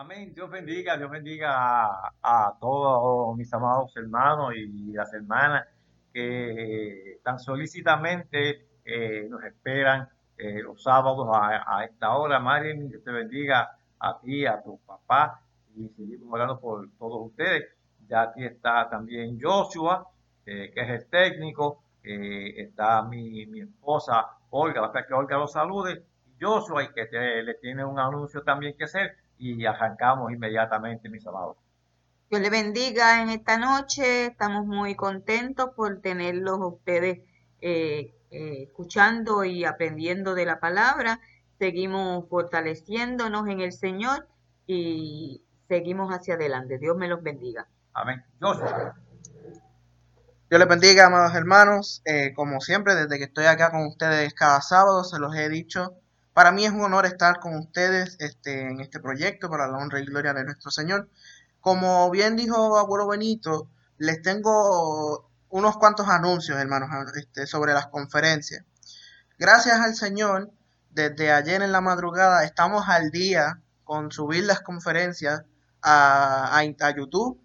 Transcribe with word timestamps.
Amén. 0.00 0.32
Dios 0.32 0.48
bendiga, 0.48 0.96
Dios 0.96 1.10
bendiga 1.10 2.12
a, 2.22 2.56
todos 2.60 3.36
mis 3.36 3.52
amados 3.52 3.90
hermanos 3.96 4.54
y 4.54 4.92
las 4.92 5.12
hermanas 5.12 5.66
que 6.12 7.18
tan 7.24 7.40
solicitamente 7.40 8.68
eh, 8.84 9.26
nos 9.28 9.42
esperan 9.42 10.08
eh, 10.36 10.62
los 10.62 10.80
sábados 10.80 11.26
a, 11.32 11.84
esta 11.84 12.16
hora. 12.16 12.38
Marín, 12.38 12.88
Dios 12.88 13.02
te 13.02 13.10
bendiga 13.10 13.76
a 13.98 14.20
ti, 14.20 14.46
a 14.46 14.62
tu 14.62 14.78
papá 14.86 15.40
y 15.74 15.88
seguimos 15.88 16.32
orando 16.32 16.60
por 16.60 16.88
todos 16.96 17.26
ustedes. 17.26 17.64
Ya 18.06 18.22
aquí 18.22 18.44
está 18.44 18.88
también 18.88 19.36
Joshua, 19.42 20.06
eh, 20.46 20.70
que 20.72 20.80
es 20.80 20.90
el 20.90 21.06
técnico. 21.10 21.82
está 22.04 23.02
mi, 23.02 23.46
mi 23.46 23.62
esposa 23.62 24.28
Olga, 24.50 24.80
va 24.80 24.92
a 24.94 25.04
que 25.04 25.12
Olga 25.12 25.38
lo 25.38 25.48
salude. 25.48 26.04
Joshua, 26.40 26.84
y 26.84 26.88
que 26.92 27.08
le 27.42 27.54
tiene 27.54 27.84
un 27.84 27.98
anuncio 27.98 28.44
también 28.44 28.76
que 28.76 28.84
hacer 28.84 29.16
y 29.38 29.64
arrancamos 29.66 30.32
inmediatamente, 30.32 31.08
mis 31.08 31.26
amados. 31.26 31.56
Dios 32.30 32.42
le 32.42 32.50
bendiga 32.50 33.22
en 33.22 33.30
esta 33.30 33.56
noche. 33.56 34.26
Estamos 34.26 34.66
muy 34.66 34.94
contentos 34.94 35.70
por 35.74 36.00
tenerlos 36.00 36.58
ustedes 36.60 37.20
eh, 37.60 38.14
eh, 38.30 38.64
escuchando 38.64 39.44
y 39.44 39.64
aprendiendo 39.64 40.34
de 40.34 40.44
la 40.44 40.60
palabra. 40.60 41.20
Seguimos 41.58 42.28
fortaleciéndonos 42.28 43.48
en 43.48 43.60
el 43.60 43.72
Señor 43.72 44.28
y 44.66 45.42
seguimos 45.68 46.12
hacia 46.12 46.34
adelante. 46.34 46.78
Dios 46.78 46.96
me 46.96 47.08
los 47.08 47.22
bendiga. 47.22 47.66
Amén. 47.94 48.22
Dios 48.40 48.60
les 50.50 50.68
bendiga, 50.68 51.06
amados 51.06 51.34
hermanos. 51.34 52.02
Eh, 52.04 52.34
como 52.34 52.60
siempre, 52.60 52.94
desde 52.94 53.16
que 53.16 53.24
estoy 53.24 53.46
acá 53.46 53.70
con 53.70 53.86
ustedes 53.86 54.34
cada 54.34 54.60
sábado, 54.60 55.02
se 55.02 55.18
los 55.18 55.34
he 55.34 55.48
dicho 55.48 55.94
para 56.38 56.52
mí 56.52 56.64
es 56.64 56.70
un 56.70 56.82
honor 56.82 57.04
estar 57.04 57.40
con 57.40 57.56
ustedes 57.56 58.16
este, 58.20 58.68
en 58.70 58.78
este 58.78 59.00
proyecto 59.00 59.50
para 59.50 59.66
la 59.66 59.76
honra 59.76 59.98
y 59.98 60.04
gloria 60.04 60.32
de 60.32 60.44
nuestro 60.44 60.70
Señor. 60.70 61.08
Como 61.60 62.08
bien 62.12 62.36
dijo 62.36 62.78
abuelo 62.78 63.08
Benito, 63.08 63.68
les 63.96 64.22
tengo 64.22 65.28
unos 65.48 65.76
cuantos 65.78 66.06
anuncios, 66.06 66.56
hermanos, 66.56 66.90
este, 67.16 67.44
sobre 67.48 67.72
las 67.72 67.88
conferencias. 67.88 68.62
Gracias 69.36 69.80
al 69.80 69.96
Señor, 69.96 70.52
desde 70.90 71.32
ayer 71.32 71.60
en 71.60 71.72
la 71.72 71.80
madrugada 71.80 72.44
estamos 72.44 72.88
al 72.88 73.10
día 73.10 73.60
con 73.82 74.12
subir 74.12 74.44
las 74.44 74.60
conferencias 74.60 75.42
a, 75.82 76.62
YouTube. 76.96 77.42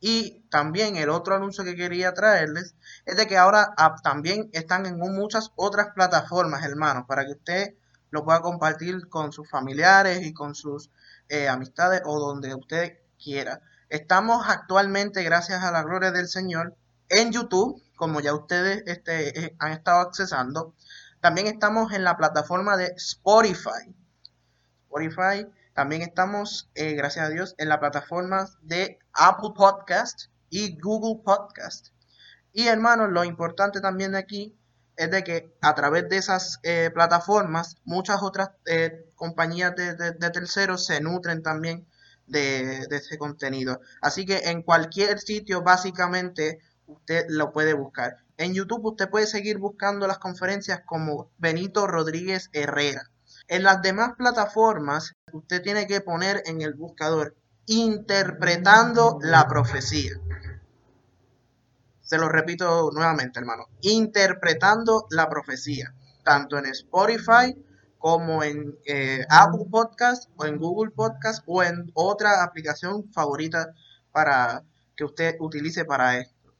Y 0.00 0.42
también 0.50 0.96
el 0.96 1.08
otro 1.08 1.34
anuncio 1.34 1.64
que 1.64 1.76
quería 1.76 2.12
traerles 2.12 2.74
es 3.06 3.16
de 3.16 3.26
que 3.26 3.38
ahora 3.38 3.72
ah, 3.78 3.96
también 4.02 4.50
están 4.52 4.84
en 4.84 4.98
muchas 4.98 5.50
otras 5.56 5.94
plataformas, 5.94 6.62
hermanos, 6.62 7.06
para 7.08 7.24
que 7.24 7.32
usted 7.32 7.74
lo 8.14 8.24
pueda 8.24 8.42
compartir 8.42 9.08
con 9.08 9.32
sus 9.32 9.50
familiares 9.50 10.22
y 10.22 10.32
con 10.32 10.54
sus 10.54 10.88
eh, 11.28 11.48
amistades 11.48 12.00
o 12.04 12.20
donde 12.20 12.54
usted 12.54 13.00
quiera. 13.20 13.60
Estamos 13.88 14.46
actualmente, 14.48 15.24
gracias 15.24 15.64
a 15.64 15.72
la 15.72 15.82
gloria 15.82 16.12
del 16.12 16.28
Señor, 16.28 16.76
en 17.08 17.32
YouTube, 17.32 17.82
como 17.96 18.20
ya 18.20 18.32
ustedes 18.32 18.84
este, 18.86 19.46
eh, 19.46 19.56
han 19.58 19.72
estado 19.72 20.00
accesando. 20.00 20.76
También 21.20 21.48
estamos 21.48 21.92
en 21.92 22.04
la 22.04 22.16
plataforma 22.16 22.76
de 22.76 22.92
Spotify. 22.96 23.92
Spotify. 24.84 25.48
También 25.72 26.02
estamos, 26.02 26.70
eh, 26.76 26.92
gracias 26.92 27.26
a 27.26 27.30
Dios, 27.30 27.56
en 27.58 27.68
la 27.68 27.80
plataforma 27.80 28.48
de 28.62 29.00
Apple 29.12 29.50
Podcast 29.56 30.26
y 30.50 30.78
Google 30.78 31.20
Podcast. 31.24 31.88
Y 32.52 32.68
hermanos, 32.68 33.10
lo 33.10 33.24
importante 33.24 33.80
también 33.80 34.14
aquí 34.14 34.56
es 34.96 35.10
de 35.10 35.24
que 35.24 35.52
a 35.60 35.74
través 35.74 36.08
de 36.08 36.16
esas 36.16 36.60
eh, 36.62 36.90
plataformas 36.92 37.76
muchas 37.84 38.22
otras 38.22 38.50
eh, 38.66 39.06
compañías 39.16 39.74
de, 39.74 40.12
terceros 40.30 40.86
se 40.86 41.00
nutren 41.00 41.42
también 41.42 41.86
de, 42.26 42.86
ese 42.90 43.18
contenido. 43.18 43.80
Así 44.00 44.24
que 44.24 44.38
en 44.50 44.62
cualquier 44.62 45.20
sitio 45.20 45.62
básicamente 45.62 46.60
usted 46.86 47.26
lo 47.28 47.52
puede 47.52 47.74
buscar. 47.74 48.18
En 48.36 48.54
YouTube 48.54 48.84
usted 48.86 49.08
puede 49.08 49.26
seguir 49.26 49.58
buscando 49.58 50.06
las 50.06 50.18
conferencias 50.18 50.82
como 50.84 51.30
Benito 51.38 51.86
Rodríguez 51.86 52.50
Herrera. 52.52 53.10
En 53.48 53.62
las 53.62 53.82
demás 53.82 54.12
plataformas 54.16 55.12
usted 55.32 55.62
tiene 55.62 55.86
que 55.86 56.00
poner 56.00 56.42
en 56.46 56.62
el 56.62 56.74
buscador 56.74 57.36
interpretando 57.66 59.18
la 59.22 59.48
profecía. 59.48 60.12
Se 62.04 62.18
lo 62.18 62.28
repito 62.28 62.90
nuevamente, 62.92 63.40
hermano. 63.40 63.66
Interpretando 63.80 65.06
la 65.10 65.28
profecía, 65.28 65.94
tanto 66.22 66.58
en 66.58 66.66
Spotify 66.66 67.56
como 67.98 68.44
en 68.44 68.76
eh, 68.84 69.24
Apple 69.30 69.64
Podcast 69.70 70.28
o 70.36 70.44
en 70.44 70.58
Google 70.58 70.90
Podcast 70.90 71.42
o 71.46 71.62
en 71.62 71.90
otra 71.94 72.44
aplicación 72.44 73.10
favorita 73.10 73.72
para 74.12 74.62
que 74.94 75.04
usted 75.04 75.36
utilice 75.40 75.86
para 75.86 76.18
esto. 76.18 76.52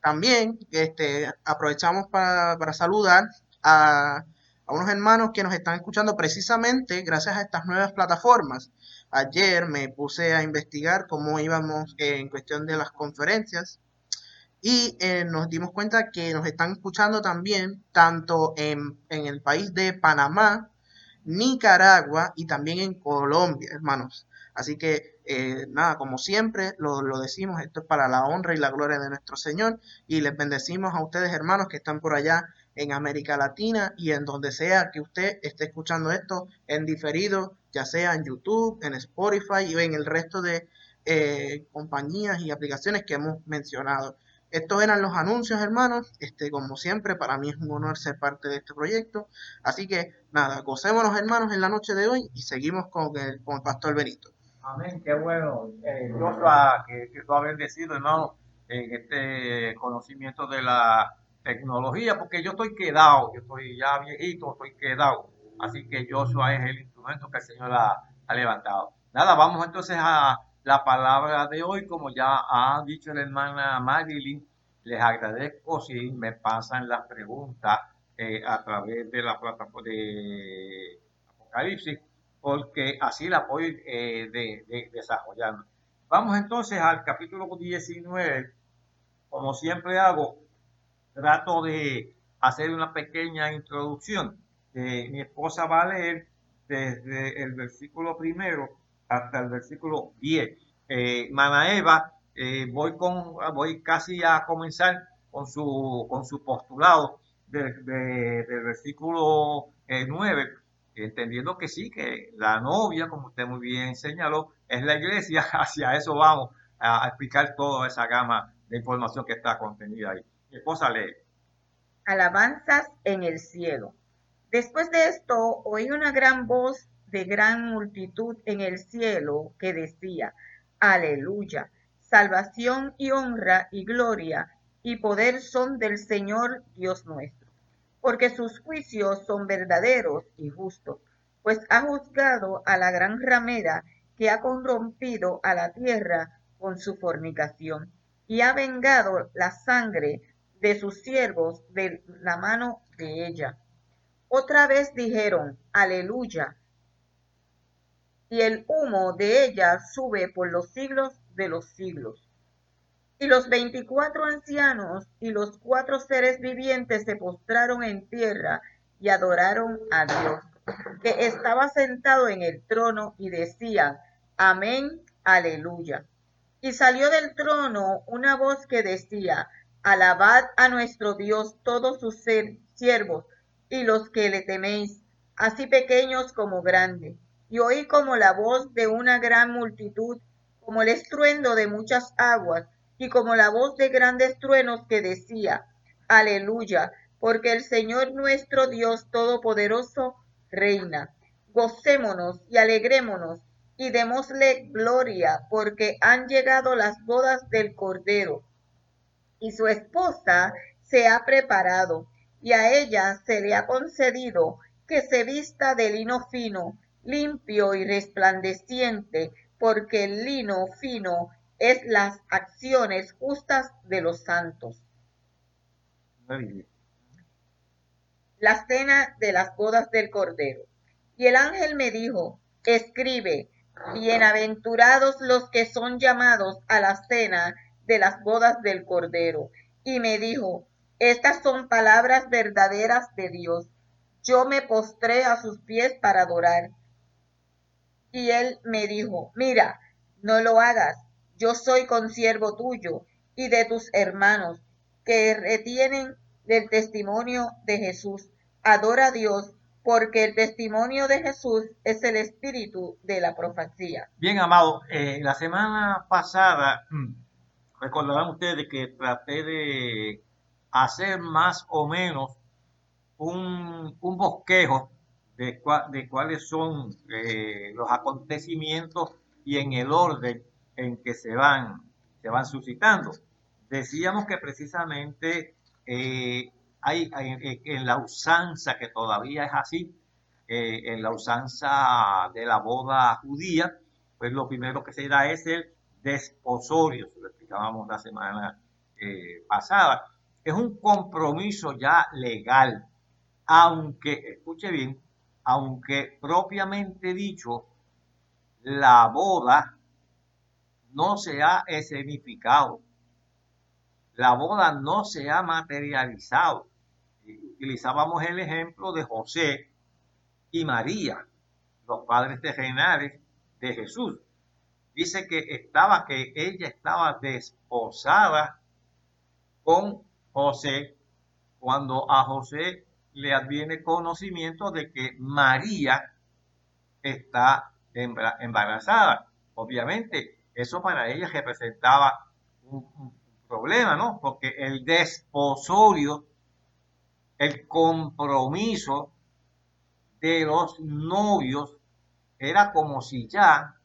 También 0.00 0.60
este, 0.70 1.32
aprovechamos 1.44 2.06
para, 2.06 2.72
saludar 2.72 3.24
a, 3.64 4.18
a, 4.66 4.72
unos 4.72 4.88
hermanos 4.88 5.30
que 5.34 5.42
nos 5.42 5.52
están 5.52 5.74
escuchando 5.74 6.16
precisamente 6.16 7.02
gracias 7.02 7.36
a 7.36 7.42
estas 7.42 7.66
nuevas 7.66 7.92
plataformas. 7.92 8.70
Ayer 9.10 9.66
me 9.66 9.88
puse 9.88 10.34
a 10.34 10.44
investigar 10.44 11.08
cómo 11.08 11.40
íbamos 11.40 11.96
en 11.98 12.28
cuestión 12.28 12.66
de 12.66 12.76
las 12.76 12.92
conferencias 12.92 13.80
y 14.66 14.96
eh, 14.98 15.26
nos 15.26 15.50
dimos 15.50 15.72
cuenta 15.72 16.10
que 16.10 16.32
nos 16.32 16.46
están 16.46 16.72
escuchando 16.72 17.20
también 17.20 17.84
tanto 17.92 18.54
en, 18.56 18.98
el 19.10 19.42
país 19.42 19.74
de 19.74 19.92
Panamá, 19.92 20.70
Nicaragua 21.24 22.32
y 22.34 22.46
también 22.46 22.78
en 22.78 22.94
Colombia, 22.94 23.68
hermanos. 23.74 24.26
Así 24.54 24.78
que, 24.78 25.20
eh, 25.26 25.66
nada, 25.68 25.98
como 25.98 26.16
siempre, 26.16 26.72
lo, 26.78 27.02
lo, 27.02 27.20
decimos, 27.20 27.60
esto 27.60 27.80
es 27.80 27.86
para 27.86 28.08
la 28.08 28.24
honra 28.24 28.54
y 28.54 28.56
la 28.56 28.70
gloria 28.70 28.98
de 28.98 29.10
nuestro 29.10 29.36
Señor. 29.36 29.80
Y 30.06 30.22
les 30.22 30.34
bendecimos 30.34 30.94
a 30.94 31.04
ustedes, 31.04 31.34
hermanos, 31.34 31.68
que 31.68 31.76
están 31.76 32.00
por 32.00 32.14
allá 32.14 32.48
en 32.74 32.92
América 32.92 33.36
Latina 33.36 33.92
y 33.98 34.12
en 34.12 34.24
donde 34.24 34.50
sea 34.50 34.90
que 34.90 35.02
usted 35.02 35.40
esté 35.42 35.64
escuchando 35.64 36.10
esto 36.10 36.48
en 36.66 36.86
diferido, 36.86 37.58
ya 37.70 37.84
sea 37.84 38.14
en 38.14 38.24
YouTube, 38.24 38.82
en 38.82 38.94
Spotify 38.94 39.64
y 39.68 39.78
en 39.78 39.92
el 39.92 40.06
resto 40.06 40.40
de 40.40 40.70
eh, 41.04 41.66
compañías 41.70 42.40
y 42.40 42.50
aplicaciones 42.50 43.04
que 43.06 43.12
hemos 43.12 43.46
mencionado. 43.46 44.16
Estos 44.54 44.84
eran 44.84 45.02
los 45.02 45.16
anuncios, 45.16 45.60
hermanos. 45.60 46.12
Este, 46.20 46.48
como 46.48 46.76
siempre, 46.76 47.16
para 47.16 47.38
mí 47.38 47.48
es 47.50 47.56
un 47.56 47.72
honor 47.72 47.98
ser 47.98 48.20
parte 48.20 48.46
de 48.48 48.58
este 48.58 48.72
proyecto. 48.72 49.26
Así 49.64 49.88
que, 49.88 50.14
nada, 50.30 50.60
gocémonos, 50.60 51.18
hermanos, 51.18 51.52
en 51.52 51.60
la 51.60 51.68
noche 51.68 51.92
de 51.92 52.06
hoy 52.06 52.30
y 52.32 52.42
seguimos 52.42 52.86
con 52.86 53.16
el, 53.16 53.42
con 53.42 53.56
el 53.56 53.62
pastor 53.62 53.96
Benito. 53.96 54.30
Amén, 54.62 55.02
qué 55.04 55.12
bueno. 55.14 55.70
Eh, 55.84 56.08
Joshua, 56.16 56.84
que, 56.86 57.10
que 57.12 57.22
tú 57.24 57.34
has 57.34 57.42
bendecido, 57.42 57.96
hermano, 57.96 58.36
en 58.68 58.94
este 58.94 59.74
conocimiento 59.74 60.46
de 60.46 60.62
la 60.62 61.16
tecnología, 61.42 62.16
porque 62.16 62.40
yo 62.40 62.52
estoy 62.52 62.76
quedado, 62.76 63.32
yo 63.34 63.40
estoy 63.40 63.76
ya 63.76 63.98
viejito, 63.98 64.52
estoy 64.52 64.76
quedado. 64.76 65.30
Así 65.58 65.88
que 65.88 66.06
Joshua 66.08 66.54
es 66.54 66.70
el 66.70 66.78
instrumento 66.78 67.28
que 67.28 67.38
el 67.38 67.44
Señor 67.44 67.72
ha, 67.72 68.04
ha 68.24 68.34
levantado. 68.36 68.92
Nada, 69.12 69.34
vamos 69.34 69.66
entonces 69.66 69.96
a 69.98 70.38
la 70.64 70.82
palabra 70.82 71.46
de 71.46 71.62
hoy, 71.62 71.86
como 71.86 72.10
ya 72.10 72.40
ha 72.48 72.82
dicho 72.86 73.12
la 73.12 73.20
hermana 73.20 73.78
Marilyn, 73.80 74.46
les 74.84 75.00
agradezco 75.00 75.80
si 75.80 76.10
me 76.10 76.32
pasan 76.32 76.88
las 76.88 77.06
preguntas 77.06 77.80
eh, 78.16 78.42
a 78.46 78.64
través 78.64 79.10
de 79.10 79.22
la 79.22 79.38
plataforma 79.38 79.82
de 79.82 80.98
Apocalipsis, 81.28 81.98
porque 82.40 82.98
así 83.00 83.28
la 83.28 83.40
voy 83.40 83.82
eh, 83.86 84.30
de, 84.32 84.90
desarrollando. 84.90 85.64
Vamos 86.08 86.36
entonces 86.38 86.80
al 86.80 87.04
capítulo 87.04 87.46
19. 87.58 88.52
Como 89.28 89.52
siempre 89.52 89.98
hago, 89.98 90.38
trato 91.12 91.62
de 91.62 92.14
hacer 92.40 92.70
una 92.70 92.92
pequeña 92.92 93.52
introducción. 93.52 94.38
Eh, 94.72 95.08
mi 95.10 95.20
esposa 95.20 95.66
va 95.66 95.82
a 95.82 95.88
leer 95.88 96.26
desde 96.68 97.42
el 97.42 97.52
versículo 97.52 98.16
primero 98.16 98.78
hasta 99.08 99.40
el 99.40 99.48
versículo 99.48 100.12
10. 100.20 100.58
Eh, 100.88 101.30
Eva, 101.30 102.12
eh, 102.34 102.66
voy, 102.70 102.96
con, 102.96 103.34
voy 103.54 103.82
casi 103.82 104.22
a 104.22 104.44
comenzar 104.46 105.08
con 105.30 105.46
su, 105.46 106.06
con 106.08 106.24
su 106.24 106.42
postulado 106.44 107.20
del 107.46 107.82
versículo 108.46 109.70
9, 109.88 110.42
eh, 110.42 111.04
entendiendo 111.04 111.56
que 111.56 111.68
sí, 111.68 111.90
que 111.90 112.32
la 112.36 112.60
novia, 112.60 113.08
como 113.08 113.28
usted 113.28 113.46
muy 113.46 113.60
bien 113.60 113.96
señaló, 113.96 114.52
es 114.68 114.82
la 114.82 114.96
iglesia, 114.96 115.42
hacia 115.52 115.94
eso 115.96 116.14
vamos 116.14 116.50
a, 116.78 117.06
explicar 117.08 117.54
toda 117.56 117.86
esa 117.86 118.06
gama 118.06 118.52
de 118.68 118.78
información 118.78 119.24
que 119.24 119.34
está 119.34 119.58
contenida 119.58 120.10
ahí. 120.12 120.24
Mi 120.50 120.58
esposa 120.58 120.90
lee. 120.90 121.14
Alabanzas 122.06 122.90
en 123.04 123.22
el 123.22 123.38
cielo. 123.38 123.94
Después 124.50 124.90
de 124.90 125.08
esto 125.08 125.62
oí 125.64 125.90
una 125.90 126.12
gran 126.12 126.46
voz 126.46 126.88
de 127.06 127.24
gran 127.24 127.66
multitud 127.70 128.36
en 128.44 128.60
el 128.60 128.78
cielo 128.78 129.52
que 129.58 129.72
decía, 129.72 130.34
Aleluya. 130.86 131.70
Salvación 131.98 132.94
y 132.98 133.10
honra 133.10 133.68
y 133.72 133.86
gloria 133.86 134.50
y 134.82 134.96
poder 134.96 135.40
son 135.40 135.78
del 135.78 135.96
Señor 135.96 136.62
Dios 136.76 137.06
nuestro, 137.06 137.48
porque 138.02 138.28
sus 138.28 138.60
juicios 138.60 139.24
son 139.24 139.46
verdaderos 139.46 140.24
y 140.36 140.50
justos, 140.50 140.98
pues 141.42 141.60
ha 141.70 141.80
juzgado 141.80 142.62
a 142.66 142.76
la 142.76 142.90
gran 142.90 143.22
ramera 143.22 143.82
que 144.18 144.28
ha 144.28 144.42
corrompido 144.42 145.40
a 145.42 145.54
la 145.54 145.72
tierra 145.72 146.38
con 146.58 146.78
su 146.78 146.96
fornicación 146.96 147.90
y 148.26 148.42
ha 148.42 148.52
vengado 148.52 149.30
la 149.32 149.52
sangre 149.52 150.20
de 150.60 150.78
sus 150.78 151.00
siervos 151.00 151.62
de 151.70 152.04
la 152.20 152.36
mano 152.36 152.82
de 152.98 153.26
ella. 153.26 153.56
Otra 154.28 154.66
vez 154.66 154.92
dijeron, 154.94 155.58
aleluya, 155.72 156.58
y 158.34 158.42
el 158.42 158.64
humo 158.66 159.12
de 159.12 159.44
ella 159.44 159.78
sube 159.78 160.26
por 160.26 160.50
los 160.50 160.70
siglos 160.70 161.14
de 161.36 161.46
los 161.46 161.66
siglos. 161.66 162.28
Y 163.20 163.28
los 163.28 163.48
veinticuatro 163.48 164.24
ancianos 164.24 165.06
y 165.20 165.30
los 165.30 165.56
cuatro 165.58 166.00
seres 166.00 166.40
vivientes 166.40 167.04
se 167.04 167.14
postraron 167.14 167.84
en 167.84 168.08
tierra 168.08 168.60
y 168.98 169.10
adoraron 169.10 169.78
a 169.92 170.06
Dios, 170.06 170.40
que 171.00 171.26
estaba 171.26 171.68
sentado 171.68 172.26
en 172.28 172.42
el 172.42 172.60
trono 172.66 173.14
y 173.18 173.30
decían, 173.30 173.98
Amén, 174.36 175.00
aleluya. 175.22 176.04
Y 176.60 176.72
salió 176.72 177.10
del 177.10 177.36
trono 177.36 178.02
una 178.08 178.34
voz 178.34 178.66
que 178.66 178.82
decía, 178.82 179.48
Alabad 179.84 180.46
a 180.56 180.68
nuestro 180.68 181.14
Dios 181.14 181.54
todos 181.62 182.00
sus 182.00 182.16
siervos 182.74 183.26
y 183.68 183.84
los 183.84 184.10
que 184.10 184.28
le 184.28 184.40
teméis, 184.40 185.04
así 185.36 185.68
pequeños 185.68 186.32
como 186.32 186.62
grandes. 186.62 187.14
Y 187.48 187.58
oí 187.58 187.86
como 187.86 188.16
la 188.16 188.32
voz 188.32 188.72
de 188.74 188.86
una 188.86 189.18
gran 189.18 189.52
multitud, 189.52 190.18
como 190.60 190.82
el 190.82 190.88
estruendo 190.88 191.54
de 191.54 191.66
muchas 191.66 192.14
aguas, 192.16 192.66
y 192.98 193.08
como 193.08 193.34
la 193.34 193.50
voz 193.50 193.76
de 193.76 193.88
grandes 193.88 194.38
truenos 194.38 194.86
que 194.88 195.02
decía, 195.02 195.66
Aleluya, 196.08 196.92
porque 197.18 197.52
el 197.52 197.64
Señor 197.64 198.12
nuestro 198.12 198.66
Dios 198.68 199.10
Todopoderoso 199.10 200.16
reina. 200.50 201.14
Gocémonos 201.52 202.40
y 202.48 202.58
alegrémonos 202.58 203.40
y 203.76 203.90
démosle 203.90 204.68
gloria, 204.70 205.46
porque 205.50 205.96
han 206.00 206.28
llegado 206.28 206.76
las 206.76 207.04
bodas 207.04 207.48
del 207.50 207.74
Cordero, 207.74 208.44
y 209.40 209.52
su 209.52 209.66
esposa 209.66 210.54
se 210.82 211.08
ha 211.08 211.24
preparado, 211.24 212.06
y 212.40 212.52
a 212.52 212.72
ella 212.72 213.20
se 213.26 213.40
le 213.40 213.54
ha 213.54 213.66
concedido 213.66 214.58
que 214.86 215.02
se 215.02 215.24
vista 215.24 215.74
de 215.74 215.90
lino 215.90 216.26
fino, 216.28 216.78
limpio 217.04 217.74
y 217.74 217.84
resplandeciente, 217.84 219.32
porque 219.58 220.04
el 220.04 220.24
lino 220.24 220.66
fino 220.80 221.30
es 221.58 221.84
las 221.84 222.20
acciones 222.28 223.12
justas 223.14 223.72
de 223.84 224.00
los 224.00 224.24
santos. 224.24 224.82
La 228.38 228.66
cena 228.66 229.16
de 229.20 229.32
las 229.32 229.56
bodas 229.56 229.90
del 229.90 230.10
Cordero. 230.10 230.62
Y 231.16 231.26
el 231.26 231.36
ángel 231.36 231.76
me 231.76 231.90
dijo, 231.90 232.40
escribe, 232.64 233.50
bienaventurados 233.92 235.16
los 235.20 235.50
que 235.50 235.66
son 235.66 235.98
llamados 235.98 236.58
a 236.68 236.80
la 236.80 236.96
cena 237.08 237.54
de 237.86 237.98
las 237.98 238.22
bodas 238.22 238.62
del 238.62 238.84
Cordero. 238.84 239.50
Y 239.84 240.00
me 240.00 240.18
dijo, 240.18 240.66
estas 240.98 241.42
son 241.42 241.68
palabras 241.68 242.30
verdaderas 242.30 243.14
de 243.16 243.28
Dios. 243.28 243.66
Yo 244.22 244.46
me 244.46 244.62
postré 244.62 245.24
a 245.24 245.40
sus 245.40 245.60
pies 245.60 245.94
para 246.00 246.22
adorar. 246.22 246.70
Y 248.14 248.30
él 248.30 248.60
me 248.62 248.86
dijo, 248.86 249.32
mira, 249.34 249.80
no 250.22 250.40
lo 250.40 250.60
hagas, 250.60 250.96
yo 251.36 251.56
soy 251.56 251.86
consiervo 251.86 252.56
tuyo 252.56 253.04
y 253.34 253.48
de 253.48 253.64
tus 253.64 253.90
hermanos 253.92 254.62
que 255.04 255.34
retienen 255.34 256.14
del 256.44 256.70
testimonio 256.70 257.48
de 257.64 257.78
Jesús. 257.78 258.28
Adora 258.62 259.08
a 259.08 259.10
Dios 259.10 259.56
porque 259.82 260.22
el 260.22 260.36
testimonio 260.36 261.08
de 261.08 261.22
Jesús 261.24 261.64
es 261.82 262.04
el 262.04 262.14
espíritu 262.14 262.98
de 263.02 263.20
la 263.20 263.34
profecía. 263.34 264.08
Bien, 264.18 264.38
amado, 264.38 264.82
eh, 264.90 265.18
la 265.20 265.34
semana 265.34 266.06
pasada 266.08 266.86
mm, 266.90 267.14
recordarán 267.80 268.28
ustedes 268.28 268.68
que 268.70 268.86
traté 268.96 269.42
de 269.42 270.24
hacer 270.70 271.18
más 271.18 271.66
o 271.68 271.88
menos 271.88 272.38
un, 273.16 273.98
bosquejo 274.00 274.92
de, 275.36 275.60
de 275.90 276.08
cuáles 276.08 276.48
son 276.48 276.96
eh, 277.08 277.72
los 277.74 277.90
acontecimientos 277.90 279.10
y 279.44 279.58
en 279.58 279.72
el 279.72 279.92
orden 279.92 280.42
en 280.76 280.96
que 280.98 281.14
se 281.14 281.34
van, 281.34 281.82
se 282.22 282.28
van 282.28 282.46
suscitando. 282.46 283.12
Decíamos 283.68 284.26
que 284.26 284.38
precisamente 284.38 285.56
eh, 285.86 286.50
hay, 286.80 287.10
en 287.64 287.86
la 287.86 287.98
usanza, 287.98 288.78
que 288.78 288.88
todavía 288.88 289.46
es 289.46 289.52
así, 289.54 289.94
eh, 290.46 290.92
en 290.92 291.02
la 291.02 291.10
usanza 291.10 292.30
de 292.34 292.44
la 292.44 292.58
boda 292.58 293.16
judía, 293.16 293.78
pues 294.18 294.32
lo 294.32 294.46
primero 294.46 294.84
que 294.84 294.92
se 294.92 295.08
da 295.08 295.30
es 295.30 295.46
el 295.46 295.72
desposorio, 296.02 297.10
lo 297.20 297.28
explicábamos 297.28 297.88
la 297.88 297.98
semana 297.98 298.60
eh, 299.00 299.44
pasada. 299.48 300.04
Es 300.44 300.52
un 300.52 300.76
compromiso 300.76 301.72
ya 301.72 302.06
legal, 302.12 302.86
aunque, 303.46 304.12
escuche 304.36 304.70
bien, 304.70 305.00
aunque 305.44 306.18
propiamente 306.20 307.12
dicho, 307.12 307.66
la 308.62 309.08
boda 309.08 309.76
no 310.92 311.18
se 311.18 311.42
ha 311.42 311.64
escenificado. 311.66 312.80
La 314.14 314.34
boda 314.34 314.72
no 314.80 315.04
se 315.04 315.30
ha 315.30 315.42
materializado. 315.42 316.68
Utilizábamos 317.24 318.22
el 318.22 318.38
ejemplo 318.38 318.92
de 318.92 319.02
José 319.02 319.70
y 320.50 320.64
María, 320.64 321.26
los 321.86 322.06
padres 322.06 322.40
terrenales 322.40 323.20
de 323.60 323.74
Jesús. 323.74 324.18
Dice 324.94 325.26
que 325.26 325.38
estaba, 325.50 326.06
que 326.06 326.32
ella 326.36 326.68
estaba 326.68 327.18
desposada 327.20 328.60
con 329.64 330.02
José 330.32 330.96
cuando 331.58 332.10
a 332.10 332.24
José 332.24 332.83
le 333.14 333.32
adviene 333.32 333.82
conocimiento 333.82 334.70
de 334.70 334.92
que 334.92 335.16
María 335.18 336.12
está 337.02 337.72
embarazada. 337.94 339.28
Obviamente, 339.54 340.38
eso 340.54 340.82
para 340.82 341.08
ella 341.08 341.28
representaba 341.28 342.26
un, 342.64 343.14
problema, 343.48 343.94
¿no? 343.94 344.18
Porque 344.20 344.48
el 344.58 344.84
desposorio, 344.84 346.24
el 347.38 347.68
compromiso 347.68 349.12
de 350.20 350.44
los 350.44 350.80
novios 350.80 351.76
era 352.38 352.72
como 352.72 353.00
si 353.00 353.28
ya 353.28 353.76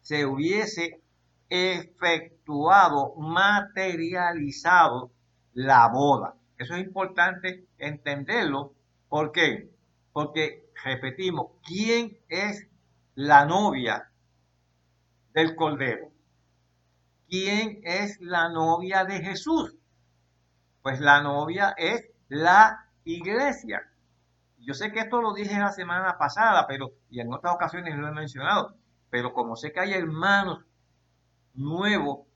se 0.00 0.24
hubiese 0.24 1.02
efectuado, 1.50 3.14
materializado 3.16 5.10
la 5.52 5.88
boda. 5.88 6.34
Eso 6.60 6.74
es 6.74 6.84
importante 6.84 7.66
entenderlo. 7.78 8.74
¿Por 9.08 9.32
qué? 9.32 9.70
Porque, 10.12 10.70
repetimos, 10.84 11.52
¿quién 11.64 12.18
es 12.28 12.68
la 13.14 13.46
novia 13.46 14.10
del 15.32 15.56
Cordero? 15.56 16.12
¿Quién 17.30 17.80
es 17.82 18.20
la 18.20 18.50
novia 18.50 19.06
de 19.06 19.22
Jesús? 19.22 19.74
Pues 20.82 21.00
la 21.00 21.22
novia 21.22 21.74
es 21.78 22.04
la 22.28 22.90
iglesia. 23.04 23.90
Yo 24.58 24.74
sé 24.74 24.92
que 24.92 25.00
esto 25.00 25.22
lo 25.22 25.32
dije 25.32 25.58
la 25.58 25.72
semana 25.72 26.18
pasada, 26.18 26.66
pero 26.66 26.92
y 27.08 27.20
en 27.20 27.32
otras 27.32 27.54
ocasiones 27.54 27.96
lo 27.96 28.06
he 28.06 28.12
mencionado, 28.12 28.76
pero 29.08 29.32
como 29.32 29.56
sé 29.56 29.72
que 29.72 29.80
hay 29.80 29.94
hermanos 29.94 30.62
nuevos 31.54 32.26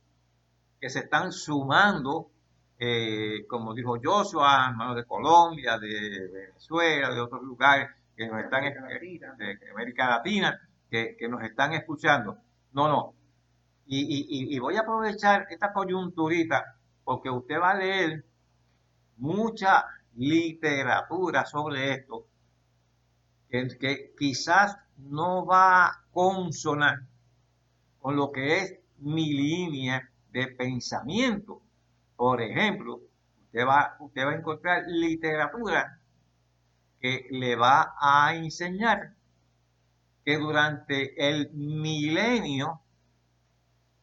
que 0.80 0.88
se 0.88 1.00
están 1.00 1.30
sumando, 1.30 2.30
eh, 2.78 3.44
como 3.48 3.74
dijo 3.74 3.98
Joshua, 4.02 4.66
hermanos 4.70 4.96
de 4.96 5.04
Colombia, 5.04 5.78
de 5.78 6.28
Venezuela, 6.32 7.14
de 7.14 7.20
otros 7.20 7.42
lugares 7.42 7.90
que 8.16 8.26
nos 8.26 8.42
están 8.42 8.64
de 8.64 9.58
América 9.72 10.08
Latina, 10.08 10.60
que, 10.90 11.16
que 11.18 11.28
nos 11.28 11.42
están 11.42 11.72
escuchando. 11.72 12.36
No, 12.72 12.88
no, 12.88 13.14
y, 13.86 14.58
voy 14.58 14.76
a 14.76 14.80
aprovechar 14.80 15.46
esta 15.50 15.72
coyunturita 15.72 16.76
porque 17.04 17.30
usted 17.30 17.60
va 17.60 17.72
a 17.72 17.78
leer 17.78 18.24
mucha 19.18 19.84
literatura 20.16 21.44
sobre 21.44 21.92
esto 21.92 22.26
que, 23.50 24.12
quizás 24.18 24.76
no 24.96 25.44
va 25.44 25.86
a 25.86 26.04
consonar 26.12 27.02
con 28.00 28.16
lo 28.16 28.32
que 28.32 28.58
es 28.58 28.78
mi 28.98 29.32
línea 29.32 30.10
de 30.32 30.48
pensamiento. 30.48 31.60
Por 32.16 32.40
ejemplo, 32.40 33.00
usted 33.46 33.66
va, 33.66 33.96
usted 34.00 34.22
a 34.22 34.34
encontrar 34.34 34.84
literatura 34.86 36.00
que 37.00 37.26
le 37.30 37.56
va 37.56 37.94
a 38.00 38.34
enseñar 38.34 39.14
que 40.24 40.38
durante 40.38 41.28
el 41.28 41.50
milenio 41.52 42.80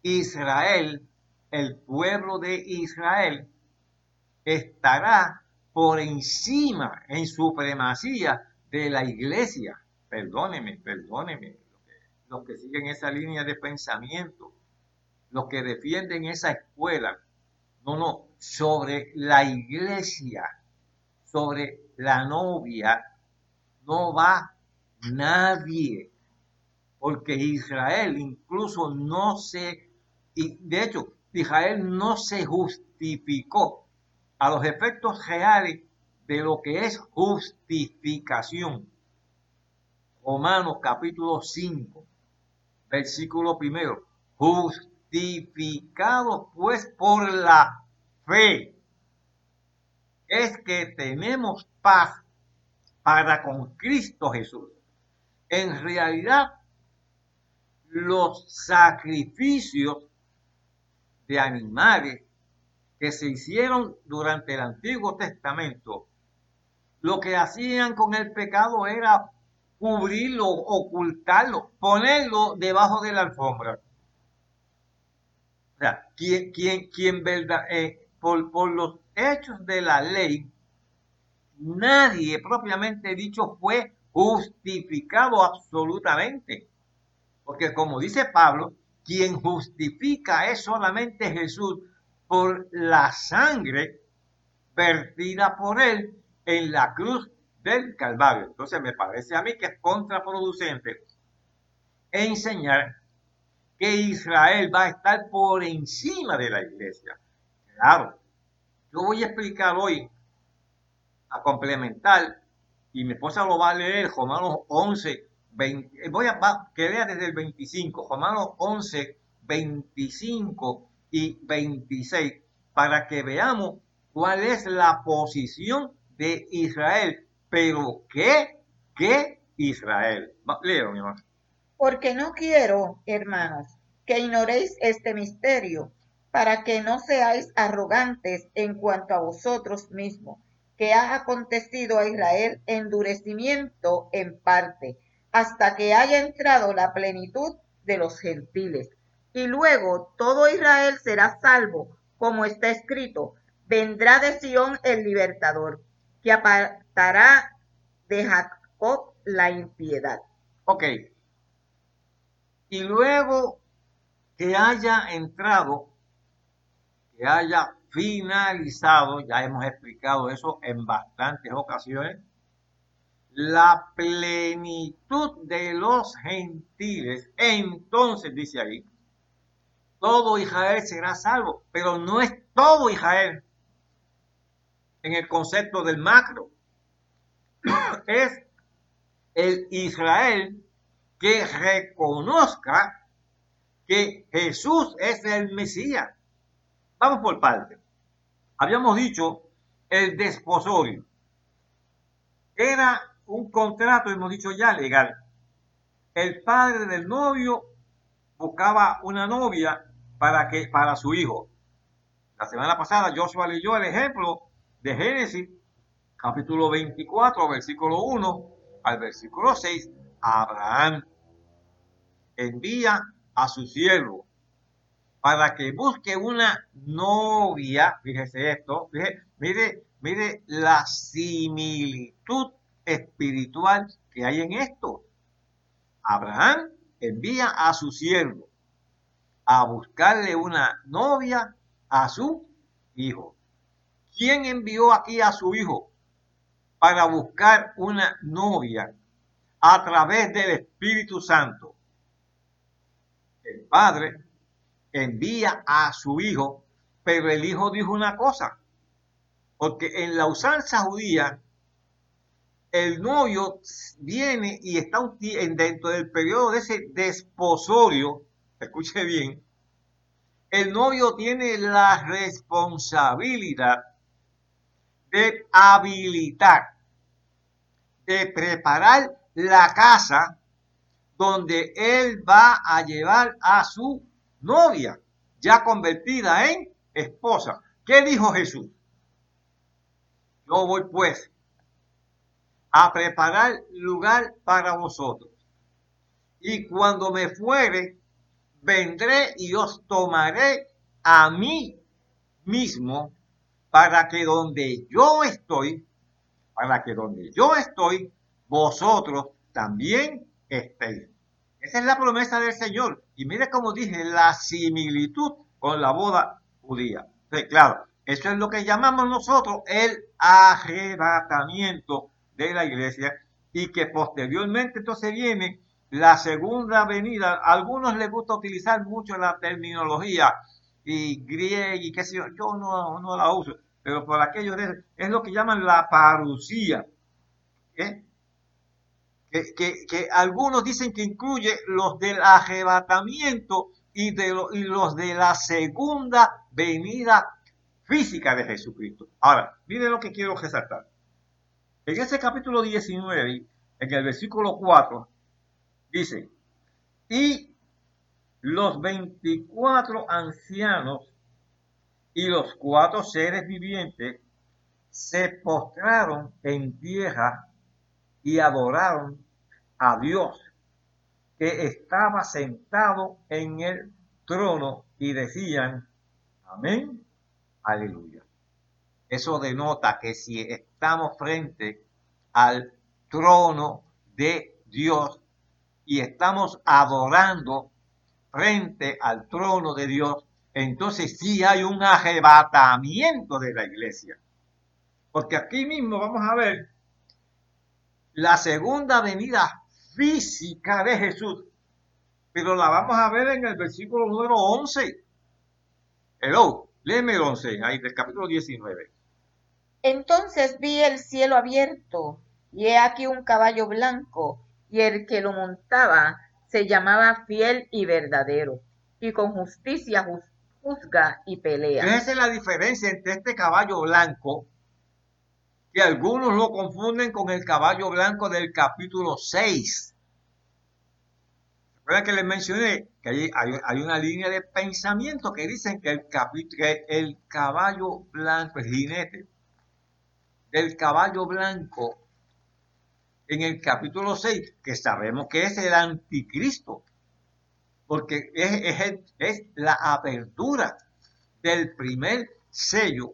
Israel, 0.03 1.08
el 1.50 1.77
pueblo 1.77 2.39
de 2.39 2.56
Israel, 2.56 3.48
estará 4.46 5.44
por 5.74 6.00
encima 6.00 7.03
en 7.08 7.25
supremacía 7.25 8.50
de 8.70 8.89
la 8.89 9.03
iglesia. 9.03 9.82
Perdóneme, 10.10 10.77
perdóneme 10.77 11.58
los 12.32 12.46
que 12.46 12.58
siguen 12.58 12.88
esa 12.88 13.12
línea 13.12 13.44
de 13.44 13.56
pensamiento, 13.56 14.53
los 15.32 15.48
que 15.50 15.62
defienden 15.62 16.25
esa 16.25 16.51
escuela. 16.51 17.20
No, 17.85 17.97
no, 17.97 18.27
sobre 18.38 19.11
la 19.15 19.43
iglesia, 19.43 20.43
sobre 21.25 21.91
la 21.97 22.25
novia, 22.25 23.03
no 23.85 24.13
va 24.13 24.55
nadie. 25.09 26.11
Porque 27.00 27.35
Israel 27.35 28.17
incluso 28.17 28.91
no 28.93 29.38
se, 29.38 29.89
y 30.35 30.57
de 30.57 30.83
hecho, 30.83 31.13
Israel 31.33 31.97
no 31.97 32.17
se 32.17 32.45
justificó 32.45 33.88
a 34.38 34.50
los 34.50 34.65
efectos 34.65 35.25
reales 35.27 35.81
de 36.27 36.38
lo 36.38 36.61
que 36.61 36.85
es 36.85 36.97
justificación. 36.97 38.88
Romanos 40.23 40.77
capítulo 40.81 41.41
5, 41.41 42.05
versículo 42.89 43.57
primero. 43.57 44.05
Justificados 45.12 46.48
pues 46.56 46.86
por 46.98 47.32
la 47.34 47.84
fe. 48.25 48.74
Es 50.27 50.58
que 50.60 50.86
tenemos 50.86 51.68
paz 51.82 52.24
para 53.03 53.44
con 53.44 53.75
Cristo 53.75 54.32
Jesús. 54.32 54.70
En 55.50 55.82
realidad, 55.84 56.53
los 57.89 58.46
sacrificios 58.48 59.98
de 61.27 61.39
animales 61.39 62.24
que 62.98 63.12
se 63.12 63.27
hicieron 63.27 63.98
durante 64.06 64.53
el 64.53 64.62
Antiguo 64.62 65.18
Testamento, 65.18 66.08
lo 67.01 67.20
que 67.20 67.36
hacían 67.36 67.96
con 67.96 68.13
el 68.13 68.32
pecado 68.32 68.88
era 68.88 69.30
cubrirlo, 69.77 70.48
ocultarlo, 70.48 71.72
ponerlo 71.80 72.56
debajo 72.56 73.01
de 73.01 73.12
la 73.12 73.22
alfombra. 73.22 73.80
O 75.81 75.83
sea, 75.83 76.05
quien, 76.15 76.51
quien, 76.51 76.91
quien 76.91 77.23
verdad, 77.23 77.65
eh, 77.71 78.07
por, 78.19 78.51
por 78.51 78.69
los 78.69 79.00
hechos 79.15 79.65
de 79.65 79.81
la 79.81 80.00
ley, 80.00 80.47
nadie 81.57 82.38
propiamente 82.39 83.15
dicho 83.15 83.57
fue 83.59 83.91
justificado 84.11 85.43
absolutamente. 85.43 86.67
Porque 87.43 87.73
como 87.73 88.00
dice 88.00 88.25
Pablo, 88.25 88.73
quien 89.03 89.33
justifica 89.41 90.51
es 90.51 90.63
solamente 90.63 91.31
Jesús 91.31 91.79
por 92.27 92.67
la 92.71 93.11
sangre 93.11 94.01
vertida 94.75 95.57
por 95.57 95.81
él 95.81 96.15
en 96.45 96.71
la 96.71 96.93
cruz 96.93 97.27
del 97.63 97.95
Calvario. 97.95 98.45
Entonces 98.45 98.79
me 98.83 98.93
parece 98.93 99.35
a 99.35 99.41
mí 99.41 99.57
que 99.57 99.65
es 99.65 99.79
contraproducente 99.81 101.05
enseñar 102.11 103.00
que 103.81 103.95
Israel 103.95 104.69
va 104.71 104.83
a 104.83 104.89
estar 104.89 105.27
por 105.31 105.63
encima 105.63 106.38
de 106.38 106.51
la 106.51 106.61
iglesia. 106.61 107.19
Claro, 107.73 108.15
yo 108.93 109.00
voy 109.01 109.23
a 109.23 109.25
explicar 109.25 109.75
hoy, 109.75 110.07
a 111.31 111.41
complementar, 111.41 112.43
y 112.93 113.03
mi 113.03 113.13
esposa 113.13 113.43
lo 113.43 113.57
va 113.57 113.71
a 113.71 113.73
leer, 113.73 114.11
Romanos 114.11 114.57
11, 114.67 115.27
20, 115.53 116.09
voy 116.11 116.27
a 116.27 116.39
que 116.75 116.89
lea 116.89 117.07
desde 117.07 117.25
el 117.25 117.33
25, 117.33 118.07
Romanos 118.07 118.50
11, 118.57 119.17
25 119.47 120.88
y 121.09 121.39
26, 121.41 122.33
para 122.75 123.07
que 123.07 123.23
veamos 123.23 123.79
cuál 124.13 124.41
es 124.41 124.67
la 124.67 125.01
posición 125.03 125.91
de 126.19 126.47
Israel. 126.51 127.25
Pero 127.50 128.03
¿qué? 128.13 128.59
¿Qué 128.95 129.41
Israel? 129.57 130.33
Leo, 130.61 130.91
mi 130.91 131.00
hermano. 131.00 131.19
Porque 131.81 132.13
no 132.13 132.33
quiero, 132.33 133.01
hermanos, 133.07 133.67
que 134.05 134.19
ignoréis 134.19 134.77
este 134.81 135.15
misterio, 135.15 135.91
para 136.29 136.63
que 136.63 136.83
no 136.83 137.00
seáis 137.00 137.51
arrogantes 137.55 138.50
en 138.53 138.75
cuanto 138.75 139.15
a 139.15 139.21
vosotros 139.21 139.89
mismos, 139.89 140.38
que 140.77 140.93
ha 140.93 141.15
acontecido 141.15 141.97
a 141.97 142.07
Israel 142.07 142.61
endurecimiento 142.67 144.09
en 144.11 144.39
parte, 144.39 145.00
hasta 145.31 145.75
que 145.75 145.95
haya 145.95 146.19
entrado 146.19 146.71
la 146.75 146.93
plenitud 146.93 147.55
de 147.83 147.97
los 147.97 148.19
gentiles. 148.19 148.91
Y 149.33 149.47
luego 149.47 150.13
todo 150.19 150.47
Israel 150.50 151.00
será 151.03 151.39
salvo, 151.41 151.97
como 152.19 152.45
está 152.45 152.69
escrito, 152.69 153.33
vendrá 153.65 154.19
de 154.19 154.39
Sión 154.39 154.77
el 154.83 155.03
libertador, 155.03 155.83
que 156.21 156.31
apartará 156.31 157.57
de 158.07 158.23
Jacob 158.23 159.15
la 159.25 159.50
impiedad. 159.50 160.19
Ok. 160.65 160.83
Y 162.72 162.84
luego 162.84 163.60
que 164.38 164.56
haya 164.56 165.12
entrado, 165.12 165.90
que 167.18 167.28
haya 167.28 167.75
finalizado, 167.90 169.20
ya 169.20 169.44
hemos 169.44 169.66
explicado 169.66 170.30
eso 170.30 170.58
en 170.63 170.86
bastantes 170.86 171.51
ocasiones, 171.54 172.22
la 173.32 173.92
plenitud 173.94 175.44
de 175.44 175.74
los 175.74 176.16
gentiles, 176.16 177.30
entonces 177.36 178.34
dice 178.34 178.62
ahí, 178.62 178.86
todo 180.00 180.38
Israel 180.38 180.82
será 180.82 181.13
salvo, 181.13 181.66
pero 181.74 181.98
no 181.98 182.22
es 182.22 182.34
todo 182.54 182.90
Israel 182.90 183.44
en 185.04 185.12
el 185.12 185.28
concepto 185.28 185.84
del 185.84 185.98
macro. 185.98 186.50
es 188.08 188.44
el 189.36 189.68
Israel 189.72 190.63
que 191.22 191.46
reconozca 191.46 193.06
que 193.88 194.28
Jesús 194.32 194.96
es 194.98 195.24
el 195.24 195.54
Mesías. 195.54 196.10
Vamos 196.98 197.20
por 197.20 197.40
parte. 197.40 197.78
Habíamos 198.58 198.98
dicho 198.98 199.44
el 199.88 200.18
desposorio. 200.18 201.06
Era 202.56 203.00
un 203.28 203.51
contrato, 203.51 204.10
hemos 204.10 204.32
dicho 204.32 204.50
ya, 204.51 204.74
legal. 204.74 205.16
El 206.16 206.42
padre 206.42 206.88
del 206.88 207.08
novio 207.08 207.66
buscaba 208.38 209.00
una 209.04 209.28
novia 209.28 209.80
para 210.18 210.48
que 210.50 210.70
para 210.70 210.96
su 210.96 211.13
hijo. 211.13 211.50
La 212.40 212.48
semana 212.48 212.75
pasada 212.80 213.13
Joshua 213.16 213.48
leyó 213.48 213.78
el 213.78 213.86
ejemplo 213.86 214.50
de 214.82 214.96
Génesis, 214.96 215.50
capítulo 216.18 216.72
24, 216.72 217.48
versículo 217.48 218.06
1 218.06 218.46
al 218.84 219.00
versículo 219.00 219.54
6. 219.56 219.88
Abraham 220.22 221.04
envía 222.35 223.01
a 223.35 223.47
su 223.47 223.65
siervo 223.67 224.25
para 225.21 225.55
que 225.55 225.71
busque 225.71 226.17
una 226.17 226.67
novia. 226.73 228.00
Fíjese 228.03 228.51
esto, 228.51 228.89
mire, 229.38 229.83
mire 230.01 230.43
la 230.47 230.85
similitud 230.85 232.51
espiritual 232.85 233.88
que 234.11 234.25
hay 234.25 234.41
en 234.41 234.53
esto. 234.53 235.03
Abraham 236.03 236.69
envía 237.00 237.47
a 237.47 237.73
su 237.73 237.91
siervo 237.91 238.50
a 239.45 239.65
buscarle 239.65 240.35
una 240.35 240.81
novia 240.85 241.55
a 241.89 242.09
su 242.09 242.47
hijo. 242.95 243.35
¿Quién 244.15 244.45
envió 244.45 244.93
aquí 244.93 245.21
a 245.21 245.31
su 245.31 245.53
hijo 245.55 245.91
para 246.79 247.05
buscar 247.05 247.73
una 247.77 248.17
novia 248.21 248.93
a 249.59 249.83
través 249.85 250.33
del 250.33 250.51
Espíritu 250.51 251.21
Santo? 251.21 251.75
El 253.51 253.62
Padre 253.62 254.24
envía 254.93 255.63
a 255.65 255.91
su 255.91 256.22
hijo, 256.22 256.63
pero 257.03 257.29
el 257.29 257.43
hijo 257.43 257.70
dijo 257.72 257.91
una 257.91 258.15
cosa, 258.15 258.58
porque 259.58 260.03
en 260.05 260.15
la 260.15 260.27
usanza 260.27 260.79
judía 260.79 261.39
el 262.72 263.01
novio 263.01 263.60
viene 264.00 264.58
y 264.63 264.77
está 264.77 265.00
dentro 265.20 265.89
del 265.89 266.10
periodo 266.10 266.51
de 266.51 266.60
ese 266.60 266.88
desposorio, 266.93 268.24
escuche 268.60 269.03
bien, 269.03 269.43
el 270.50 270.72
novio 270.72 271.15
tiene 271.15 271.58
la 271.58 272.03
responsabilidad 272.03 273.84
de 275.12 275.46
habilitar, 275.51 276.75
de 278.05 278.27
preparar 278.27 279.17
la 279.34 279.74
casa 279.74 280.38
donde 281.22 281.72
él 281.75 282.28
va 282.28 282.62
a 282.66 282.84
llevar 282.84 283.38
a 283.42 283.63
su 283.63 284.04
novia, 284.40 285.00
ya 285.40 285.63
convertida 285.63 286.51
en 286.51 286.68
esposa. 286.96 287.62
¿Qué 287.86 288.01
dijo 288.01 288.34
Jesús? 288.34 288.66
Yo 290.48 290.66
voy 290.66 290.86
pues 290.92 291.30
a 292.72 292.92
preparar 292.92 293.62
lugar 293.70 294.34
para 294.44 294.75
vosotros. 294.78 295.30
Y 296.40 296.68
cuando 296.68 297.12
me 297.12 297.30
fuere, 297.30 298.00
vendré 298.63 299.36
y 299.38 299.54
os 299.54 299.86
tomaré 299.86 300.70
a 301.04 301.30
mí 301.30 301.80
mismo 302.46 303.13
para 303.70 304.08
que 304.08 304.25
donde 304.25 304.88
yo 304.90 305.24
estoy, 305.24 305.86
para 306.56 306.84
que 306.84 306.96
donde 306.96 307.32
yo 307.32 307.56
estoy, 307.56 308.12
vosotros 308.48 309.28
también 309.51 310.25
estéis. 310.50 311.11
Esa 311.62 311.80
es 311.80 311.86
la 311.86 311.98
promesa 311.98 312.39
del 312.39 312.53
Señor. 312.53 313.03
Y 313.15 313.25
mire 313.25 313.50
como 313.50 313.72
dije, 313.72 314.03
la 314.03 314.34
similitud 314.34 315.34
con 315.60 315.80
la 315.80 315.91
boda 315.91 316.41
judía. 316.62 317.06
claro, 317.50 317.86
eso 318.06 318.30
es 318.32 318.38
lo 318.38 318.50
que 318.50 318.65
llamamos 318.65 319.08
nosotros 319.08 319.62
el 319.68 320.06
arrebatamiento 320.18 322.12
de 322.36 322.53
la 322.53 322.65
iglesia 322.65 323.13
y 323.53 323.72
que 323.72 323.88
posteriormente 323.88 324.80
entonces 324.80 325.12
viene 325.12 325.62
la 325.91 326.18
segunda 326.18 326.86
venida. 326.86 327.34
A 327.36 327.53
algunos 327.53 327.96
les 327.96 328.10
gusta 328.10 328.36
utilizar 328.36 328.84
mucho 328.86 329.18
la 329.18 329.38
terminología 329.39 330.34
y 330.84 331.24
griega 331.24 331.75
y 331.75 331.91
qué 331.91 332.03
sé 332.03 332.18
yo, 332.18 332.25
yo 332.30 332.58
no, 332.58 333.00
no 333.00 333.15
la 333.15 333.32
uso, 333.34 333.56
pero 333.84 334.06
por 334.06 334.20
aquello 334.20 334.56
de, 334.56 334.84
es 334.98 335.10
lo 335.10 335.22
que 335.22 335.32
llaman 335.32 335.63
la 335.63 335.88
parucía. 335.89 336.86
¿eh? 337.75 338.03
Que, 339.31 340.09
algunos 340.11 340.63
dicen 340.63 340.91
que 340.91 341.03
incluye 341.03 341.57
los 341.67 341.97
del 342.00 342.21
arrebatamiento 342.21 343.71
y, 343.93 344.13
de 344.13 344.33
y 344.51 344.63
los 344.63 344.95
de 344.95 345.13
la 345.13 345.35
segunda 345.35 346.45
venida 346.51 347.29
física 347.83 348.35
de 348.35 348.43
Jesucristo. 348.43 349.07
Ahora, 349.21 349.57
miren 349.67 349.91
lo 349.91 350.00
que 350.00 350.11
quiero 350.11 350.35
resaltar. 350.35 350.88
En 351.85 352.00
ese 352.00 352.19
capítulo 352.19 352.61
19, 352.61 353.45
en 353.79 353.93
el 353.93 354.03
versículo 354.03 354.57
4, 354.57 355.09
dice, 355.91 356.29
y 357.09 357.55
los 358.41 358.81
24 358.81 360.09
ancianos 360.09 361.11
y 362.13 362.27
los 362.27 362.55
cuatro 362.55 363.03
seres 363.03 363.47
vivientes 363.47 364.19
se 364.89 365.29
postraron 365.43 366.33
en 366.43 366.77
tierra 366.79 367.47
y 368.24 368.40
adoraron 368.40 369.24
a 369.78 370.00
Dios 370.00 370.40
que 371.38 371.66
estaba 371.66 372.24
sentado 372.24 373.18
en 373.30 373.62
el 373.62 373.92
trono 374.25 374.86
y 375.00 375.13
decían, 375.13 375.88
amén, 376.46 377.04
aleluya. 377.63 378.24
Eso 379.10 379.40
denota 379.40 380.00
que 380.00 380.13
si 380.13 380.40
estamos 380.40 381.18
frente 381.18 381.84
al 382.34 382.72
trono 383.10 383.84
de 384.16 384.56
Dios 384.68 385.20
y 385.86 386.00
estamos 386.00 386.62
adorando 386.63 387.72
frente 388.32 388.98
al 389.01 389.28
trono 389.28 389.74
de 389.74 389.88
Dios, 389.88 390.24
entonces 390.54 391.18
sí 391.18 391.44
hay 391.44 391.63
un 391.63 391.84
arrebatamiento 391.84 393.40
de 393.40 393.54
la 393.54 393.66
iglesia. 393.66 394.18
Porque 395.12 395.36
aquí 395.36 395.66
mismo 395.66 396.00
vamos 396.00 396.22
a 396.22 396.36
ver 396.36 396.71
la 398.13 398.38
segunda 398.38 399.01
venida 399.01 399.63
física 399.96 400.84
de 400.84 400.98
Jesús, 400.98 401.46
pero 402.32 402.56
la 402.56 402.70
vamos 402.70 402.98
a 402.98 403.10
ver 403.10 403.27
en 403.30 403.46
el 403.46 403.56
versículo 403.56 404.08
número 404.08 404.36
11. 404.36 405.03
Hello, 406.20 406.70
léeme 406.84 407.13
el 407.13 407.22
11, 407.22 407.60
ahí 407.63 407.80
del 407.80 407.94
capítulo 407.94 408.27
19. 408.27 408.91
Entonces 409.84 410.58
vi 410.60 410.80
el 410.80 411.00
cielo 411.00 411.36
abierto, 411.36 412.20
y 412.51 412.68
he 412.68 412.77
aquí 412.77 413.08
un 413.08 413.24
caballo 413.24 413.68
blanco, 413.68 414.46
y 414.70 414.82
el 414.82 415.06
que 415.06 415.22
lo 415.22 415.34
montaba 415.34 416.20
se 416.48 416.68
llamaba 416.68 417.25
fiel 417.25 417.68
y 417.72 417.86
verdadero, 417.86 418.62
y 419.00 419.12
con 419.13 419.32
justicia 419.32 420.06
juzga 420.62 421.22
y 421.25 421.38
pelea. 421.38 421.98
Es 421.98 422.15
la 422.15 422.30
diferencia 422.30 422.89
entre 422.89 423.13
este 423.13 423.36
caballo 423.36 423.82
blanco, 423.82 424.46
que 425.74 425.82
algunos 425.82 426.34
lo 426.34 426.51
confunden 426.51 427.12
con 427.12 427.30
el 427.30 427.46
caballo 427.46 427.90
blanco 427.90 428.30
del 428.30 428.51
capítulo 428.51 429.18
6. 429.18 429.96
Recuerda 431.78 432.04
que 432.04 432.13
les 432.13 432.25
mencioné 432.25 432.90
que 433.01 433.10
hay, 433.10 433.30
hay, 433.34 433.82
una 433.82 433.98
línea 433.98 434.30
de 434.30 434.42
pensamiento 434.42 435.34
que 435.34 435.48
dicen 435.48 435.82
que 435.82 435.90
el, 435.92 436.06
el 436.88 437.18
caballo 437.27 438.01
blanco, 438.12 438.60
el 438.60 438.66
jinete, 438.66 439.27
del 440.51 440.75
caballo 440.75 441.25
blanco 441.25 442.01
en 443.27 443.42
el 443.42 443.62
capítulo 443.62 444.16
6, 444.16 444.55
que 444.62 444.75
sabemos 444.75 445.27
que 445.29 445.44
es 445.44 445.57
el 445.57 445.74
anticristo, 445.74 446.84
porque 447.88 448.29
es, 448.34 449.01
es, 449.18 449.44
la 449.55 449.74
apertura 449.74 450.77
del 451.42 451.74
primer 451.75 452.29
sello. 452.50 453.14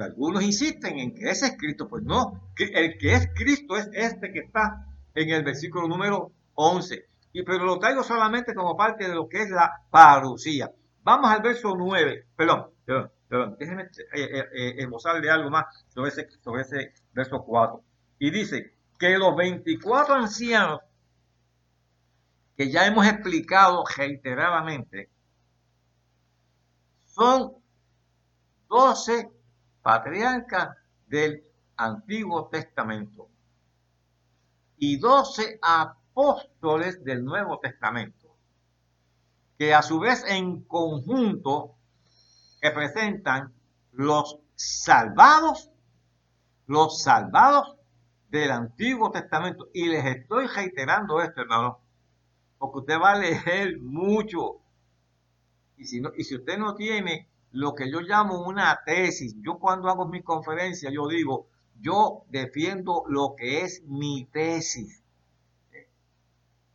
Algunos 0.00 0.42
insisten 0.42 0.98
en 0.98 1.14
que 1.14 1.30
es 1.30 1.42
escrito, 1.42 1.88
pues 1.88 2.02
no, 2.04 2.50
que 2.54 2.64
el 2.64 2.98
que 2.98 3.14
es 3.14 3.28
Cristo 3.34 3.76
es 3.76 3.88
este 3.92 4.32
que 4.32 4.40
está 4.40 4.86
en 5.14 5.30
el 5.30 5.44
versículo 5.44 5.88
número 5.88 6.32
11. 6.54 7.06
Y 7.32 7.42
pero 7.42 7.64
lo 7.64 7.78
traigo 7.78 8.02
solamente 8.02 8.54
como 8.54 8.76
parte 8.76 9.08
de 9.08 9.14
lo 9.14 9.28
que 9.28 9.42
es 9.42 9.50
la 9.50 9.82
parucía. 9.90 10.70
Vamos 11.02 11.30
al 11.30 11.42
verso 11.42 11.74
9, 11.76 12.26
perdón, 12.36 12.70
perdón, 12.84 13.10
perdón, 13.28 13.56
déjenme 13.58 13.82
eh, 14.14 14.44
eh, 14.52 14.76
eh 14.78 15.30
algo 15.30 15.50
más 15.50 15.66
sobre 15.88 16.10
ese, 16.10 16.28
sobre 16.42 16.62
ese 16.62 16.92
verso 17.12 17.42
4. 17.44 17.82
Y 18.18 18.30
dice 18.30 18.74
que 18.98 19.16
los 19.18 19.36
24 19.36 20.14
ancianos, 20.14 20.80
que 22.56 22.70
ya 22.70 22.86
hemos 22.86 23.06
explicado 23.06 23.84
reiteradamente, 23.96 25.10
son 27.04 27.52
12 28.68 29.37
patriarcas 29.82 30.76
del 31.06 31.44
Antiguo 31.76 32.48
Testamento 32.48 33.28
y 34.76 34.98
12 34.98 35.58
apóstoles 35.62 37.02
del 37.04 37.24
Nuevo 37.24 37.58
Testamento, 37.58 38.36
que 39.58 39.74
a 39.74 39.82
su 39.82 39.98
vez 39.98 40.24
en 40.26 40.62
conjunto 40.62 41.74
representan 42.60 43.52
los 43.92 44.38
salvados, 44.54 45.70
los 46.66 47.02
salvados 47.02 47.76
del 48.28 48.50
Antiguo 48.50 49.10
Testamento. 49.10 49.68
Y 49.72 49.88
les 49.88 50.04
estoy 50.04 50.46
reiterando 50.46 51.20
esto, 51.22 51.40
hermano, 51.42 51.80
porque 52.58 52.78
usted 52.78 53.00
va 53.00 53.12
a 53.12 53.18
leer 53.18 53.78
mucho. 53.80 54.60
Y 55.76 55.84
si, 55.84 56.00
no, 56.00 56.10
y 56.16 56.24
si 56.24 56.36
usted 56.36 56.58
no 56.58 56.74
tiene 56.74 57.28
lo 57.52 57.74
que 57.74 57.90
yo 57.90 58.00
llamo 58.00 58.42
una 58.42 58.80
tesis, 58.84 59.34
yo 59.40 59.58
cuando 59.58 59.88
hago 59.88 60.06
mi 60.06 60.22
conferencia, 60.22 60.90
yo 60.90 61.08
digo, 61.08 61.46
yo 61.80 62.24
defiendo 62.28 63.04
lo 63.08 63.34
que 63.36 63.62
es 63.62 63.82
mi 63.86 64.26
tesis. 64.26 65.02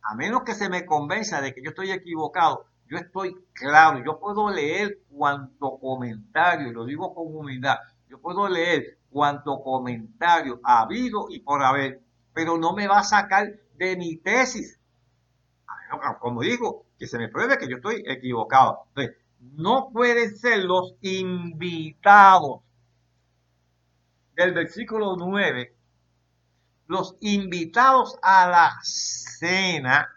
A 0.02 0.14
menos 0.14 0.42
que 0.42 0.54
se 0.54 0.68
me 0.68 0.84
convenza 0.84 1.40
de 1.40 1.54
que 1.54 1.62
yo 1.62 1.70
estoy 1.70 1.90
equivocado, 1.90 2.66
yo 2.88 2.98
estoy 2.98 3.36
claro, 3.52 4.04
yo 4.04 4.18
puedo 4.18 4.50
leer 4.50 5.00
cuanto 5.10 5.78
comentario, 5.78 6.72
lo 6.72 6.84
digo 6.84 7.14
con 7.14 7.34
humildad, 7.34 7.78
yo 8.08 8.18
puedo 8.18 8.48
leer 8.48 8.98
cuanto 9.10 9.62
comentario 9.62 10.60
ha 10.64 10.82
habido 10.82 11.26
y 11.30 11.40
por 11.40 11.62
haber, 11.62 12.00
pero 12.34 12.58
no 12.58 12.74
me 12.74 12.86
va 12.86 12.98
a 12.98 13.04
sacar 13.04 13.54
de 13.76 13.96
mi 13.96 14.16
tesis. 14.16 14.78
Como 16.20 16.42
digo, 16.42 16.84
que 16.98 17.06
se 17.06 17.18
me 17.18 17.28
pruebe 17.28 17.56
que 17.56 17.68
yo 17.68 17.76
estoy 17.76 18.02
equivocado. 18.06 18.86
No 19.52 19.90
pueden 19.92 20.36
ser 20.36 20.64
los 20.64 20.94
invitados. 21.00 22.60
Del 24.34 24.52
versículo 24.52 25.14
9, 25.16 25.76
los 26.88 27.16
invitados 27.20 28.18
a 28.20 28.48
la 28.48 28.78
cena, 28.82 30.08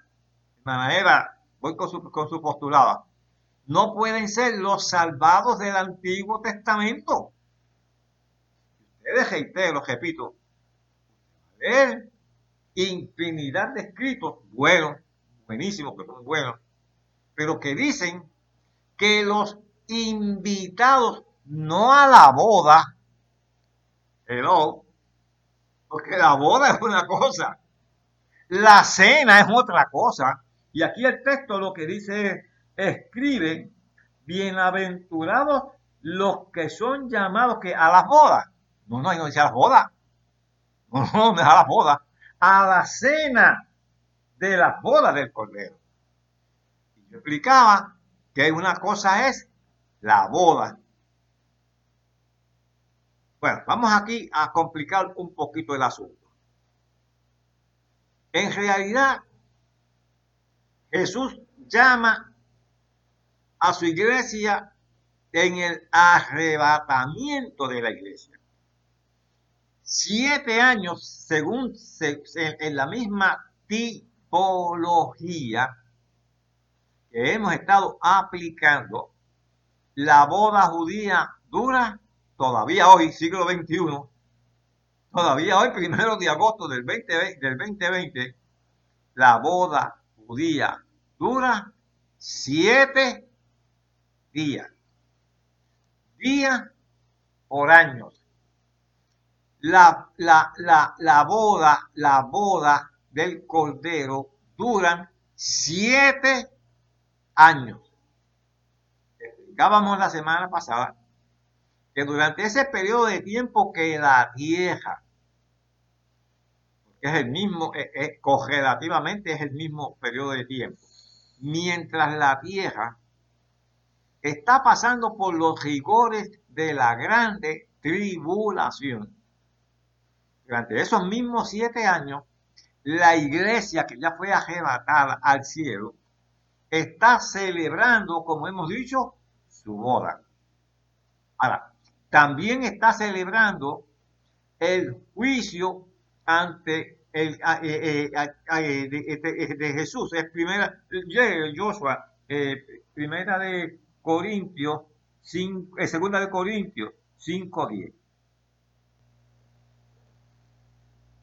de 0.58 0.63
manera, 0.63 1.40
voy 1.60 1.76
con 1.76 1.90
su, 1.90 2.02
con 2.12 2.28
su 2.28 2.42
postulado, 2.42 3.06
no 3.68 3.94
pueden 3.94 4.28
ser 4.28 4.58
los 4.58 4.88
salvados 4.88 5.60
del 5.60 5.76
Antiguo 5.76 6.42
Testamento. 6.42 7.32
Ustedes 9.00 9.74
lo 9.74 9.82
repito, 9.82 10.36
leer 11.60 12.10
infinidad 12.74 13.74
de 13.74 13.82
escritos 13.82 14.40
buenos, 14.52 14.98
buenísimos, 15.46 15.96
que 15.98 16.06
son 16.06 16.26
buenos, 16.26 16.60
pero 17.36 17.60
que 17.60 17.76
dicen 17.76 18.24
que 18.98 19.24
los 19.24 19.58
invitados 19.88 21.24
no 21.46 21.94
a 21.94 22.08
la 22.08 22.32
boda, 22.32 22.98
hello, 24.26 24.84
porque 25.88 26.18
la 26.18 26.34
boda 26.34 26.72
es 26.72 26.82
una 26.82 27.06
cosa, 27.08 27.60
la 28.50 28.84
cena 28.84 29.40
es 29.40 29.48
otra 29.50 29.90
cosa, 29.90 30.44
y 30.74 30.84
aquí 30.84 31.06
el 31.06 31.24
texto 31.24 31.60
lo 31.60 31.74
que 31.74 31.86
dice 31.86 32.32
es, 32.32 32.46
escribe, 32.76 33.72
bienaventurados 34.26 35.64
los 36.02 36.50
que 36.54 36.70
son 36.70 37.10
llamados 37.10 37.58
que 37.60 37.74
a 37.74 37.90
las 37.90 38.06
bodas. 38.06 38.46
No, 38.88 39.02
no, 39.02 39.14
no 39.14 39.26
dice 39.26 39.40
a 39.40 39.46
la 39.46 39.52
boda. 39.52 39.92
No, 40.90 41.02
no, 41.14 41.34
no 41.34 41.42
es 41.42 41.48
a 41.48 41.56
la 41.56 41.64
boda. 41.66 42.06
A 42.40 42.66
la 42.66 42.86
cena 42.86 43.68
de 44.38 44.56
la 44.56 44.80
boda 44.82 45.12
del 45.12 45.34
Cordero. 45.34 45.78
Y 46.96 47.10
yo 47.10 47.18
explicaba 47.18 47.97
que 48.38 48.52
una 48.52 48.76
cosa 48.76 49.28
es 49.28 49.50
la 50.02 50.28
boda. 50.28 50.80
Bueno, 53.41 53.63
vamos 53.65 53.91
aquí 53.91 54.30
a 54.32 54.52
complicar 54.52 55.12
un 55.15 55.34
poquito 55.34 55.73
el 55.73 55.82
asunto. 55.82 56.32
En 58.32 58.54
realidad, 58.54 59.23
Jesús 60.91 61.41
llama 61.67 62.32
a 63.58 63.73
su 63.73 63.86
iglesia 63.86 64.71
en 65.32 65.56
el 65.56 65.88
arrebatamiento 65.91 67.67
de 67.67 67.82
la 67.82 67.89
iglesia. 67.89 68.39
Siete 69.82 70.62
años, 70.62 71.04
según 71.08 71.73
en 72.00 72.76
la 72.76 72.86
misma 72.86 73.52
tipología 73.65 74.56
que 77.12 77.34
hemos 77.34 77.54
estado 77.54 77.98
aplicando, 78.02 79.12
la 79.96 80.26
boda 80.26 80.63
judía 80.67 81.30
dura 81.50 82.00
todavía 82.38 82.89
hoy, 82.89 83.12
siglo 83.12 83.46
XXI, 83.46 83.78
todavía 85.12 85.58
hoy, 85.60 85.72
primero 85.72 86.17
de 86.17 86.30
agosto 86.30 86.67
del, 86.67 86.84
20, 86.84 87.38
del 87.39 87.58
2020, 87.58 88.36
la 89.15 89.38
boda 89.38 90.02
judía 90.15 90.84
dura 91.17 91.72
siete 92.17 93.28
días. 94.32 94.70
Día 96.17 96.72
por 97.48 97.72
años. 97.72 98.24
La, 99.60 100.10
la, 100.17 100.54
la, 100.58 100.96
la 101.00 101.24
boda, 101.24 101.89
la 101.96 102.22
boda 102.22 102.91
del 103.10 103.46
Cordero 103.48 104.30
duran 104.56 105.10
siete 105.34 106.50
años. 107.38 107.80
Explicábamos 109.19 109.97
la 109.97 110.10
semana 110.10 110.50
pasada 110.50 110.95
que 111.93 112.04
durante 112.04 112.43
ese 112.43 112.65
periodo 112.65 113.06
de 113.06 113.21
tiempo 113.21 113.71
que 113.71 113.97
la 113.97 114.32
tierra, 114.36 115.04
es 117.00 117.13
el 117.13 117.30
mismo, 117.30 117.71
es, 117.73 117.88
es, 117.93 118.19
es 119.26 119.41
el 119.41 119.52
mismo 119.52 119.95
periodo 119.97 120.32
de 120.32 120.45
tiempo, 120.45 120.82
mientras 121.39 122.17
la 122.17 122.41
tierra 122.41 122.97
está 124.21 124.63
pasando 124.63 125.15
por 125.15 125.34
los 125.36 125.63
rigores 125.63 126.39
de 126.47 126.73
la 126.73 126.95
grande 126.95 127.69
tribulación. 127.82 129.15
Durante 130.45 130.82
esos 130.82 131.08
mismos 131.08 131.50
siete 131.50 131.86
años, 131.86 132.23
la 132.84 133.15
iglesia 133.15 133.86
que 133.86 134.00
ya 134.00 134.15
fue 134.17 134.34
arrebatada 134.34 135.19
al 135.21 135.45
cielo 135.45 135.95
está 136.69 137.19
celebrando, 137.19 138.23
como 138.23 138.47
hemos 138.47 138.69
dicho, 138.69 139.15
su 139.47 139.75
boda. 139.75 140.21
Ahora, 141.38 141.73
también 142.10 142.63
está 142.63 142.93
celebrando 142.93 143.86
el 144.60 144.97
juicio 145.13 145.88
ante 146.25 146.97
el 147.13 147.34
eh, 147.36 148.10
eh, 148.12 148.12
eh, 148.13 149.56
de, 149.58 149.73
Jesús. 149.73 150.13
Es 150.13 150.30
primera, 150.30 150.84
Joshua, 151.56 152.13
primera 152.93 153.39
de 153.39 153.80
Corintios, 154.01 154.82
segunda 155.21 156.19
de 156.19 156.30
Corintios 156.30 156.93
5.10. 157.19 157.93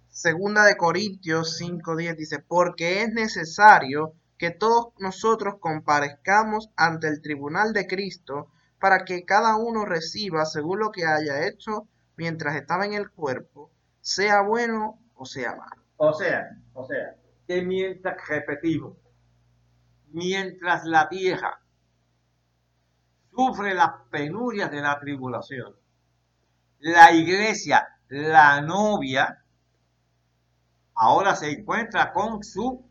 Segunda 0.09 0.65
de 0.65 0.77
Corintios 0.77 1.61
5.10 1.61 2.17
dice, 2.17 2.39
porque 2.39 3.03
es 3.03 3.13
necesario 3.13 4.15
que 4.45 4.51
todos 4.51 4.89
nosotros 4.99 5.55
comparezcamos 5.59 6.69
ante 6.77 7.09
el 7.09 7.23
tribunal 7.23 7.73
de 7.73 7.87
Cristo 7.87 8.51
para 8.79 9.07
que 9.07 9.25
cada 9.25 9.57
uno 9.57 9.87
reciba 9.87 10.45
según 10.45 10.81
lo 10.81 10.93
que 10.93 11.07
haya 11.07 11.47
hecho 11.47 11.89
mientras 12.17 12.55
estaba 12.55 12.85
en 12.85 12.93
el 12.93 13.11
cuerpo, 13.11 13.71
sea 14.03 14.43
bueno 14.43 14.99
o 15.15 15.25
sea 15.25 15.57
malo. 15.57 15.83
O 15.97 16.13
sea, 16.13 16.59
o 16.75 16.87
sea, 16.87 17.17
que 17.49 17.63
mientras, 17.63 18.19
repetimos, 18.29 18.99
mientras 20.09 20.85
la 20.85 21.07
vieja 21.07 21.59
sufre 23.35 23.73
las 23.73 23.93
penurias 24.11 24.71
de 24.71 24.83
la 24.83 25.01
tribulación. 25.01 25.75
La 26.81 27.13
iglesia, 27.13 27.89
la 28.09 28.61
novia, 28.61 29.43
ahora 30.95 31.35
se 31.35 31.51
encuentra 31.51 32.13
con 32.13 32.45
su 32.45 32.87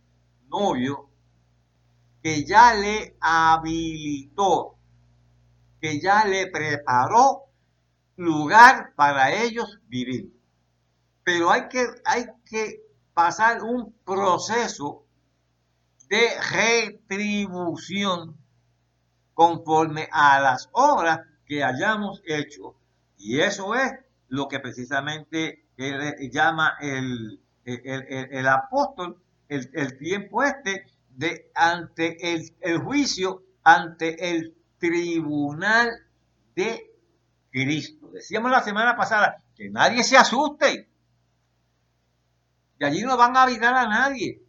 novio 0.48 1.13
que 2.24 2.46
ya 2.46 2.74
le 2.74 3.18
habilitó, 3.20 4.76
que 5.82 6.00
ya 6.00 6.26
le 6.26 6.48
preparó 6.48 7.44
lugar 8.16 8.94
para 8.96 9.34
ellos 9.44 9.80
vivir. 9.88 10.34
Pero 11.26 11.52
hay 11.52 11.68
que, 11.68 11.86
hay 12.06 12.26
que 12.46 12.82
pasar 13.14 13.62
un 13.62 13.94
proceso 14.06 15.06
de 16.08 16.30
retribución 16.52 18.38
conforme 19.34 20.08
a 20.12 20.40
las 20.40 20.70
obras 20.72 21.20
que 21.46 21.64
hayamos 21.64 22.22
hecho. 22.26 22.76
Y 23.18 23.40
eso 23.42 23.76
es 23.76 23.92
lo 24.30 24.48
que 24.48 24.60
precisamente 24.60 25.66
llama 26.32 26.78
el, 26.80 27.42
el, 27.66 28.48
apóstol, 28.48 29.22
el, 29.50 29.98
tiempo 29.98 30.44
este, 30.44 30.86
de 31.16 31.52
ante 31.56 32.34
el, 32.34 32.78
juicio, 32.80 33.44
ante 33.64 34.32
el 34.32 34.56
tribunal 34.78 35.92
de 36.56 36.92
Cristo. 37.52 38.10
Decíamos 38.12 38.52
la 38.52 38.64
semana 38.64 38.96
pasada 38.96 39.38
que 39.56 39.70
nadie 39.70 40.04
se 40.04 40.18
asuste. 40.18 40.90
Y 42.80 42.86
allí 42.86 43.04
no 43.04 43.16
van 43.16 43.38
a 43.38 43.44
habitar 43.44 43.74
a 43.74 43.88
nadie. 43.88 44.42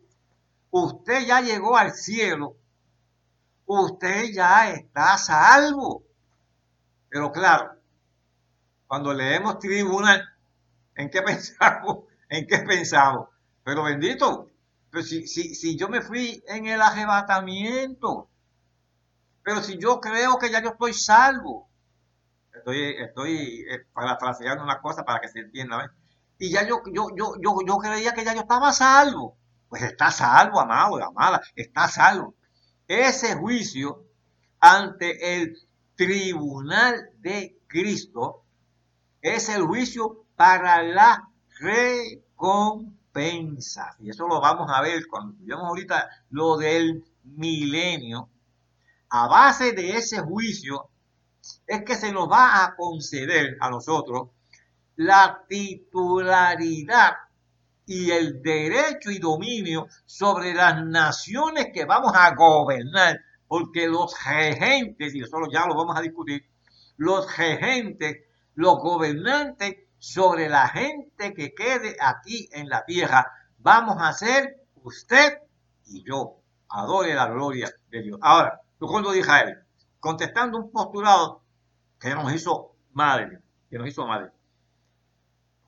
Usted 0.70 1.27
ya 1.27 1.40
llegó 1.40 1.77
al 1.77 1.92
cielo 1.92 2.57
usted 3.66 4.33
ya 4.33 4.70
está 4.70 5.16
salvo. 5.18 6.05
Pero 7.09 7.31
claro, 7.33 7.77
cuando 8.87 9.12
leemos 9.12 9.59
tribunal, 9.59 10.22
¿en 10.94 11.11
qué 11.11 11.22
pensamos? 11.27 12.05
¿En 12.29 12.46
qué 12.46 12.59
pensamos? 12.59 13.29
Pero 13.62 13.85
bendito, 13.85 14.50
pero 14.94 15.04
si, 15.04 15.26
si, 15.26 15.57
si 15.57 15.76
yo 15.76 15.88
me 15.88 16.00
fui 16.00 16.40
en 16.46 16.66
el 16.66 16.80
arrebatamiento, 16.80 18.30
pero 19.42 19.61
si 19.61 19.76
yo 19.76 20.00
creo 20.00 20.38
que 20.38 20.52
ya 20.52 20.62
yo 20.62 20.70
estoy 20.70 20.94
salvo, 20.94 21.68
estoy, 22.54 22.94
estoy 22.98 23.64
eh, 23.68 23.87
parafraseando 23.92 24.62
una 24.62 24.80
cosa 24.80 25.04
para 25.04 25.20
que 25.20 25.26
se 25.26 25.40
entienda, 25.40 25.92
y 26.38 26.48
ya 26.48 26.62
yo, 26.62 26.80
yo, 26.92 27.09
yo, 27.16 27.33
yo, 27.42 27.57
yo 27.66 27.78
creía 27.78 28.14
que 28.14 28.24
ya 28.24 28.35
yo 28.35 28.42
estaba 28.42 28.72
salvo. 28.72 29.37
Pues 29.68 29.83
está 29.83 30.12
salvo, 30.12 30.61
amado, 30.61 31.02
amada, 31.02 31.40
está 31.57 31.88
salvo. 31.88 32.37
Ese 32.87 33.35
juicio 33.35 34.04
ante 34.61 35.35
el 35.35 35.59
tribunal 35.96 37.11
de 37.18 37.59
Cristo 37.66 38.44
es 39.20 39.48
el 39.48 39.62
juicio 39.62 40.24
para 40.37 40.85
la 40.85 41.28
recompensa. 43.14 43.96
Y 44.00 44.11
eso 44.11 44.27
lo 44.27 44.40
vamos 44.40 44.70
a 44.72 44.83
ver 44.83 45.07
cuando 45.07 45.35
veamos 45.40 45.68
ahorita 45.68 46.09
lo 46.31 46.57
del 46.57 47.05
milenio. 47.24 48.29
A 49.11 49.29
base 49.29 49.72
de 49.72 49.96
ese 49.96 50.20
juicio 50.20 50.90
es 51.66 51.83
que 51.85 51.94
se 51.94 52.12
nos 52.12 52.31
va 52.31 52.64
a 52.64 52.74
conceder 52.74 53.57
a 53.61 53.70
nosotros 53.70 54.31
la 54.96 55.44
titularidad 55.48 57.14
y 57.87 58.11
el 58.11 58.42
derecho 58.42 59.11
y 59.11 59.18
dominio 59.18 59.88
sobre 60.07 60.55
las 60.55 60.85
naciones 60.85 61.68
que 61.72 61.85
vamos 61.85 62.12
a 62.14 62.35
gobernar, 62.35 63.20
porque 63.46 63.87
los 63.88 64.14
regentes, 64.24 65.14
y 65.14 65.20
eso 65.20 65.37
ya 65.53 65.66
lo 65.66 65.74
vamos 65.74 65.96
a 65.96 66.00
discutir, 66.00 66.44
los 66.96 67.37
regentes, 67.37 68.24
los 68.55 68.79
gobernantes 68.79 69.84
sobre 70.04 70.50
la 70.50 70.68
gente 70.68 71.32
que 71.32 71.54
quede 71.54 71.96
aquí 71.98 72.46
en 72.52 72.68
la 72.68 72.84
tierra, 72.84 73.26
vamos 73.58 73.96
a 73.98 74.12
ser 74.12 74.60
usted 74.82 75.38
y 75.86 76.04
yo. 76.04 76.40
Adore 76.68 77.14
la 77.14 77.26
gloria 77.26 77.72
de 77.88 78.02
Dios. 78.02 78.18
Ahora, 78.20 78.60
tú 78.78 78.86
cuando 78.86 79.12
de 79.12 79.20
Israel, 79.20 79.64
contestando 80.00 80.58
un 80.58 80.70
postulado 80.70 81.40
que 81.98 82.10
nos 82.10 82.30
hizo 82.34 82.74
madre, 82.92 83.38
que 83.70 83.78
nos 83.78 83.88
hizo 83.88 84.06
madre. 84.06 84.30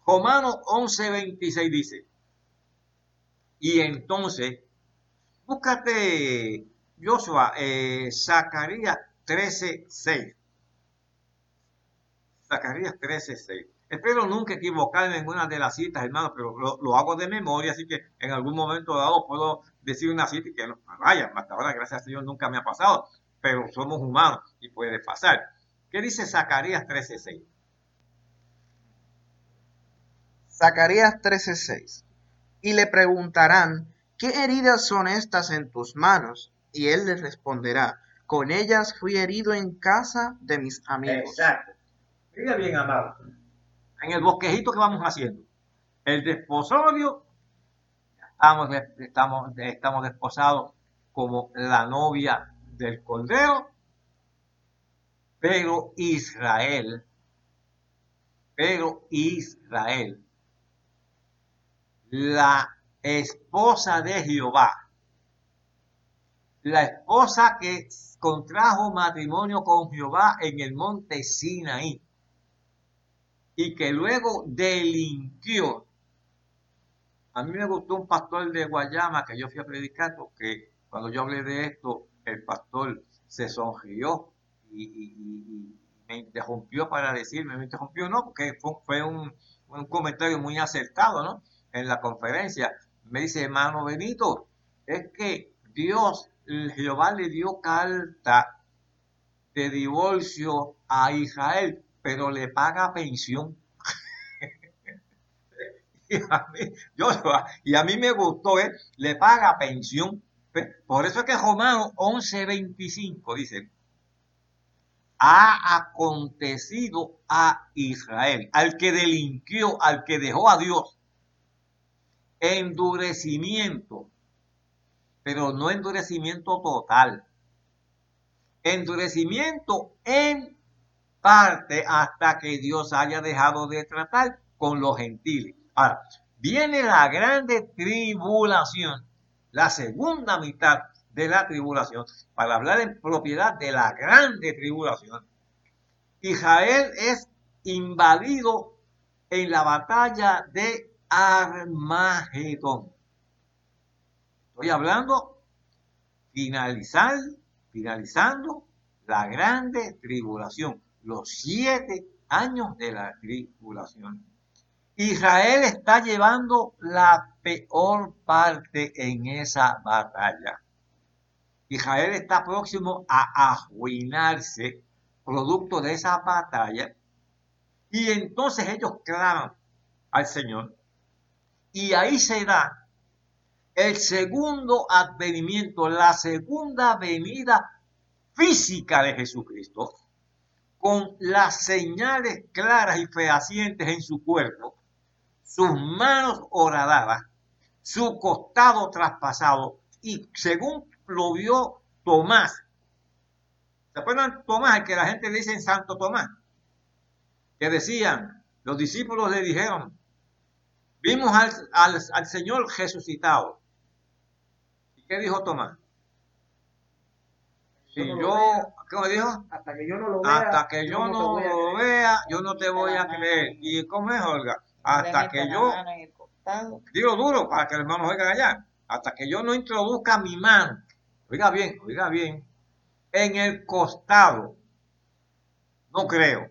Romanos 0.06 0.58
11:26 0.66 1.70
dice, 1.70 2.06
y 3.58 3.80
entonces, 3.80 4.60
búscate, 5.46 6.66
Joshua, 7.02 7.54
eh, 7.56 8.10
Zacarías 8.12 8.98
13:6. 9.24 10.36
Zacarías 12.46 12.94
13:6. 13.00 13.75
Espero 13.88 14.26
nunca 14.26 14.54
equivocarme 14.54 15.18
en 15.18 15.28
una 15.28 15.46
de 15.46 15.60
las 15.60 15.76
citas, 15.76 16.04
hermano, 16.04 16.32
pero 16.34 16.56
lo, 16.80 16.96
hago 16.96 17.14
de 17.14 17.28
memoria, 17.28 17.70
así 17.70 17.86
que 17.86 18.00
en 18.18 18.32
algún 18.32 18.56
momento 18.56 18.96
dado 18.96 19.26
puedo 19.28 19.62
decir 19.82 20.10
una 20.10 20.26
cita 20.26 20.48
y 20.48 20.54
que 20.54 20.66
no 20.66 20.80
vaya. 20.98 21.30
Hasta 21.34 21.54
ahora, 21.54 21.72
gracias 21.72 22.02
a 22.02 22.04
Dios, 22.04 22.24
nunca 22.24 22.50
me 22.50 22.58
ha 22.58 22.64
pasado, 22.64 23.08
pero 23.40 23.68
somos 23.72 24.00
humanos 24.00 24.56
y 24.58 24.70
puede 24.70 24.98
pasar. 24.98 25.40
¿Qué 25.90 26.02
dice 26.02 26.26
Zacarías 26.26 26.84
13:6? 26.88 27.44
Zacarías 30.50 31.20
13:6. 31.22 32.04
Y 32.62 32.72
le 32.72 32.88
preguntarán, 32.88 33.94
¿qué 34.18 34.42
heridas 34.42 34.84
son 34.84 35.06
estas 35.06 35.50
en 35.50 35.70
tus 35.70 35.94
manos? 35.94 36.52
Y 36.72 36.88
él 36.88 37.06
le 37.06 37.14
responderá, 37.14 38.00
con 38.26 38.50
ellas 38.50 38.98
fui 38.98 39.16
herido 39.16 39.54
en 39.54 39.78
casa 39.78 40.36
de 40.40 40.58
mis 40.58 40.82
amigos. 40.88 41.30
Exacto. 41.30 41.72
Mira 42.34 42.56
bien, 42.56 42.74
amado. 42.74 43.16
En 44.02 44.12
el 44.12 44.22
bosquejito 44.22 44.72
que 44.72 44.78
vamos 44.78 45.00
haciendo. 45.02 45.42
El 46.04 46.22
desposorio, 46.22 47.24
estamos, 48.32 48.68
estamos, 48.98 49.52
estamos 49.56 50.02
desposados 50.04 50.72
como 51.12 51.50
la 51.54 51.86
novia 51.86 52.54
del 52.66 53.02
Cordero, 53.02 53.70
pero 55.40 55.92
Israel, 55.96 57.04
pero 58.54 59.06
Israel, 59.10 60.22
la 62.10 62.68
esposa 63.02 64.02
de 64.02 64.22
Jehová, 64.22 64.90
la 66.62 66.84
esposa 66.84 67.58
que 67.60 67.88
contrajo 68.18 68.92
matrimonio 68.92 69.62
con 69.62 69.90
Jehová 69.90 70.36
en 70.40 70.60
el 70.60 70.74
monte 70.74 71.22
Sinaí 71.22 72.02
y 73.56 73.74
que 73.74 73.92
luego 73.92 74.44
delinquió. 74.46 75.86
A 77.32 77.42
mí 77.42 77.52
me 77.52 77.66
gustó 77.66 77.96
un 77.96 78.06
pastor 78.06 78.52
de 78.52 78.66
Guayama 78.66 79.24
que 79.24 79.38
yo 79.38 79.48
fui 79.48 79.60
a 79.60 79.64
predicar 79.64 80.14
porque 80.16 80.70
cuando 80.88 81.10
yo 81.10 81.22
hablé 81.22 81.42
de 81.42 81.64
esto, 81.66 82.06
el 82.24 82.44
pastor 82.44 83.02
se 83.26 83.48
sonrió 83.48 84.32
y, 84.70 85.72
me 86.08 86.18
interrumpió 86.18 86.88
para 86.88 87.12
decirme, 87.12 87.56
me 87.56 87.64
interrumpió 87.64 88.08
no, 88.08 88.26
porque 88.26 88.56
fue, 88.84 89.02
un, 89.02 89.34
un, 89.66 89.86
comentario 89.86 90.38
muy 90.38 90.56
acertado, 90.56 91.24
¿no? 91.24 91.42
En 91.72 91.88
la 91.88 92.00
conferencia. 92.00 92.72
Me 93.06 93.22
dice, 93.22 93.42
hermano 93.42 93.84
Benito, 93.84 94.46
es 94.86 95.08
que 95.12 95.52
Dios 95.72 96.30
Jehová 96.46 97.12
le 97.12 97.28
dio 97.28 97.60
carta 97.60 98.62
de 99.54 99.70
divorcio 99.70 100.76
a 100.88 101.12
Israel, 101.12 101.84
pero 102.06 102.30
le 102.30 102.46
paga 102.46 102.94
pensión. 102.94 103.56
y, 106.08 107.74
a 107.74 107.82
mí, 107.82 107.96
me 107.96 108.12
gustó, 108.12 108.60
¿eh? 108.60 108.70
le 108.96 109.16
paga 109.16 109.58
pensión. 109.58 110.22
Por 110.86 111.04
eso 111.04 111.18
es 111.18 111.24
que 111.24 111.36
Romanos 111.36 111.90
11:25 111.96 113.34
dice, 113.34 113.68
ha 115.18 115.78
acontecido 115.78 117.18
a 117.28 117.70
Israel, 117.74 118.50
al 118.52 118.76
que 118.76 118.92
delinquió, 118.92 119.82
al 119.82 120.04
que 120.04 120.20
dejó 120.20 120.48
a 120.48 120.58
Dios, 120.58 120.96
endurecimiento 122.38 124.08
pero 125.24 125.52
no 125.52 125.72
endurecimiento 125.72 126.62
total. 126.62 127.24
Endurecimiento 128.62 129.96
en 130.04 130.55
parte 131.26 131.82
hasta 131.84 132.38
que 132.38 132.58
Dios 132.58 132.92
haya 132.92 133.20
dejado 133.20 133.66
de 133.66 133.82
tratar 133.82 134.38
con 134.56 134.80
los 134.80 134.96
gentiles. 134.96 135.56
Ahora, 135.74 136.00
viene 136.38 136.84
la 136.84 137.08
grande 137.08 137.62
tribulación, 137.62 139.04
la 139.50 139.68
segunda 139.68 140.38
mitad 140.38 140.82
de 141.10 141.26
la 141.26 141.48
tribulación, 141.48 142.06
para 142.32 142.54
hablar 142.54 142.78
en 142.80 143.00
propiedad 143.00 143.54
de 143.54 143.72
la 143.72 143.90
grande 143.94 144.52
tribulación. 144.52 145.26
Israel 146.20 146.92
es 146.96 147.28
invadido 147.64 148.78
en 149.28 149.50
la 149.50 149.64
batalla 149.64 150.46
de 150.52 150.94
Armagedón. 151.08 152.92
Estoy 154.50 154.70
hablando 154.70 155.42
finalizar, 156.32 157.18
finalizando 157.72 158.64
la 159.08 159.26
grande 159.26 159.98
tribulación, 160.00 160.85
los 161.06 161.28
siete 161.28 162.04
años 162.28 162.76
de 162.76 162.92
la 162.92 163.14
tribulación. 163.20 164.24
Israel 164.96 165.62
está 165.62 166.02
llevando 166.02 166.74
la 166.80 167.34
peor 167.42 168.14
parte 168.24 168.92
en 168.96 169.26
esa 169.26 169.80
batalla. 169.84 170.60
Israel 171.68 172.14
está 172.14 172.44
próximo 172.44 173.04
a 173.08 173.52
arruinarse 173.52 174.82
producto 175.24 175.80
de 175.80 175.92
esa 175.92 176.18
batalla. 176.18 176.94
Y 177.90 178.10
entonces 178.10 178.68
ellos 178.68 178.92
claman 179.04 179.52
al 180.10 180.26
Señor. 180.26 180.76
Y 181.72 181.92
ahí 181.92 182.18
se 182.18 182.44
da 182.44 182.88
el 183.74 183.96
segundo 183.96 184.86
advenimiento, 184.90 185.88
la 185.88 186.14
segunda 186.14 186.96
venida 186.96 187.82
física 188.34 189.02
de 189.02 189.14
Jesucristo, 189.14 189.92
con 190.86 191.16
las 191.18 191.64
señales 191.64 192.44
claras 192.52 193.00
y 193.00 193.08
fehacientes 193.08 193.88
en 193.88 194.00
su 194.00 194.22
cuerpo, 194.22 194.78
sus 195.42 195.72
manos 195.72 196.42
horadadas, 196.50 197.24
su 197.82 198.20
costado 198.20 198.88
traspasado, 198.90 199.80
y 200.00 200.30
según 200.32 200.88
lo 201.08 201.32
vio 201.32 201.82
Tomás, 202.04 202.62
¿se 203.92 203.98
acuerdan 203.98 204.44
Tomás, 204.46 204.76
el 204.76 204.84
que 204.84 204.94
la 204.94 205.06
gente 205.06 205.28
dice 205.30 205.54
en 205.54 205.60
Santo 205.60 205.98
Tomás? 205.98 206.28
Que 207.58 207.68
decían, 207.68 208.44
los 208.62 208.78
discípulos 208.78 209.28
le 209.32 209.40
dijeron, 209.40 209.98
vimos 211.02 211.32
al, 211.34 212.00
al 212.12 212.26
Señor 212.26 212.64
resucitado. 212.78 213.60
¿Qué 215.08 215.18
dijo 215.18 215.42
Tomás? 215.42 215.76
Si 217.92 218.06
yo, 218.06 218.72
¿qué 218.88 218.96
me 218.96 219.08
dijo? 219.08 219.44
Hasta 219.50 219.74
que 219.74 219.88
yo 219.88 219.96
no 219.96 220.08
lo 220.08 220.22
vea. 220.22 220.38
Hasta 220.38 220.68
que 220.68 220.88
yo, 220.88 221.08
no, 221.08 221.40
lo 221.40 221.76
vea, 221.76 222.18
yo 222.28 222.40
no 222.40 222.56
te 222.56 222.70
voy 222.70 222.92
a 222.94 223.06
creer. 223.06 223.56
¿Y 223.60 223.86
cómo 223.86 224.12
es, 224.12 224.20
Olga? 224.22 224.62
Hasta 224.82 225.28
que 225.28 225.48
yo, 225.50 225.72
digo 226.92 227.16
duro 227.16 227.48
para 227.48 227.66
que 227.66 227.74
los 227.74 227.82
hermanos 227.82 228.10
oigan 228.10 228.28
allá, 228.28 228.66
hasta 228.86 229.14
que 229.14 229.28
yo 229.28 229.42
no 229.42 229.54
introduzca 229.54 230.18
mi 230.18 230.36
mano, 230.36 230.82
oiga 231.28 231.50
bien, 231.50 231.78
oiga 231.84 232.08
bien, 232.08 232.46
en 233.10 233.36
el 233.36 233.66
costado, 233.66 234.56
no 235.90 236.06
creo. 236.06 236.50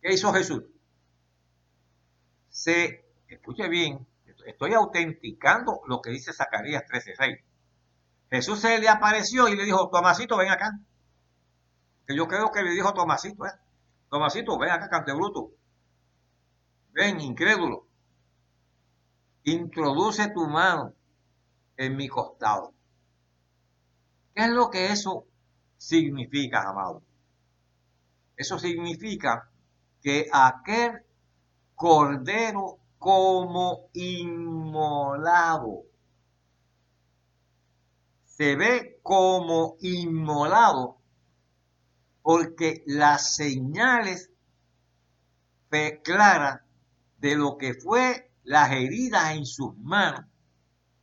¿Qué 0.00 0.12
hizo 0.12 0.32
Jesús? 0.32 0.62
Se, 2.48 3.04
escuche 3.28 3.68
bien, 3.68 4.06
estoy 4.46 4.72
autenticando 4.74 5.80
lo 5.86 6.00
que 6.00 6.10
dice 6.10 6.32
Zacarías 6.32 6.84
13:6. 6.84 7.42
Jesús 8.30 8.60
se 8.60 8.78
le 8.78 8.88
apareció 8.88 9.48
y 9.48 9.56
le 9.56 9.64
dijo, 9.64 9.88
Tomasito, 9.90 10.36
ven 10.36 10.50
acá. 10.50 10.78
Que 12.06 12.16
yo 12.16 12.26
creo 12.26 12.50
que 12.50 12.62
le 12.62 12.70
dijo 12.70 12.92
Tomasito, 12.92 13.46
¿eh? 13.46 13.52
Tomasito, 14.10 14.58
ven 14.58 14.70
acá, 14.70 14.88
cante 14.88 15.12
bruto. 15.12 15.52
Ven, 16.92 17.20
incrédulo. 17.20 17.86
Introduce 19.44 20.28
tu 20.30 20.46
mano 20.46 20.94
en 21.76 21.96
mi 21.96 22.08
costado. 22.08 22.74
¿Qué 24.34 24.44
es 24.44 24.50
lo 24.50 24.70
que 24.70 24.92
eso 24.92 25.26
significa, 25.76 26.62
amado? 26.68 27.02
Eso 28.36 28.58
significa 28.58 29.50
que 30.02 30.26
aquel 30.32 31.02
cordero 31.74 32.78
como 32.98 33.88
inmolado. 33.94 35.85
Se 38.36 38.56
ve 38.56 39.00
como 39.02 39.76
inmolado 39.80 40.98
porque 42.22 42.82
las 42.86 43.34
señales 43.34 44.30
claras 46.02 46.60
de 47.18 47.36
lo 47.36 47.56
que 47.56 47.74
fue 47.74 48.30
las 48.44 48.70
heridas 48.72 49.32
en 49.32 49.44
sus 49.44 49.76
manos 49.78 50.24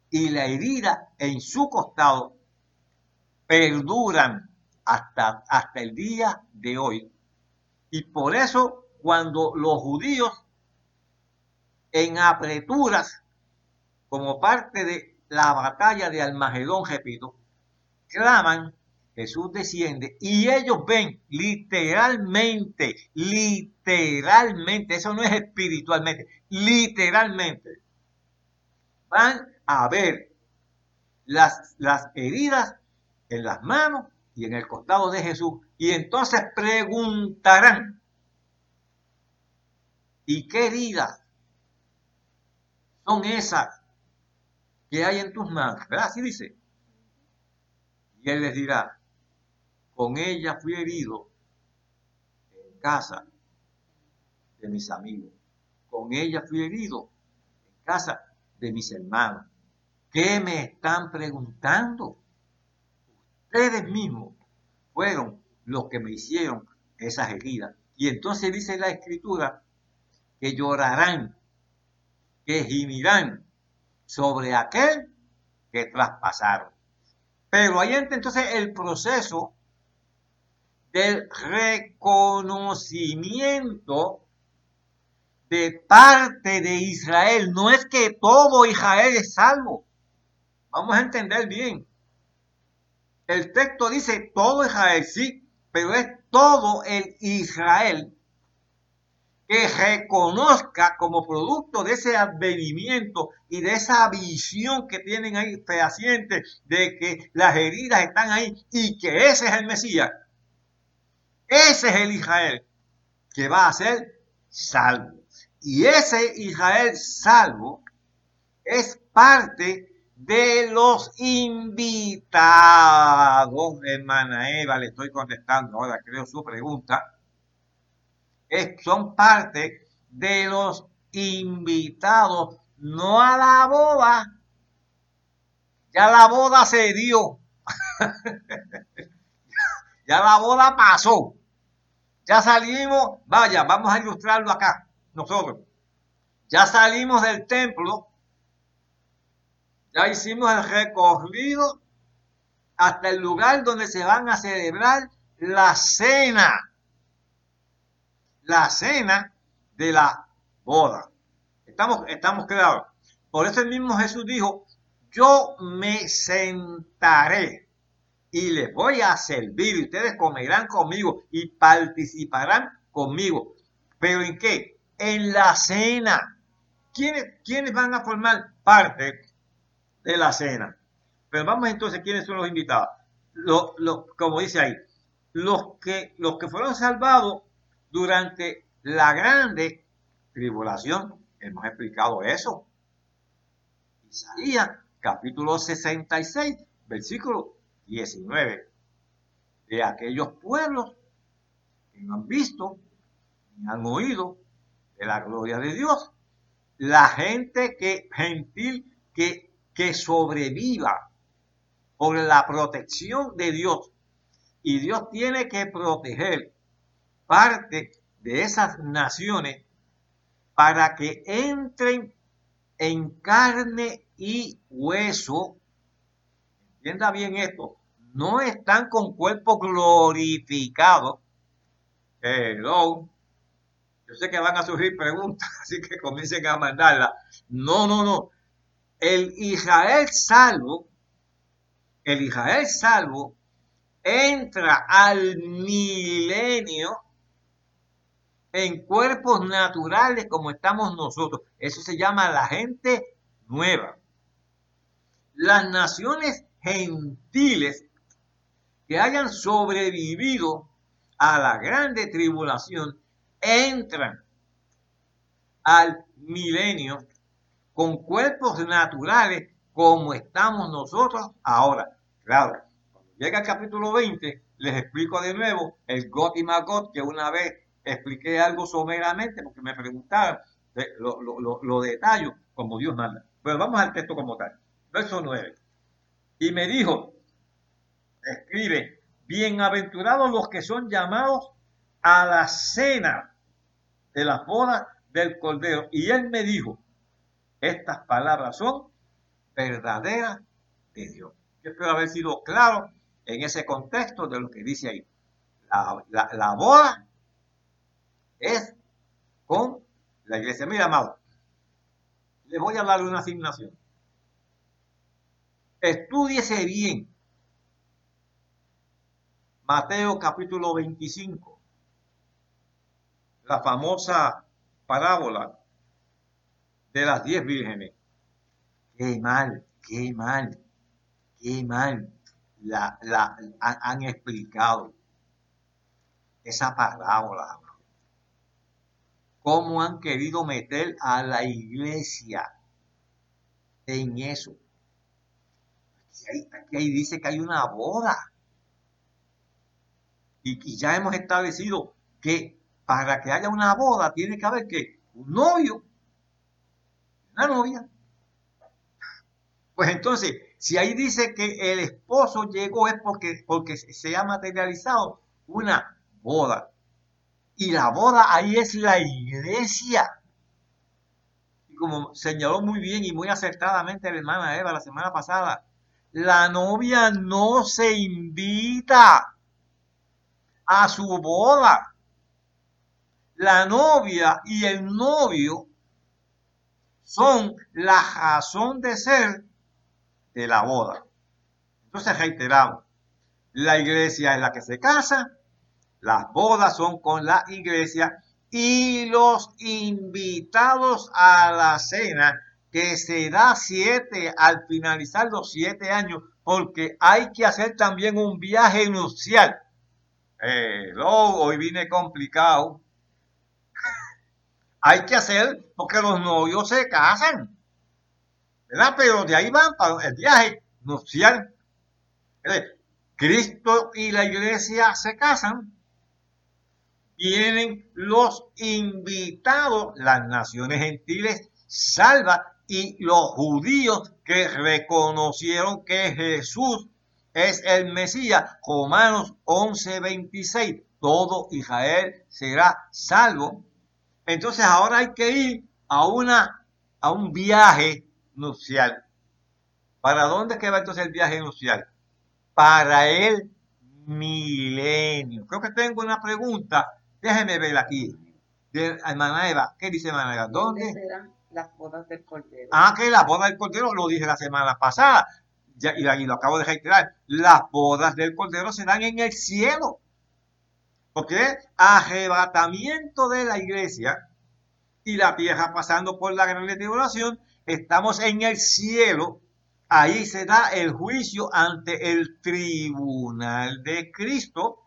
y 0.10 0.30
la 0.30 0.46
herida 0.46 1.10
en 1.18 1.42
su 1.42 1.70
costado 1.70 2.36
perduran 3.48 4.50
hasta, 4.86 5.44
hasta 5.48 5.82
el 5.82 5.94
día 5.94 6.42
de 6.54 6.78
hoy. 6.78 7.12
Y 7.90 8.04
por 8.06 8.36
eso 8.36 8.86
cuando 9.02 9.54
los 9.56 9.82
judíos 9.82 10.32
en 11.92 12.18
apreturas 12.18 13.24
como 14.10 14.40
parte 14.40 14.86
de 14.86 15.13
la 15.34 15.52
batalla 15.54 16.12
de 16.12 16.22
Almagedón, 16.22 16.86
repito, 16.86 17.36
claman, 18.08 18.76
Jesús 19.16 19.52
desciende 19.52 20.16
y 20.20 20.48
ellos 20.50 20.86
ven 20.86 21.22
literalmente, 21.30 22.96
literalmente, 23.16 24.96
eso 24.96 25.14
no 25.14 25.24
es 25.24 25.32
espiritualmente, 25.32 26.28
literalmente, 26.50 27.82
van 29.10 29.48
a 29.66 29.90
ver 29.90 30.32
las, 31.26 31.76
las 31.80 32.10
heridas 32.14 32.76
en 33.30 33.44
las 33.44 33.64
manos 33.64 34.06
y 34.36 34.46
en 34.46 34.54
el 34.54 34.68
costado 34.68 35.10
de 35.10 35.24
Jesús 35.24 35.62
y 35.80 35.92
entonces 35.92 36.42
preguntarán, 36.56 38.02
¿y 40.28 40.48
qué 40.48 40.68
heridas 40.68 41.24
son 43.06 43.26
esas 43.26 43.83
¿qué 44.94 45.04
hay 45.04 45.18
en 45.18 45.34
tus 45.34 45.50
manos? 45.50 45.90
¿Verdad? 45.90 46.06
Así 46.06 46.22
dice. 46.22 46.56
Y 48.22 48.30
él 48.30 48.44
les 48.44 48.54
dirá, 48.54 49.00
con 49.96 50.18
ella 50.20 50.60
fui 50.62 50.76
herido 50.76 51.32
en 52.54 52.80
casa 52.80 53.26
de 54.60 54.70
mis 54.70 54.92
amigos. 54.92 55.32
Con 55.90 56.14
ella 56.14 56.44
fui 56.48 56.64
herido 56.64 57.10
en 57.66 57.84
casa 57.84 58.22
de 58.60 58.72
mis 58.72 58.92
hermanos. 58.92 59.48
¿Qué 60.12 60.40
me 60.40 60.62
están 60.62 61.10
preguntando? 61.10 62.20
Ustedes 63.46 63.90
mismos 63.90 64.36
fueron 64.94 65.42
los 65.66 65.90
que 65.90 66.00
me 66.00 66.12
hicieron 66.12 66.70
esas 67.00 67.32
heridas. 67.32 67.76
Y 67.96 68.10
entonces 68.10 68.54
dice 68.54 68.78
la 68.78 68.90
escritura 68.90 69.64
que 70.40 70.56
llorarán, 70.56 71.36
que 72.46 72.64
gimirán 72.66 73.44
sobre 74.14 74.54
aquel 74.54 75.10
que 75.72 75.86
traspasaron. 75.86 76.70
Pero 77.50 77.80
ahí 77.80 77.96
entra 77.96 78.16
entonces 78.16 78.54
el 78.54 78.72
proceso 78.72 79.56
del 80.92 81.28
reconocimiento 81.32 84.28
de 85.50 85.84
parte 85.88 86.62
de 86.62 86.76
Israel. 86.76 87.54
No 87.54 87.72
es 87.72 87.88
que 87.88 88.16
todo 88.22 88.68
Israel 88.68 89.16
es 89.16 89.34
salvo. 89.34 89.88
Vamos 90.70 90.96
a 90.96 91.02
entender 91.02 91.48
bien. 91.48 91.88
El 93.26 93.52
texto 93.52 93.90
dice 93.90 94.32
todo 94.36 94.64
Israel, 94.64 95.04
sí, 95.06 95.50
pero 95.72 95.96
es 95.96 96.06
todo 96.30 96.84
el 96.84 97.16
Israel 97.20 98.16
que 99.48 99.68
reconozca 99.68 100.96
como 100.98 101.26
producto 101.28 101.84
de 101.84 101.94
ese 101.94 102.16
advenimiento 102.16 103.30
y 103.50 103.62
de 103.62 103.74
esa 103.74 104.10
visión 104.10 104.88
que 104.88 105.00
tienen 105.00 105.36
ahí 105.36 105.62
fehaciente 105.66 106.44
de 106.66 106.98
que 106.98 107.32
las 107.34 107.56
heridas 107.56 108.04
están 108.04 108.32
ahí 108.32 108.66
y 108.72 108.98
que 108.98 109.30
ese 109.30 109.48
es 109.48 109.54
el 109.54 109.66
Mesías. 109.66 110.12
Ese 111.48 111.90
es 111.90 111.96
el 111.96 112.12
Israel 112.12 112.66
que 113.34 113.48
va 113.48 113.68
a 113.68 113.74
ser 113.74 114.22
salvo. 114.50 115.20
Y 115.62 115.86
ese 115.86 116.34
Israel 116.38 116.96
salvo 116.98 117.84
es 118.64 119.00
parte 119.12 119.94
de 120.16 120.70
los 120.72 121.12
invitados, 121.20 122.20
hermana 123.84 124.62
Eva, 124.62 124.78
le 124.78 124.88
estoy 124.88 125.12
contestando 125.12 125.78
ahora, 125.78 126.00
creo 126.04 126.26
su 126.26 126.44
pregunta, 126.44 127.13
son 128.84 129.16
parte 129.16 129.88
de 130.10 130.46
los 130.46 130.86
invitados, 131.12 132.58
no 132.78 133.22
a 133.22 133.38
la 133.38 133.68
boda, 133.68 134.26
ya 135.94 136.12
la 136.12 136.28
boda 136.28 136.66
se 136.66 136.94
dio, 136.94 137.40
ya 140.08 140.20
la 140.20 140.38
boda 140.38 140.76
pasó, 140.76 141.36
ya 142.26 142.42
salimos, 142.42 143.20
vaya, 143.26 143.64
vamos 143.64 143.94
a 143.94 144.00
ilustrarlo 144.00 144.52
acá, 144.52 144.88
nosotros, 145.14 145.60
ya 146.48 146.66
salimos 146.66 147.22
del 147.22 147.48
templo, 147.48 148.08
ya 149.94 150.08
hicimos 150.08 150.52
el 150.52 150.64
recorrido 150.64 151.82
hasta 152.78 153.10
el 153.10 153.18
lugar 153.18 153.64
donde 153.64 153.88
se 153.88 154.04
van 154.04 154.30
a 154.30 154.38
celebrar 154.38 155.10
la 155.38 155.76
cena. 155.76 156.73
La 158.44 158.70
cena 158.70 159.34
de 159.76 159.92
la 159.92 160.28
boda. 160.64 161.10
Estamos, 161.66 162.04
estamos. 162.08 162.46
Por 163.32 163.48
eso 163.48 163.62
el 163.62 163.70
mismo 163.70 163.98
Jesús 163.98 164.26
dijo, 164.26 164.66
yo 165.12 165.56
me 165.60 166.08
sentaré 166.08 167.68
y 168.32 168.52
les 168.52 168.74
voy 168.74 169.02
a 169.02 169.16
servir 169.18 169.78
y 169.78 169.84
ustedes 169.84 170.16
comerán 170.18 170.68
conmigo 170.68 171.24
y 171.32 171.48
participarán 171.48 172.70
conmigo. 172.92 173.56
¿Pero 174.00 174.22
en 174.22 174.38
qué? 174.38 174.80
En 174.98 175.34
la 175.34 175.56
cena. 175.56 176.38
¿Quiénes, 176.94 177.26
¿Quiénes 177.44 177.74
van 177.74 177.94
a 177.94 178.02
formar 178.02 178.54
parte 178.64 179.34
de 180.04 180.18
la 180.18 180.32
cena. 180.32 180.78
Pero 181.30 181.46
vamos 181.46 181.70
entonces, 181.70 182.02
¿quiénes 182.02 182.26
son 182.26 182.38
los 182.38 182.48
invitados? 182.48 182.90
como 184.16 184.40
dice 184.42 184.60
ahí, 184.60 184.76
los 185.32 185.80
que, 185.82 186.14
los 186.20 186.38
que 186.38 186.48
fueron 186.48 186.76
salvados 186.76 187.42
durante 187.94 188.66
la 188.82 189.14
grande 189.14 189.86
tribulación. 190.34 191.24
Hemos 191.40 191.64
explicado 191.66 192.24
eso. 192.24 192.66
Isaías 194.10 194.72
capítulo 195.00 195.60
66, 195.60 196.58
versículo 196.88 197.56
19. 197.86 198.68
De 199.68 199.84
aquellos 199.84 200.34
pueblos 200.42 200.96
que 201.94 202.02
no 202.02 202.16
han 202.16 202.28
visto 202.28 202.80
ni 203.58 203.70
han 203.70 203.86
oído 203.86 204.40
de 204.98 205.06
la 205.06 205.20
gloria 205.20 205.60
de 205.60 205.76
Dios. 205.76 206.12
La 206.78 207.08
gente 207.10 207.78
que 207.78 208.10
gentil 208.12 208.92
que 209.14 209.54
que 209.76 209.94
sobreviva 209.94 211.12
por 211.98 212.16
la 212.16 212.46
protección 212.48 213.38
de 213.38 213.52
Dios. 213.52 213.92
Y 214.64 214.80
Dios 214.80 215.10
tiene 215.12 215.48
que 215.48 215.68
proteger 215.68 216.53
parte 217.34 217.92
de 218.22 218.44
esas 218.44 218.78
naciones 218.78 219.66
para 220.54 220.94
que 220.94 221.24
entren 221.26 222.14
en 222.78 223.10
carne 223.22 224.06
y 224.16 224.60
hueso. 224.70 225.58
Entienda 226.76 227.10
bien 227.10 227.36
esto. 227.38 227.78
No 228.14 228.40
están 228.40 228.88
con 228.88 229.16
cuerpo 229.16 229.58
glorificado. 229.58 231.22
Perdón. 232.20 233.10
Yo 234.08 234.14
sé 234.14 234.30
que 234.30 234.40
van 234.40 234.56
a 234.56 234.62
surgir 234.64 234.96
preguntas, 234.96 235.50
así 235.64 235.82
que 235.82 235.98
comiencen 235.98 236.46
a 236.46 236.58
mandarlas. 236.58 237.14
No, 237.50 237.88
no, 237.88 238.04
no 238.04 238.30
el 239.00 239.34
Israel 239.36 240.08
salvo, 240.10 240.88
el 242.04 242.22
Israel 242.22 242.68
salvo 242.68 243.36
entra 244.04 244.86
al 244.88 245.38
milenio 245.38 247.04
en 248.54 248.86
cuerpos 248.86 249.46
naturales 249.46 250.28
como 250.30 250.52
estamos 250.52 250.96
nosotros. 250.96 251.42
Eso 251.58 251.82
se 251.82 251.98
llama 251.98 252.30
la 252.30 252.46
gente 252.46 253.18
nueva. 253.48 253.98
Las 255.34 255.70
naciones 255.70 256.46
gentiles 256.62 257.84
que 258.88 259.00
hayan 259.00 259.30
sobrevivido 259.30 260.70
a 261.18 261.40
la 261.40 261.58
grande 261.58 262.08
tribulación 262.08 263.00
entran 263.42 264.24
al 265.64 266.06
milenio 266.18 267.00
con 267.74 267.98
cuerpos 268.04 268.66
naturales 268.68 269.50
como 269.74 270.14
estamos 270.14 270.70
nosotros 270.70 271.32
ahora. 271.44 271.98
Claro, 272.24 272.62
cuando 272.92 273.12
llega 273.18 273.40
el 273.40 273.46
capítulo 273.46 273.92
20, 273.94 274.44
les 274.58 274.78
explico 274.78 275.20
de 275.22 275.34
nuevo 275.34 275.78
el 275.88 276.10
God 276.10 276.34
y 276.36 276.44
Magot, 276.44 276.94
que 276.94 277.02
una 277.02 277.32
vez 277.32 277.63
expliqué 277.84 278.40
algo 278.40 278.66
someramente 278.66 279.44
porque 279.44 279.62
me 279.62 279.74
preguntaban, 279.74 280.40
lo, 281.00 281.22
lo, 281.22 281.60
lo, 281.62 281.82
detallo 281.82 282.34
como 282.54 282.78
Dios 282.78 282.96
manda. 282.96 283.24
Pero 283.44 283.58
vamos 283.58 283.80
al 283.80 283.94
texto 283.94 284.16
como 284.16 284.38
tal. 284.38 284.54
Verso 284.92 285.22
9. 285.22 285.54
Y 286.40 286.52
me 286.52 286.68
dijo, 286.68 287.14
escribe, 288.24 289.02
bienaventurados 289.28 290.32
los 290.32 290.50
que 290.50 290.62
son 290.62 290.90
llamados 290.90 291.52
a 292.02 292.26
la 292.26 292.48
cena 292.48 293.36
de 294.14 294.26
la 294.26 294.44
boda 294.44 294.88
del 295.10 295.40
Cordero. 295.40 295.88
Y 295.92 296.10
él 296.10 296.30
me 296.30 296.44
dijo, 296.44 296.80
estas 297.62 298.00
palabras 298.06 298.58
son 298.58 298.88
verdaderas 299.56 300.40
de 300.94 301.10
Dios. 301.10 301.34
Yo 301.64 301.72
espero 301.72 301.92
haber 301.92 302.10
sido 302.10 302.44
claro 302.44 302.90
en 303.26 303.42
ese 303.42 303.66
contexto 303.66 304.28
de 304.28 304.40
lo 304.40 304.50
que 304.50 304.64
dice 304.64 304.90
ahí. 304.90 305.08
La, 306.10 306.56
boda 306.56 307.08
es 308.44 308.76
con 309.46 309.80
la 310.26 310.38
iglesia. 310.38 310.66
Mira, 310.66 310.86
amado, 310.86 311.18
les 312.48 312.60
voy 312.60 312.76
a 312.78 312.84
dar 312.84 313.02
una 313.02 313.20
asignación. 313.20 313.72
Estúdiese 315.80 316.66
bien 316.66 317.14
Mateo 319.66 320.20
capítulo 320.20 320.74
25, 320.74 321.60
la 323.46 323.64
famosa 323.64 324.44
parábola 324.86 325.58
de 326.92 327.06
las 327.06 327.24
diez 327.24 327.46
vírgenes. 327.46 327.94
Qué 328.98 329.20
mal, 329.22 329.66
qué 329.82 330.14
mal, 330.14 330.60
qué 331.40 331.64
mal 331.64 332.12
la, 332.62 333.00
la 333.04 333.38
han, 333.62 334.04
explicado 334.04 334.94
esa 336.44 336.76
parábola. 336.76 337.60
Cómo 339.44 339.82
han 339.84 340.00
querido 340.00 340.46
meter 340.46 340.96
a 341.02 341.22
la 341.22 341.44
iglesia 341.44 342.54
en 343.86 344.18
eso. 344.18 344.56
aquí 346.10 346.78
ahí 346.78 346.90
dice 346.90 347.20
que 347.20 347.28
hay 347.28 347.40
una 347.42 347.66
boda. 347.66 348.32
Y, 350.44 350.78
ya 350.78 350.96
hemos 350.96 351.14
establecido 351.14 351.94
que 352.22 352.58
para 352.86 353.22
que 353.22 353.32
haya 353.32 353.50
una 353.50 353.76
boda 353.76 354.14
tiene 354.14 354.38
que 354.38 354.46
haber 354.46 354.68
que 354.68 355.02
un 355.14 355.32
novio, 355.32 355.84
una 357.34 357.48
novia. 357.48 357.90
Pues 359.76 359.90
entonces, 359.90 360.38
si 360.58 360.78
ahí 360.78 360.94
dice 360.94 361.34
que 361.34 361.74
el 361.74 361.80
esposo 361.80 362.44
llegó 362.50 362.88
es 362.88 362.96
porque, 363.04 363.44
porque 363.46 363.76
se 363.76 364.16
ha 364.16 364.24
materializado 364.24 365.20
una 365.48 366.02
boda. 366.22 366.73
Y 367.56 367.72
la 367.72 367.90
boda 367.92 368.34
ahí 368.34 368.56
es 368.58 368.76
la 368.76 369.00
iglesia. 369.00 370.10
Y 371.70 371.76
como 371.76 372.14
señaló 372.16 372.62
muy 372.62 372.80
bien 372.80 373.06
y 373.06 373.12
muy 373.12 373.30
acertadamente 373.30 374.12
la 374.12 374.18
hermana 374.18 374.58
Eva 374.58 374.74
la 374.74 374.80
semana 374.82 375.12
pasada, 375.12 375.66
la 376.12 376.50
novia 376.50 377.12
no 377.12 377.64
se 377.64 377.94
invita 377.94 379.36
a 380.66 380.90
su 380.90 381.08
boda. 381.20 381.94
La 383.36 383.66
novia 383.66 384.42
y 384.46 384.66
el 384.66 384.86
novio 384.86 385.68
son 387.04 387.56
la 387.74 388.02
razón 388.16 388.80
de 388.80 388.96
ser 388.96 389.44
de 390.34 390.48
la 390.48 390.64
boda. 390.64 391.04
Entonces 391.86 392.18
reiteramos, 392.18 392.84
la 393.54 393.78
iglesia 393.78 394.34
es 394.34 394.40
la 394.40 394.52
que 394.52 394.62
se 394.62 394.80
casa, 394.80 395.32
las 396.04 396.34
bodas 396.34 396.76
son 396.76 397.00
con 397.00 397.26
la 397.26 397.46
iglesia 397.48 398.22
y 398.52 399.06
los 399.06 399.50
invitados 399.58 401.10
a 401.14 401.52
la 401.54 401.80
cena 401.80 402.40
que 402.72 402.98
se 402.98 403.30
da 403.30 403.56
siete 403.56 404.34
al 404.38 404.66
finalizar 404.68 405.30
los 405.32 405.52
siete 405.52 405.92
años, 405.92 406.22
porque 406.44 406.98
hay 407.00 407.32
que 407.32 407.46
hacer 407.46 407.78
también 407.78 408.18
un 408.18 408.38
viaje 408.38 408.90
nupcial. 408.90 409.58
Eh, 410.42 410.94
hoy 411.02 411.56
vine 411.58 411.88
complicado. 411.88 412.82
hay 414.82 415.06
que 415.06 415.16
hacer 415.16 415.72
porque 415.76 416.02
los 416.02 416.20
novios 416.20 416.68
se 416.68 416.90
casan. 416.90 417.58
¿Verdad? 418.68 418.96
Pero 418.98 419.24
de 419.24 419.36
ahí 419.36 419.50
van 419.52 419.74
para 419.78 420.06
el 420.06 420.16
viaje 420.16 420.64
nupcial. 420.82 421.54
Cristo 423.16 423.92
y 423.94 424.12
la 424.12 424.26
iglesia 424.26 424.94
se 424.96 425.16
casan. 425.16 425.74
Vienen 427.18 427.90
los 427.94 428.46
invitados, 428.58 429.94
las 429.96 430.28
naciones 430.28 430.80
gentiles 430.80 431.50
salvas 431.68 432.42
y 432.68 433.04
los 433.04 433.32
judíos 433.32 434.14
que 434.24 434.48
reconocieron 434.48 435.84
que 435.86 436.14
Jesús 436.16 436.88
es 437.34 437.64
el 437.66 437.92
Mesías. 437.94 438.58
Romanos 438.66 439.34
11:26. 439.46 440.84
Todo 441.00 441.48
Israel 441.52 442.24
será 442.30 442.88
salvo. 442.92 443.66
Entonces 444.26 444.64
ahora 444.64 445.00
hay 445.00 445.14
que 445.14 445.32
ir 445.32 445.64
a, 445.88 446.08
una, 446.08 446.66
a 447.02 447.12
un 447.12 447.34
viaje 447.34 448.06
nupcial. 448.36 449.04
¿Para 450.00 450.24
dónde 450.24 450.58
queda 450.58 450.80
entonces 450.80 451.06
el 451.06 451.12
viaje 451.12 451.40
nupcial? 451.40 451.88
Para 452.54 453.08
el 453.10 453.52
milenio. 454.06 455.46
Creo 455.48 455.62
que 455.62 455.72
tengo 455.72 456.02
una 456.02 456.22
pregunta. 456.22 456.88
Déjeme 457.24 457.58
ver 457.58 457.78
aquí. 457.78 458.14
De 458.74 459.00
hermana 459.06 459.50
Eva. 459.50 459.76
¿Qué 459.80 459.90
dice 459.90 460.10
hermana 460.10 460.36
Eva? 460.36 460.48
¿Dónde? 460.48 460.94
las 461.52 461.76
bodas 461.78 462.08
del 462.10 462.26
Cordero. 462.26 462.70
Ah, 462.72 462.94
que 462.98 463.10
las 463.12 463.26
bodas 463.26 463.50
del 463.50 463.58
Cordero 463.58 463.94
lo 463.94 464.08
dije 464.08 464.26
la 464.26 464.36
semana 464.36 464.78
pasada. 464.78 465.28
Ya, 465.78 465.94
y, 465.96 466.26
lo 466.26 466.34
acabo 466.34 466.58
de 466.58 466.66
reiterar. 466.66 467.16
Las 467.28 467.62
bodas 467.72 468.16
del 468.16 468.36
Cordero 468.36 468.74
se 468.74 468.86
dan 468.86 469.04
en 469.04 469.20
el 469.20 469.32
cielo. 469.32 470.00
Porque 471.14 471.58
arrebatamiento 471.78 473.30
de 473.30 473.46
la 473.46 473.58
iglesia 473.58 474.30
y 475.04 475.16
la 475.16 475.36
tierra 475.36 475.74
pasando 475.74 476.18
por 476.18 476.34
la 476.34 476.46
gran 476.46 476.66
tribulación 476.68 477.40
estamos 477.68 478.20
en 478.20 478.42
el 478.42 478.58
cielo, 478.58 479.40
ahí 479.90 480.26
se 480.26 480.46
da 480.46 480.70
el 480.70 480.92
juicio 480.92 481.54
ante 481.54 482.12
el 482.12 482.42
tribunal 482.42 483.84
de 483.84 484.12
Cristo, 484.12 484.80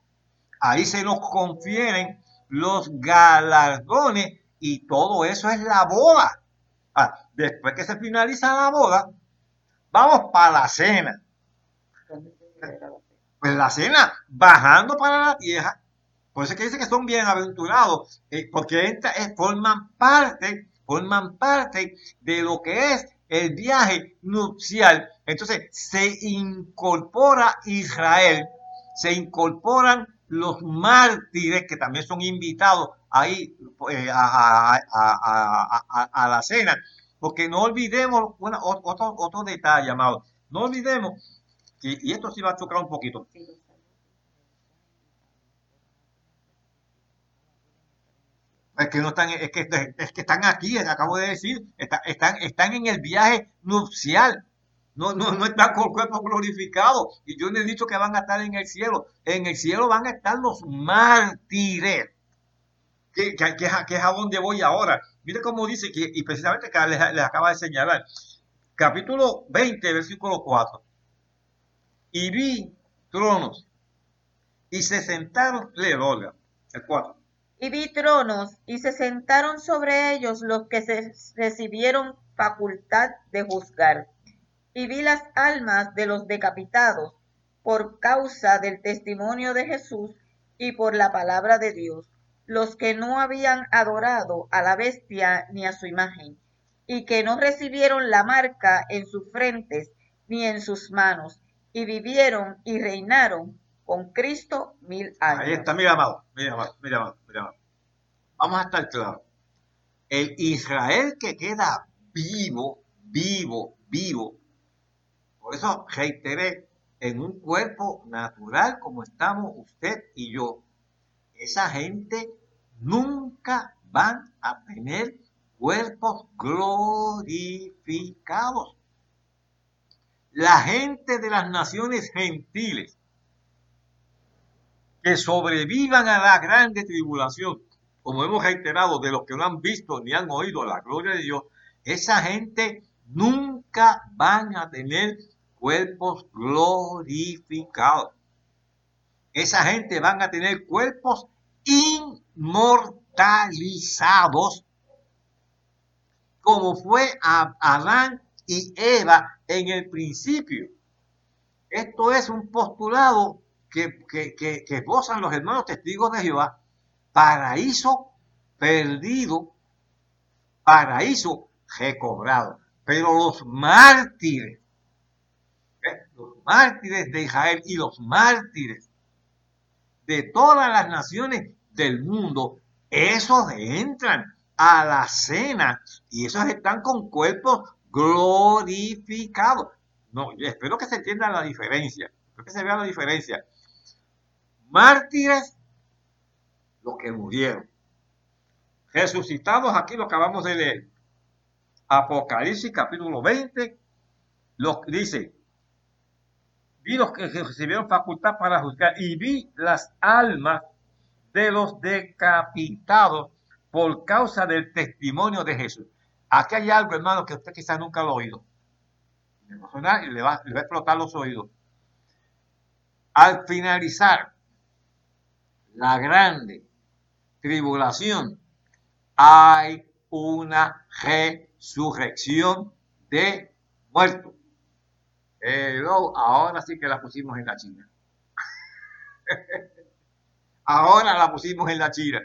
ahí 0.61 0.85
se 0.85 1.05
nos 1.05 1.21
confieren 1.21 2.25
los 2.49 2.91
galardones 3.01 4.41
y 4.59 4.87
todo 4.87 5.25
eso 5.25 5.49
es 5.51 5.61
la 5.61 5.85
boda. 5.85 6.43
Ah, 6.95 7.15
después 7.35 7.75
que 7.75 7.85
se 7.85 7.99
finaliza 7.99 8.55
la 8.55 8.71
boda, 8.71 9.11
vamos 9.91 10.31
para 10.33 10.61
la 10.61 10.69
cena. 10.69 11.23
Pues 13.39 13.55
la 13.55 13.71
cena, 13.71 14.13
bajando 14.29 14.97
para 14.97 15.19
la 15.19 15.37
tierra, 15.37 15.81
por 16.33 16.45
eso 16.45 16.53
es 16.53 16.59
que 16.59 16.65
dice 16.65 16.79
que 16.79 16.87
son 16.87 17.07
bienaventurados, 17.07 18.23
eh, 18.31 18.49
porque 18.51 18.99
forman 19.37 19.91
parte 19.97 20.69
forman 20.87 21.37
parte 21.37 21.97
de 22.21 22.43
lo 22.43 22.63
que 22.63 22.95
es 22.95 23.07
el 23.29 23.55
viaje 23.55 24.17
nupcial. 24.23 25.09
Entonces 25.27 25.69
se 25.73 26.17
incorpora 26.23 27.59
Israel, 27.67 28.47
se 28.95 29.13
incorporan 29.13 30.07
los 30.29 30.63
mártires 30.63 31.67
que 31.69 31.77
también 31.77 32.07
son 32.07 32.21
invitados 32.23 32.91
ahí 33.11 33.57
eh, 33.91 34.09
a, 34.13 34.79
la 36.29 36.43
cena. 36.43 36.77
Porque 37.19 37.49
no 37.49 37.63
olvidemos 37.63 38.35
otro, 38.39 39.15
otro 39.19 39.43
detalle, 39.43 39.91
amado. 39.91 40.25
No 40.51 40.65
olvidemos, 40.65 41.15
y 41.83 42.13
esto 42.13 42.31
sí 42.31 42.41
va 42.41 42.51
a 42.51 42.57
chocar 42.57 42.79
un 42.79 42.89
poquito. 42.89 43.27
Es 48.79 48.89
que 48.89 48.99
no 48.99 49.09
están, 49.09 49.31
es 49.31 49.51
que, 49.51 49.69
es 49.97 50.13
que 50.13 50.21
están 50.21 50.45
aquí, 50.45 50.77
acabo 50.79 51.17
de 51.17 51.29
decir, 51.29 51.67
están, 51.79 52.37
están 52.43 52.75
en 52.75 52.87
el 52.87 53.01
viaje 53.01 53.49
nupcial. 53.63 54.45
No, 54.97 55.13
no, 55.15 55.33
no 55.33 55.45
están 55.45 55.75
con 55.75 55.93
cuerpo 55.93 56.21
glorificado. 56.21 57.11
Y 57.25 57.39
yo 57.39 57.51
les 57.51 57.63
he 57.63 57.67
dicho 57.67 57.87
que 57.87 57.97
van 57.97 58.17
a 58.17 58.21
estar 58.21 58.41
en 58.41 58.55
el 58.55 58.67
cielo. 58.67 59.07
En 59.25 59.47
el 59.47 59.57
cielo 59.57 59.89
van 59.89 60.07
a 60.07 60.11
estar 60.11 60.39
los 60.39 60.63
mártires. 60.67 62.11
Que, 63.13 63.35
que, 63.37 63.65
es 63.65 64.05
a 64.05 64.13
donde 64.13 64.39
voy 64.39 64.61
ahora. 64.61 65.01
Mire 65.25 65.41
cómo 65.41 65.67
dice, 65.67 65.91
que, 65.93 66.11
y 66.13 66.23
precisamente 66.23 66.71
que 66.71 66.79
les, 66.87 67.01
acaba 67.01 67.51
de 67.51 67.57
señalar. 67.57 68.05
Capítulo 68.75 69.47
20, 69.49 69.93
versículo 69.93 70.43
4. 70.43 70.83
Y 72.13 72.31
vi 72.31 72.75
tronos. 73.11 73.67
Y 74.71 74.83
se 74.83 75.01
sentaron, 75.01 75.71
le 75.75 75.93
el 75.93 76.87
4 76.87 77.17
y 77.59 77.71
vi 77.71 77.93
tronos, 77.93 78.57
y 78.67 78.79
se 78.79 78.93
sentaron 78.93 79.61
sobre 79.61 80.15
ellos 80.15 80.43
los 80.43 80.69
que 80.69 80.83
se 80.83 81.13
recibieron 81.37 82.17
facultad 82.37 83.11
de 83.33 83.43
juzgar. 83.45 84.09
Y 84.77 84.89
vi 84.89 85.01
las 85.01 85.23
almas 85.35 85.95
de 85.95 86.05
los 86.05 86.27
decapitados 86.27 87.15
por 87.63 87.99
causa 87.99 88.59
del 88.59 88.83
testimonio 88.83 89.55
de 89.55 89.65
Jesús 89.65 90.11
y 90.59 90.73
por 90.73 90.95
la 90.95 91.13
palabra 91.13 91.57
de 91.57 91.73
Dios, 91.73 92.11
los 92.45 92.77
que 92.77 92.93
no 92.93 93.19
habían 93.19 93.69
adorado 93.73 94.49
a 94.51 94.61
la 94.61 94.77
bestia 94.77 95.47
ni 95.51 95.65
a 95.65 95.73
su 95.73 95.87
imagen, 95.87 96.39
y 96.87 97.07
que 97.07 97.25
no 97.25 97.41
recibieron 97.41 98.11
la 98.11 98.23
marca 98.23 98.85
en 98.91 99.07
sus 99.07 99.33
frentes 99.33 99.93
ni 100.29 100.45
en 100.45 100.61
sus 100.61 100.91
manos, 100.91 101.41
y 101.73 101.87
vivieron 101.87 102.59
y 102.63 102.79
reinaron 102.79 103.59
con 103.87 104.13
Cristo 104.13 104.75
mil 104.83 105.17
años. 105.21 105.45
Ahí 105.47 105.55
está, 105.55 105.73
mira, 105.73 105.93
amado, 105.93 106.27
mira, 106.35 106.53
amado, 106.53 106.77
mira, 106.83 106.99
amado, 106.99 107.19
mira. 107.27 107.51
Vamos 108.37 108.61
a 108.61 108.65
estar 108.65 108.91
claros. 108.91 109.23
El 110.11 110.35
Israel 110.37 111.15
que 111.19 111.35
queda 111.39 111.89
vivo, 112.13 112.83
vivo, 113.05 113.79
vivo. 113.89 114.37
Por 115.47 115.55
eso 115.55 115.87
reiteré, 115.89 116.69
en 116.99 117.21
un 117.21 117.39
cuerpo 117.39 118.03
natural 118.09 118.81
como 118.81 119.05
estamos 119.05 119.53
usted 119.55 120.03
y 120.17 120.33
yo, 120.33 120.65
esa 121.37 121.71
gente 121.71 122.33
nunca 122.81 123.77
van 123.93 124.35
a 124.41 124.65
tener 124.65 125.15
cuerpos 125.57 126.27
glorificados. 126.37 128.75
La 130.33 130.63
gente 130.63 131.21
de 131.21 131.31
las 131.31 131.49
naciones 131.49 132.11
gentiles 132.13 132.99
que 135.05 135.17
sobrevivan 135.17 136.09
a 136.09 136.19
la 136.19 136.41
grande 136.41 136.83
tribulación, 136.83 137.63
como 138.03 138.25
hemos 138.25 138.43
reiterado, 138.43 138.99
de 138.99 139.13
los 139.13 139.25
que 139.25 139.37
no 139.37 139.45
han 139.45 139.61
visto 139.61 140.01
ni 140.01 140.13
han 140.13 140.29
oído 140.29 140.65
la 140.65 140.81
gloria 140.81 141.15
de 141.15 141.23
Dios, 141.23 141.45
esa 141.85 142.17
gente 142.17 142.83
nunca 143.07 144.11
van 144.17 144.57
a 144.57 144.71
tener 144.71 145.19
cuerpos 145.59 146.27
glorificados. 146.33 148.13
Esa 149.33 149.65
gente 149.65 149.99
van 150.01 150.23
a 150.23 150.31
tener 150.31 150.67
cuerpos 150.67 151.27
inmortalizados, 151.65 154.65
como 156.41 156.77
fue 156.77 157.19
Adán 157.21 158.23
y 158.47 158.73
Eva 158.77 159.41
en 159.49 159.69
el 159.69 159.91
principio. 159.91 160.69
Esto 161.69 162.13
es 162.13 162.31
un 162.31 162.49
postulado 162.51 163.43
que, 163.71 164.07
que 164.09 164.85
gozan 164.87 165.21
los 165.21 165.33
hermanos 165.33 165.65
testigos 165.67 166.13
de 166.13 166.21
Jehová. 166.21 166.61
Paraíso 167.13 168.13
perdido, 168.59 169.55
paraíso 170.63 171.49
recobrado. 171.79 172.61
Pero 172.85 173.15
los 173.15 173.45
mártires, 173.45 174.61
mártires 176.47 177.11
de 177.11 177.23
Israel 177.23 177.63
y 177.65 177.77
los 177.77 177.99
mártires 178.01 178.89
de 180.07 180.23
todas 180.23 180.69
las 180.69 180.89
naciones 180.89 181.51
del 181.73 182.05
mundo, 182.05 182.61
esos 182.89 183.51
entran 183.53 184.25
a 184.57 184.85
la 184.85 185.09
cena 185.09 185.83
y 186.09 186.27
esos 186.27 186.47
están 186.47 186.81
con 186.81 187.11
cuerpos 187.11 187.69
glorificados. 187.91 189.69
No, 190.13 190.29
espero 190.39 190.79
que 190.79 190.87
se 190.87 190.97
entienda 190.97 191.31
la 191.31 191.43
diferencia, 191.43 192.11
espero 192.29 192.45
que 192.45 192.51
se 192.53 192.63
vea 192.65 192.77
la 192.77 192.85
diferencia. 192.85 193.45
Mártires, 194.69 195.57
los 196.83 196.97
que 196.97 197.11
murieron. 197.11 197.69
Resucitados, 198.93 199.75
aquí 199.75 199.97
lo 199.97 200.05
acabamos 200.05 200.45
de 200.45 200.55
leer. 200.55 200.89
Apocalipsis 201.89 202.71
capítulo 202.73 203.21
20, 203.21 203.79
lo 204.57 204.81
dice, 204.87 205.36
vi 206.87 206.97
los 206.97 207.13
que 207.13 207.27
recibieron 207.27 207.89
facultad 207.89 208.39
para 208.39 208.61
juzgar 208.61 208.95
y 208.97 209.17
vi 209.17 209.51
las 209.57 209.93
almas 210.01 210.63
de 211.33 211.51
los 211.51 211.81
decapitados 211.81 213.33
por 213.73 214.05
causa 214.05 214.47
del 214.47 214.73
testimonio 214.73 215.43
de 215.43 215.57
Jesús. 215.57 215.87
Aquí 216.31 216.55
hay 216.55 216.71
algo, 216.71 216.95
hermano, 216.95 217.27
que 217.27 217.35
usted 217.35 217.53
quizás 217.53 217.81
nunca 217.81 218.05
lo 218.05 218.11
ha 218.11 218.15
oído. 218.15 218.45
Le 219.49 219.57
va 219.59 220.05
y 220.05 220.11
le 220.13 220.23
va, 220.23 220.41
le 220.45 220.55
va 220.55 220.61
a 220.61 220.63
explotar 220.63 220.97
los 220.97 221.13
oídos. 221.17 221.49
Al 223.15 223.45
finalizar 223.49 224.33
la 225.75 225.99
grande 225.99 226.65
tribulación, 227.41 228.39
hay 229.17 229.91
una 230.09 230.87
resurrección 231.03 232.73
de 233.11 233.53
muertos. 233.91 234.36
Ahora 236.15 236.63
sí 236.63 236.79
que 236.79 236.87
la 236.89 237.01
pusimos 237.01 237.39
en 237.39 237.47
la 237.47 237.57
China. 237.57 237.89
ahora 240.65 241.17
la 241.17 241.33
pusimos 241.33 241.71
en 241.71 241.79
la 241.79 241.91
China. 241.91 242.21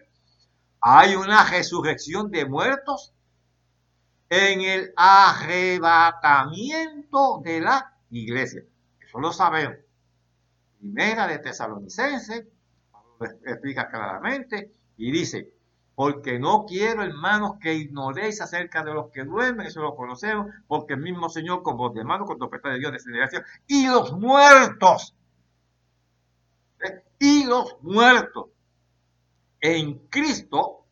Hay 0.82 1.16
una 1.16 1.50
resurrección 1.50 2.30
de 2.32 2.46
muertos 2.46 3.14
en 4.30 4.62
el 4.62 4.94
arrebatamiento 4.96 7.42
de 7.44 7.62
la 7.62 7.96
iglesia. 8.10 8.64
Eso 9.00 9.20
lo 9.20 9.32
sabemos. 9.32 9.78
Primera 10.80 11.28
de 11.28 11.40
Tesalonicense, 11.40 12.48
explica 13.46 13.90
claramente 13.90 14.72
y 14.98 15.12
dice, 15.12 15.54
porque 16.02 16.40
no 16.40 16.66
quiero, 16.66 17.04
hermanos, 17.04 17.58
que 17.62 17.76
ignoréis 17.76 18.42
acerca 18.42 18.84
de 18.84 18.92
los 18.92 19.12
que 19.12 19.24
duermen, 19.24 19.68
eso 19.68 19.84
lo 19.84 19.96
conocemos, 19.96 20.48
porque 20.68 20.94
el 20.94 21.02
mismo 21.02 21.30
Señor, 21.30 21.62
con 21.62 21.78
voz 21.78 21.94
de 21.94 22.04
mano, 22.04 22.26
con 22.26 22.40
de 22.40 22.80
Dios, 22.80 22.92
de 22.92 23.44
y 23.68 23.86
los 23.86 24.12
muertos, 24.14 25.16
¿eh? 26.84 27.04
y 27.20 27.46
los 27.46 27.78
muertos 27.84 28.48
en 29.60 30.00
Cristo 30.08 30.88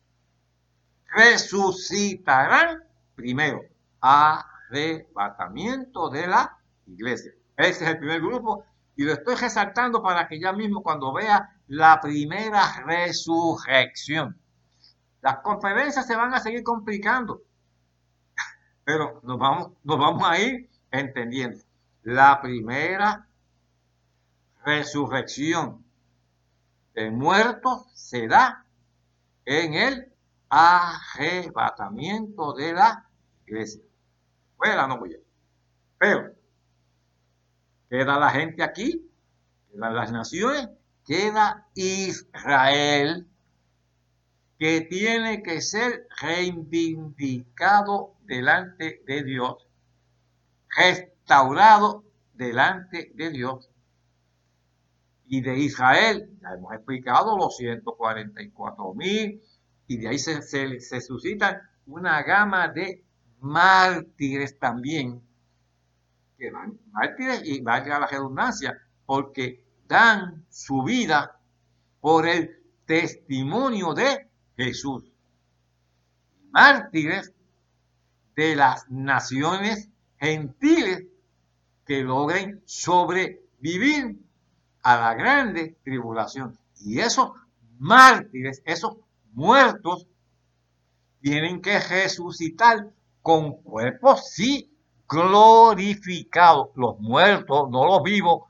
resucitarán 1.08 2.84
primero, 3.16 3.62
arrebatamiento 4.00 6.08
de 6.08 6.28
la 6.28 6.56
iglesia. 6.86 7.32
Ese 7.56 7.84
es 7.84 7.90
el 7.90 7.98
primer 7.98 8.20
grupo 8.20 8.64
y 8.94 9.02
lo 9.02 9.14
estoy 9.14 9.34
resaltando 9.34 10.04
para 10.04 10.28
que 10.28 10.38
ya 10.38 10.52
mismo 10.52 10.84
cuando 10.84 11.12
vea 11.12 11.56
la 11.66 12.00
primera 12.00 12.84
resurrección, 12.86 14.38
las 15.22 15.38
conferencias 15.38 16.06
se 16.06 16.16
van 16.16 16.34
a 16.34 16.40
seguir 16.40 16.62
complicando, 16.62 17.42
pero 18.84 19.20
nos 19.22 19.38
vamos, 19.38 19.72
nos 19.84 19.98
vamos 19.98 20.28
a 20.28 20.38
ir 20.38 20.68
entendiendo. 20.90 21.62
La 22.02 22.40
primera 22.40 23.26
resurrección 24.64 25.84
de 26.94 27.10
muertos 27.10 27.86
se 27.94 28.26
da 28.26 28.64
en 29.44 29.74
el 29.74 30.12
arrebatamiento 30.48 32.54
de 32.54 32.72
la 32.72 33.06
iglesia. 33.46 33.82
Fuera 34.56 34.86
no 34.86 34.98
voy 34.98 35.14
a. 35.14 35.18
Pero 35.98 36.32
queda 37.88 38.18
la 38.18 38.30
gente 38.30 38.62
aquí, 38.62 39.06
las 39.72 40.10
naciones, 40.10 40.70
queda 41.04 41.66
Israel 41.74 43.26
que 44.60 44.82
tiene 44.82 45.42
que 45.42 45.62
ser 45.62 46.06
reivindicado 46.20 48.16
delante 48.24 49.02
de 49.06 49.24
Dios, 49.24 49.66
restaurado 50.76 52.04
delante 52.34 53.10
de 53.14 53.30
Dios. 53.30 53.70
Y 55.28 55.40
de 55.40 55.56
Israel, 55.60 56.30
ya 56.42 56.50
hemos 56.50 56.74
explicado 56.74 57.38
los 57.38 57.56
144 57.56 58.92
mil, 58.92 59.42
y 59.86 59.96
de 59.96 60.08
ahí 60.08 60.18
se, 60.18 60.42
se, 60.42 61.00
suscitan 61.00 61.58
una 61.86 62.22
gama 62.22 62.68
de 62.68 63.02
mártires 63.38 64.58
también, 64.58 65.22
que 66.36 66.50
van, 66.50 66.78
mártires 66.90 67.40
y 67.46 67.62
valga 67.62 67.98
la 67.98 68.08
redundancia, 68.08 68.78
porque 69.06 69.64
dan 69.88 70.44
su 70.50 70.82
vida 70.82 71.40
por 72.02 72.28
el 72.28 72.62
testimonio 72.84 73.94
de 73.94 74.29
Jesús. 74.60 75.04
Mártires 76.50 77.32
de 78.36 78.56
las 78.56 78.90
naciones 78.90 79.88
gentiles 80.18 81.06
que 81.86 82.02
logren 82.02 82.62
sobrevivir 82.66 84.18
a 84.82 84.96
la 84.96 85.14
grande 85.14 85.76
tribulación. 85.82 86.56
Y 86.80 87.00
esos 87.00 87.32
mártires, 87.78 88.62
esos 88.64 88.96
muertos, 89.32 90.06
tienen 91.20 91.60
que 91.60 91.78
resucitar 91.78 92.90
con 93.22 93.62
cuerpos, 93.62 94.30
sí, 94.30 94.72
glorificados. 95.08 96.68
Los 96.76 96.98
muertos, 97.00 97.68
no 97.70 97.84
los 97.86 98.02
vivos, 98.02 98.49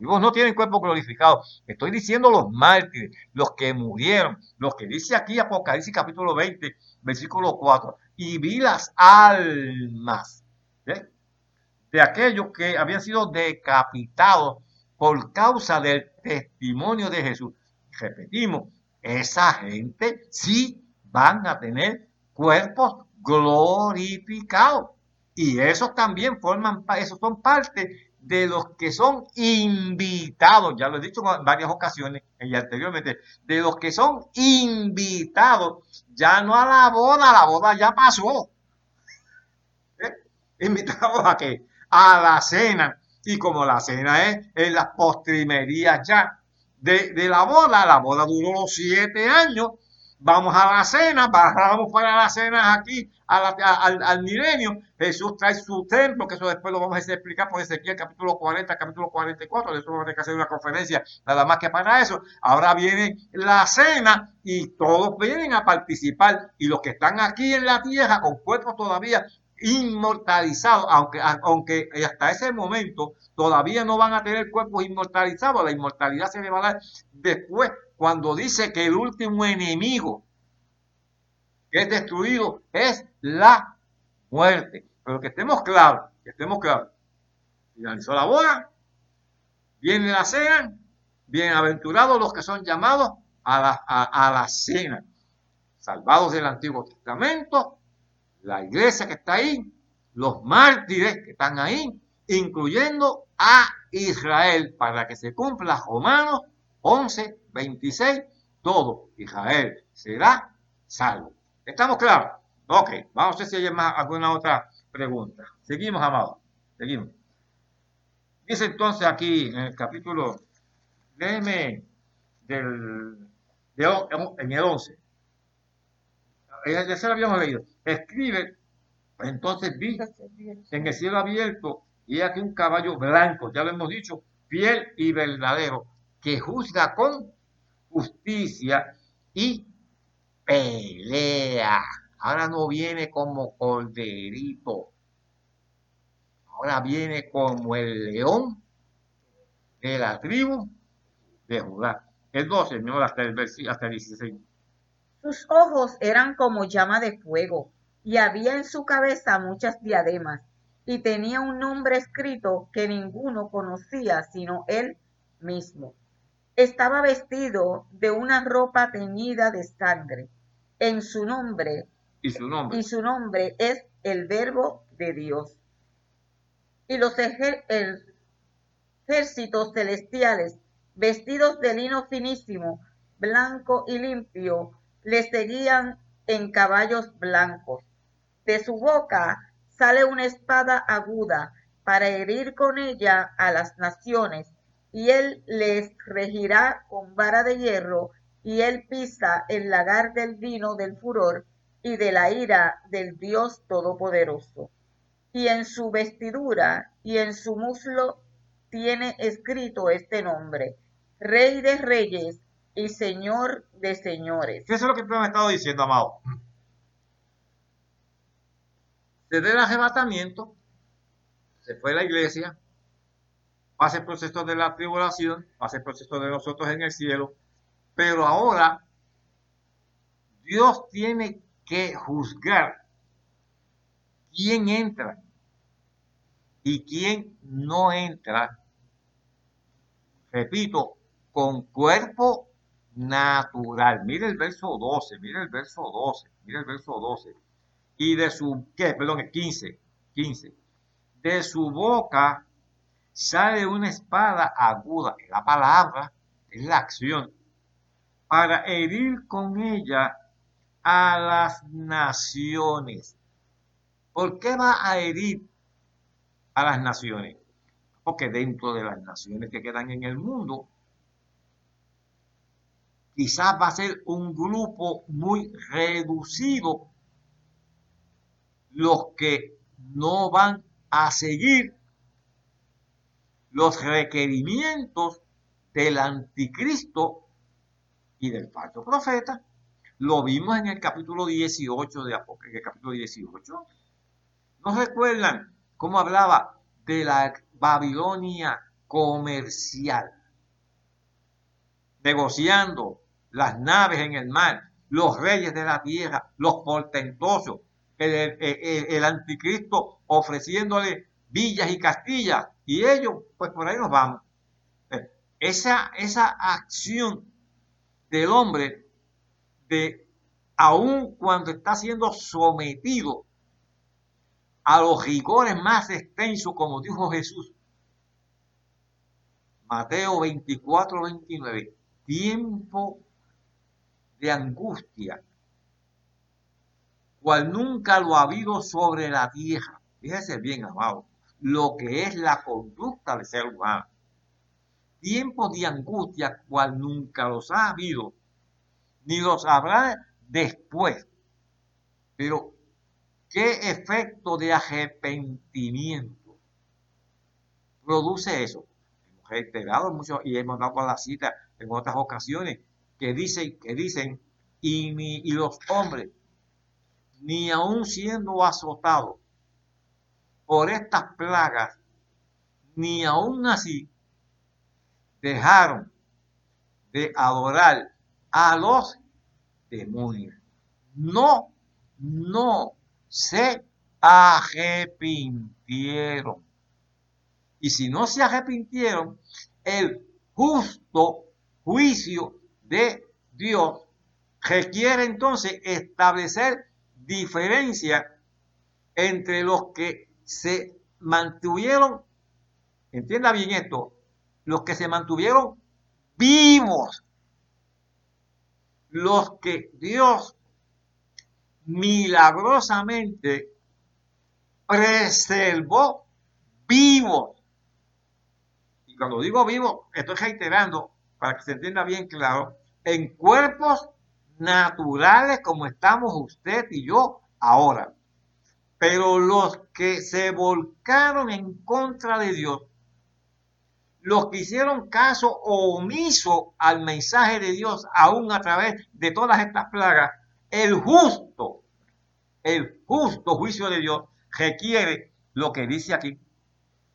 no 0.00 0.32
tienen 0.32 0.54
cuerpo 0.54 0.80
glorificado. 0.80 1.42
Estoy 1.66 1.90
diciendo 1.90 2.30
los 2.30 2.50
mártires, 2.50 3.16
los 3.32 3.52
que 3.56 3.74
murieron, 3.74 4.38
los 4.58 4.74
que 4.74 4.86
dice 4.86 5.16
aquí 5.16 5.38
Apocalipsis 5.38 5.92
capítulo 5.92 6.34
20, 6.34 6.76
versículo 7.02 7.56
4. 7.56 7.96
Y 8.16 8.38
vi 8.38 8.58
las 8.58 8.92
almas 8.96 10.44
de 10.84 12.00
aquellos 12.00 12.46
que 12.56 12.78
habían 12.78 13.00
sido 13.00 13.26
decapitados 13.26 14.58
por 14.96 15.32
causa 15.32 15.80
del 15.80 16.10
testimonio 16.22 17.10
de 17.10 17.22
Jesús. 17.22 17.52
Repetimos, 18.00 18.68
esa 19.02 19.52
gente 19.54 20.22
sí 20.30 20.82
van 21.04 21.46
a 21.46 21.58
tener 21.58 22.08
cuerpos 22.32 23.06
glorificados. 23.16 24.90
Y 25.34 25.58
esos 25.58 25.94
también 25.94 26.40
forman, 26.40 26.84
esos 26.98 27.18
son 27.18 27.40
parte 27.42 28.11
de 28.22 28.46
los 28.46 28.70
que 28.78 28.92
son 28.92 29.24
invitados, 29.34 30.74
ya 30.78 30.88
lo 30.88 30.98
he 30.98 31.00
dicho 31.00 31.22
en 31.36 31.44
varias 31.44 31.70
ocasiones 31.70 32.22
y 32.38 32.54
anteriormente, 32.54 33.18
de 33.42 33.60
los 33.60 33.76
que 33.76 33.90
son 33.90 34.26
invitados, 34.34 36.04
ya 36.14 36.40
no 36.42 36.54
a 36.54 36.64
la 36.64 36.90
boda, 36.90 37.32
la 37.32 37.46
boda 37.46 37.76
ya 37.76 37.92
pasó. 37.92 38.48
¿Eh? 39.98 40.12
Invitados 40.60 41.22
a 41.24 41.36
qué? 41.36 41.66
A 41.90 42.20
la 42.20 42.40
cena. 42.40 43.00
Y 43.24 43.38
como 43.38 43.64
la 43.64 43.80
cena 43.80 44.28
es 44.28 44.46
en 44.54 44.74
las 44.74 44.88
postrimerías 44.96 46.06
ya 46.06 46.38
de, 46.78 47.12
de 47.12 47.28
la 47.28 47.44
boda, 47.44 47.86
la 47.86 47.98
boda 47.98 48.24
duró 48.24 48.52
los 48.52 48.72
siete 48.72 49.28
años, 49.28 49.72
vamos 50.22 50.54
a 50.54 50.76
la 50.76 50.84
cena, 50.84 51.28
bajamos 51.28 51.92
para 51.92 52.16
la 52.16 52.28
cena 52.28 52.74
aquí 52.74 53.10
al, 53.26 54.02
al, 54.02 54.22
milenio, 54.22 54.78
Jesús 54.98 55.36
trae 55.36 55.54
su 55.54 55.86
templo, 55.86 56.26
que 56.28 56.34
eso 56.34 56.46
después 56.46 56.70
lo 56.72 56.80
vamos 56.80 56.96
a 56.96 57.12
explicar 57.12 57.48
por 57.48 57.60
Ezequiel 57.60 57.96
capítulo 57.96 58.38
40, 58.38 58.76
capítulo 58.76 59.08
44, 59.10 59.72
de 59.72 59.78
eso 59.80 59.90
vamos 59.90 60.02
a 60.02 60.04
tener 60.04 60.14
que 60.14 60.20
hacer 60.20 60.34
una 60.34 60.46
conferencia 60.46 61.02
nada 61.26 61.44
más 61.44 61.58
que 61.58 61.70
para 61.70 62.00
eso. 62.00 62.22
Ahora 62.40 62.74
viene 62.74 63.16
la 63.32 63.66
cena 63.66 64.32
y 64.42 64.68
todos 64.76 65.16
vienen 65.18 65.54
a 65.54 65.64
participar. 65.64 66.52
Y 66.58 66.66
los 66.66 66.80
que 66.80 66.90
están 66.90 67.18
aquí 67.20 67.54
en 67.54 67.64
la 67.64 67.82
tierra 67.82 68.20
con 68.20 68.38
cuerpos 68.38 68.76
todavía 68.76 69.26
inmortalizados, 69.62 70.86
aunque, 70.88 71.20
aunque 71.20 71.88
hasta 72.04 72.30
ese 72.30 72.52
momento 72.52 73.14
todavía 73.34 73.84
no 73.84 73.96
van 73.96 74.14
a 74.14 74.22
tener 74.22 74.50
cuerpos 74.50 74.84
inmortalizados, 74.84 75.64
la 75.64 75.70
inmortalidad 75.70 76.30
se 76.30 76.40
le 76.40 76.50
va 76.50 76.58
a 76.58 76.72
dar 76.72 76.82
después 77.12 77.70
cuando 77.96 78.34
dice 78.34 78.72
que 78.72 78.86
el 78.86 78.94
último 78.94 79.44
enemigo 79.44 80.24
que 81.70 81.82
es 81.82 81.88
destruido 81.88 82.62
es 82.72 83.06
la 83.22 83.76
muerte. 84.30 84.86
Pero 85.04 85.20
que 85.20 85.28
estemos 85.28 85.62
claros, 85.62 86.10
que 86.22 86.30
estemos 86.30 86.58
claros. 86.58 86.88
Finalizó 87.74 88.12
la 88.14 88.26
boda, 88.26 88.72
Viene 89.82 90.12
la 90.12 90.24
cena, 90.24 90.72
bienaventurados 91.26 92.16
los 92.20 92.32
que 92.32 92.40
son 92.40 92.64
llamados 92.64 93.14
a 93.42 93.60
la, 93.60 93.72
a 93.72 94.30
la 94.30 94.46
cena, 94.46 95.04
salvados 95.80 96.30
del 96.30 96.46
Antiguo 96.46 96.84
Testamento, 96.84 97.80
la 98.42 98.64
iglesia 98.64 99.06
que 99.06 99.14
está 99.14 99.34
ahí, 99.34 99.72
los 100.14 100.42
mártires 100.42 101.22
que 101.24 101.32
están 101.32 101.58
ahí, 101.58 102.00
incluyendo 102.26 103.26
a 103.38 103.66
Israel, 103.90 104.74
para 104.78 105.06
que 105.06 105.16
se 105.16 105.34
cumpla 105.34 105.82
Romanos 105.86 106.42
11, 106.82 107.38
26, 107.52 108.22
todo 108.62 109.10
Israel 109.16 109.84
será 109.92 110.54
salvo. 110.86 111.34
¿Estamos 111.64 111.96
claros? 111.96 112.32
Ok, 112.66 112.90
vamos 113.12 113.36
a 113.36 113.38
ver 113.38 113.46
si 113.46 113.56
hay 113.56 113.70
más, 113.72 113.94
alguna 113.96 114.32
otra 114.32 114.68
pregunta. 114.90 115.44
Seguimos, 115.62 116.02
amados. 116.02 116.36
Seguimos. 116.78 117.08
Dice 118.46 118.66
entonces 118.66 119.06
aquí 119.06 119.48
en 119.48 119.58
el 119.58 119.76
capítulo, 119.76 120.40
déjeme 121.16 121.84
del, 122.42 123.28
en 123.76 124.52
el 124.52 124.62
11. 124.62 124.98
Ya 126.66 126.96
se 126.96 127.06
lo 127.06 127.14
habíamos 127.14 127.38
leído. 127.38 127.62
Escribe, 127.84 128.56
entonces 129.20 129.78
vi 129.78 129.98
en 130.70 130.86
el 130.86 130.94
cielo 130.94 131.18
abierto 131.18 131.84
y 132.06 132.20
aquí 132.20 132.40
un 132.40 132.54
caballo 132.54 132.96
blanco, 132.98 133.52
ya 133.52 133.64
lo 133.64 133.70
hemos 133.70 133.88
dicho, 133.88 134.22
fiel 134.48 134.88
y 134.96 135.12
verdadero, 135.12 135.86
que 136.20 136.38
juzga 136.38 136.94
con 136.94 137.32
justicia 137.88 138.94
y 139.32 139.66
pelea. 140.44 141.82
Ahora 142.18 142.48
no 142.48 142.68
viene 142.68 143.10
como 143.10 143.56
corderito, 143.56 144.92
ahora 146.46 146.80
viene 146.80 147.28
como 147.30 147.74
el 147.74 148.12
león 148.12 148.62
de 149.80 149.98
la 149.98 150.20
tribu 150.20 150.68
de 151.48 151.60
Judá. 151.60 152.08
El 152.32 152.48
12, 152.48 152.76
señor, 152.76 153.02
hasta 153.02 153.22
el, 153.22 153.38
hasta 153.68 153.86
el 153.86 153.90
16. 153.90 154.34
Sus 155.22 155.46
ojos 155.48 155.96
eran 156.00 156.34
como 156.34 156.64
llama 156.64 156.98
de 156.98 157.16
fuego, 157.18 157.70
y 158.02 158.16
había 158.16 158.56
en 158.56 158.64
su 158.64 158.84
cabeza 158.84 159.38
muchas 159.38 159.80
diademas, 159.80 160.42
y 160.84 160.98
tenía 160.98 161.40
un 161.40 161.60
nombre 161.60 161.96
escrito 161.96 162.68
que 162.72 162.88
ninguno 162.88 163.48
conocía 163.48 164.24
sino 164.24 164.64
él 164.66 164.98
mismo. 165.38 165.94
Estaba 166.56 167.00
vestido 167.02 167.86
de 167.92 168.10
una 168.10 168.42
ropa 168.44 168.90
teñida 168.90 169.52
de 169.52 169.62
sangre. 169.62 170.28
En 170.80 171.00
su 171.00 171.24
nombre 171.24 171.88
y 172.20 172.30
su 172.32 172.48
nombre, 172.48 172.78
y 172.78 172.82
su 172.82 173.00
nombre 173.00 173.54
es 173.58 173.84
el 174.02 174.26
Verbo 174.26 174.84
de 174.98 175.12
Dios. 175.12 175.56
Y 176.88 176.98
los 176.98 177.14
ejércitos 179.06 179.72
celestiales, 179.72 180.58
vestidos 180.96 181.60
de 181.60 181.74
lino 181.74 182.08
finísimo, 182.08 182.80
blanco 183.18 183.84
y 183.86 184.00
limpio, 184.00 184.81
le 185.04 185.22
seguían 185.22 185.98
en 186.26 186.50
caballos 186.50 187.18
blancos. 187.18 187.82
De 188.44 188.62
su 188.62 188.78
boca 188.78 189.52
sale 189.68 190.04
una 190.04 190.24
espada 190.24 190.78
aguda 190.78 191.52
para 191.84 192.08
herir 192.08 192.54
con 192.54 192.78
ella 192.78 193.32
a 193.38 193.52
las 193.52 193.78
naciones 193.78 194.52
y 194.92 195.08
él 195.08 195.42
les 195.46 195.90
regirá 196.06 196.84
con 196.88 197.14
vara 197.16 197.42
de 197.42 197.58
hierro, 197.58 198.10
y 198.44 198.60
él 198.60 198.86
pisa 198.88 199.44
el 199.48 199.70
lagar 199.70 200.12
del 200.12 200.34
vino 200.34 200.74
del 200.74 200.96
furor 200.96 201.46
y 201.82 201.96
de 201.96 202.12
la 202.12 202.30
ira 202.30 202.82
del 202.90 203.18
Dios 203.18 203.62
Todopoderoso. 203.68 204.70
Y 205.32 205.48
en 205.48 205.64
su 205.64 205.90
vestidura 205.90 206.92
y 207.02 207.18
en 207.18 207.34
su 207.34 207.56
muslo 207.56 208.20
tiene 208.68 209.16
escrito 209.18 209.88
este 209.88 210.22
nombre, 210.22 210.76
Rey 211.18 211.62
de 211.62 211.76
Reyes 211.76 212.41
y 212.74 212.88
Señor 212.88 213.66
de 213.74 213.94
Señores. 213.94 214.64
Eso 214.66 214.74
es 214.74 214.82
lo 214.82 214.94
que 214.94 215.04
me 215.04 215.16
ha 215.16 215.26
estado 215.26 215.48
diciendo, 215.48 215.82
amado. 215.82 216.18
Desde 219.28 219.50
el 219.50 219.58
arrebatamiento, 219.58 220.54
se 221.60 221.76
fue 221.76 221.92
a 221.92 221.96
la 221.96 222.04
iglesia, 222.04 222.58
pasa 223.76 223.98
el 223.98 224.04
proceso 224.04 224.44
de 224.44 224.56
la 224.56 224.74
tribulación, 224.74 225.46
pasa 225.58 225.78
el 225.78 225.82
proceso 225.82 226.18
de 226.18 226.30
nosotros 226.30 226.68
en 226.68 226.82
el 226.82 226.92
cielo, 226.92 227.34
pero 227.94 228.26
ahora 228.26 228.84
Dios 230.42 230.88
tiene 230.90 231.42
que 231.64 231.94
juzgar 231.94 232.82
quién 234.34 234.68
entra 234.68 235.18
y 236.62 236.84
quién 236.84 237.38
no 237.42 237.92
entra, 237.92 238.58
repito, 240.30 240.96
con 241.32 241.62
cuerpo 241.62 242.51
natural. 242.94 244.04
Mire 244.04 244.26
el 244.26 244.36
verso 244.36 244.76
12, 244.78 245.18
mire 245.20 245.42
el 245.42 245.48
verso 245.48 245.82
12, 245.82 246.28
mire 246.44 246.60
el 246.60 246.64
verso 246.64 246.98
12. 246.98 247.34
Y 247.96 248.16
de 248.16 248.30
su, 248.30 248.66
¿qué? 248.76 248.94
Perdón, 248.94 249.30
15, 249.32 249.78
15. 250.14 250.54
De 251.22 251.42
su 251.42 251.70
boca 251.70 252.44
sale 253.12 253.66
una 253.66 253.88
espada 253.88 254.52
aguda, 254.56 255.16
la 255.28 255.44
palabra, 255.44 256.12
es 256.50 256.64
la 256.64 256.78
acción, 256.78 257.30
para 258.26 258.64
herir 258.64 259.26
con 259.26 259.60
ella 259.60 260.16
a 260.82 261.18
las 261.18 261.64
naciones. 261.64 263.16
¿Por 264.12 264.38
qué 264.38 264.56
va 264.56 264.76
a 264.82 264.98
herir 264.98 265.42
a 266.54 266.64
las 266.64 266.80
naciones? 266.80 267.36
Porque 268.02 268.28
dentro 268.28 268.74
de 268.74 268.84
las 268.84 269.00
naciones 269.00 269.50
que 269.50 269.62
quedan 269.62 269.90
en 269.90 270.02
el 270.04 270.18
mundo, 270.18 270.68
quizás 273.14 273.60
va 273.60 273.68
a 273.68 273.76
ser 273.76 274.02
un 274.06 274.34
grupo 274.34 275.04
muy 275.08 275.52
reducido 275.70 276.90
los 278.70 279.08
que 279.16 279.58
no 279.78 280.30
van 280.30 280.64
a 280.90 281.10
seguir 281.10 281.76
los 283.50 283.82
requerimientos 283.84 285.20
del 285.74 285.98
anticristo 285.98 287.26
y 288.18 288.30
del 288.30 288.48
falso 288.50 288.84
profeta. 288.84 289.44
Lo 289.98 290.22
vimos 290.22 290.58
en 290.58 290.68
el 290.68 290.80
capítulo 290.80 291.26
18 291.26 292.04
de 292.04 292.14
Apocalipsis, 292.14 292.64
capítulo 292.64 292.92
18. 292.92 293.66
¿No 294.64 294.74
recuerdan 294.74 295.54
cómo 295.76 295.98
hablaba 295.98 296.60
de 296.86 297.04
la 297.04 297.34
Babilonia 297.54 298.58
comercial? 298.86 300.10
Negociando 302.02 303.01
las 303.32 303.58
naves 303.58 303.98
en 303.98 304.14
el 304.14 304.28
mar, 304.28 304.70
los 304.90 305.18
reyes 305.18 305.52
de 305.54 305.64
la 305.64 305.82
tierra, 305.82 306.30
los 306.36 306.56
portentosos, 306.64 307.60
el, 307.98 309.04
anticristo 309.04 310.00
ofreciéndole 310.06 311.08
villas 311.28 311.70
y 311.70 311.78
castillas, 311.78 312.46
y 312.66 312.84
ellos, 312.84 313.14
pues 313.36 313.50
por 313.52 313.68
ahí 313.68 313.76
nos 313.76 313.90
vamos. 313.90 314.20
Eh, 314.90 315.10
esa, 315.40 315.92
esa 315.96 316.28
acción 316.28 317.24
del 318.10 318.28
hombre, 318.28 318.86
de 319.68 320.06
aun 320.56 321.14
cuando 321.16 321.50
está 321.50 321.74
siendo 321.74 322.12
sometido 322.12 323.24
a 324.64 324.80
los 324.80 325.04
rigores 325.04 325.56
más 325.56 325.90
extensos, 325.90 326.52
como 326.54 326.80
dijo 326.80 327.10
Jesús, 327.10 327.52
Mateo 329.66 330.20
24, 330.20 331.02
29, 331.02 331.74
tiempo 332.04 333.00
de 334.22 334.30
angustia, 334.30 335.20
cual 337.20 337.50
nunca 337.50 337.98
lo 337.98 338.14
ha 338.14 338.22
habido 338.22 338.62
sobre 338.62 339.10
la 339.10 339.28
tierra. 339.32 339.80
Fíjese 340.00 340.38
bien, 340.38 340.64
amado 340.64 341.06
lo 341.40 341.74
que 341.76 342.04
es 342.04 342.14
la 342.14 342.40
conducta 342.44 343.16
del 343.16 343.26
ser 343.26 343.46
humano. 343.46 343.84
Tiempos 345.00 345.50
de 345.50 345.66
angustia 345.66 346.40
cual 346.48 346.78
nunca 346.78 347.28
los 347.28 347.50
ha 347.50 347.70
habido, 347.70 348.14
ni 349.06 349.20
los 349.20 349.44
habrá 349.44 350.06
después. 350.20 351.04
Pero, 352.14 352.54
¿qué 353.28 353.70
efecto 353.72 354.36
de 354.36 354.52
arrepentimiento 354.52 356.38
produce 357.84 358.44
eso? 358.44 358.66
Hemos 359.04 359.28
reiterado 359.28 359.92
mucho 359.92 360.20
y 360.22 360.36
hemos 360.36 360.60
dado 360.60 360.86
la 360.86 360.96
cita 360.96 361.34
en 361.58 361.66
otras 361.72 361.96
ocasiones 361.96 362.60
que 363.02 363.12
dicen, 363.14 363.58
que 363.58 363.74
dicen, 363.74 364.20
y, 364.60 364.94
ni, 364.94 365.22
los 365.32 365.58
hombres, 365.68 366.08
ni 367.20 367.50
aun 367.50 367.84
siendo 367.84 368.44
azotados, 368.44 369.16
por 370.46 370.70
estas 370.70 371.16
plagas, 371.16 371.76
ni 372.76 373.04
aún 373.04 373.44
así 373.44 373.88
dejaron 375.20 375.90
de 376.92 377.12
adorar 377.16 377.92
a 378.30 378.56
los 378.56 378.96
demonios. 379.68 380.36
No, 380.94 381.52
no 381.98 382.74
se 383.08 383.64
arrepintieron. 384.00 386.36
Y 387.58 387.70
si 387.70 387.88
no 387.88 388.06
se 388.06 388.22
arrepintieron, 388.22 389.18
el 389.64 390.06
justo 390.34 391.24
juicio 391.64 392.41
de 392.72 393.06
Dios 393.32 393.82
requiere 394.40 395.04
entonces 395.04 395.60
establecer 395.62 396.70
diferencia 396.94 398.18
entre 398.94 399.42
los 399.42 399.72
que 399.74 400.08
se 400.24 400.80
mantuvieron, 400.98 402.00
entienda 402.90 403.30
bien 403.32 403.50
esto, 403.50 403.92
los 404.46 404.62
que 404.62 404.74
se 404.74 404.88
mantuvieron 404.88 405.60
vivos, 406.16 407.04
los 408.88 409.38
que 409.42 409.70
Dios 409.74 410.34
milagrosamente 411.66 413.50
preservó 414.66 416.06
vivos. 416.66 417.36
Y 418.86 418.96
cuando 418.96 419.20
digo 419.20 419.44
vivo, 419.44 419.90
estoy 419.92 420.14
reiterando 420.14 420.90
para 421.18 421.36
que 421.36 421.42
se 421.42 421.52
entienda 421.52 421.84
bien 421.84 422.08
claro, 422.08 422.61
en 422.84 423.16
cuerpos 423.16 423.88
naturales 424.38 425.40
como 425.42 425.66
estamos 425.66 426.12
usted 426.14 426.66
y 426.70 426.86
yo 426.86 427.20
ahora. 427.38 427.94
Pero 428.78 429.18
los 429.18 429.60
que 429.72 430.00
se 430.00 430.32
volcaron 430.32 431.30
en 431.30 431.54
contra 431.64 432.18
de 432.18 432.32
Dios, 432.32 432.62
los 434.00 434.30
que 434.30 434.38
hicieron 434.38 434.88
caso 434.88 435.30
omiso 435.30 436.54
al 436.58 436.82
mensaje 436.82 437.38
de 437.38 437.52
Dios 437.52 437.86
aún 437.94 438.32
a 438.32 438.40
través 438.40 438.88
de 438.92 439.12
todas 439.12 439.38
estas 439.38 439.66
plagas, 439.70 440.10
el 440.50 440.74
justo, 440.74 441.62
el 442.42 442.82
justo 442.86 443.36
juicio 443.36 443.70
de 443.70 443.78
Dios 443.78 444.02
requiere 444.36 445.12
lo 445.34 445.52
que 445.52 445.66
dice 445.68 445.94
aquí 445.94 446.18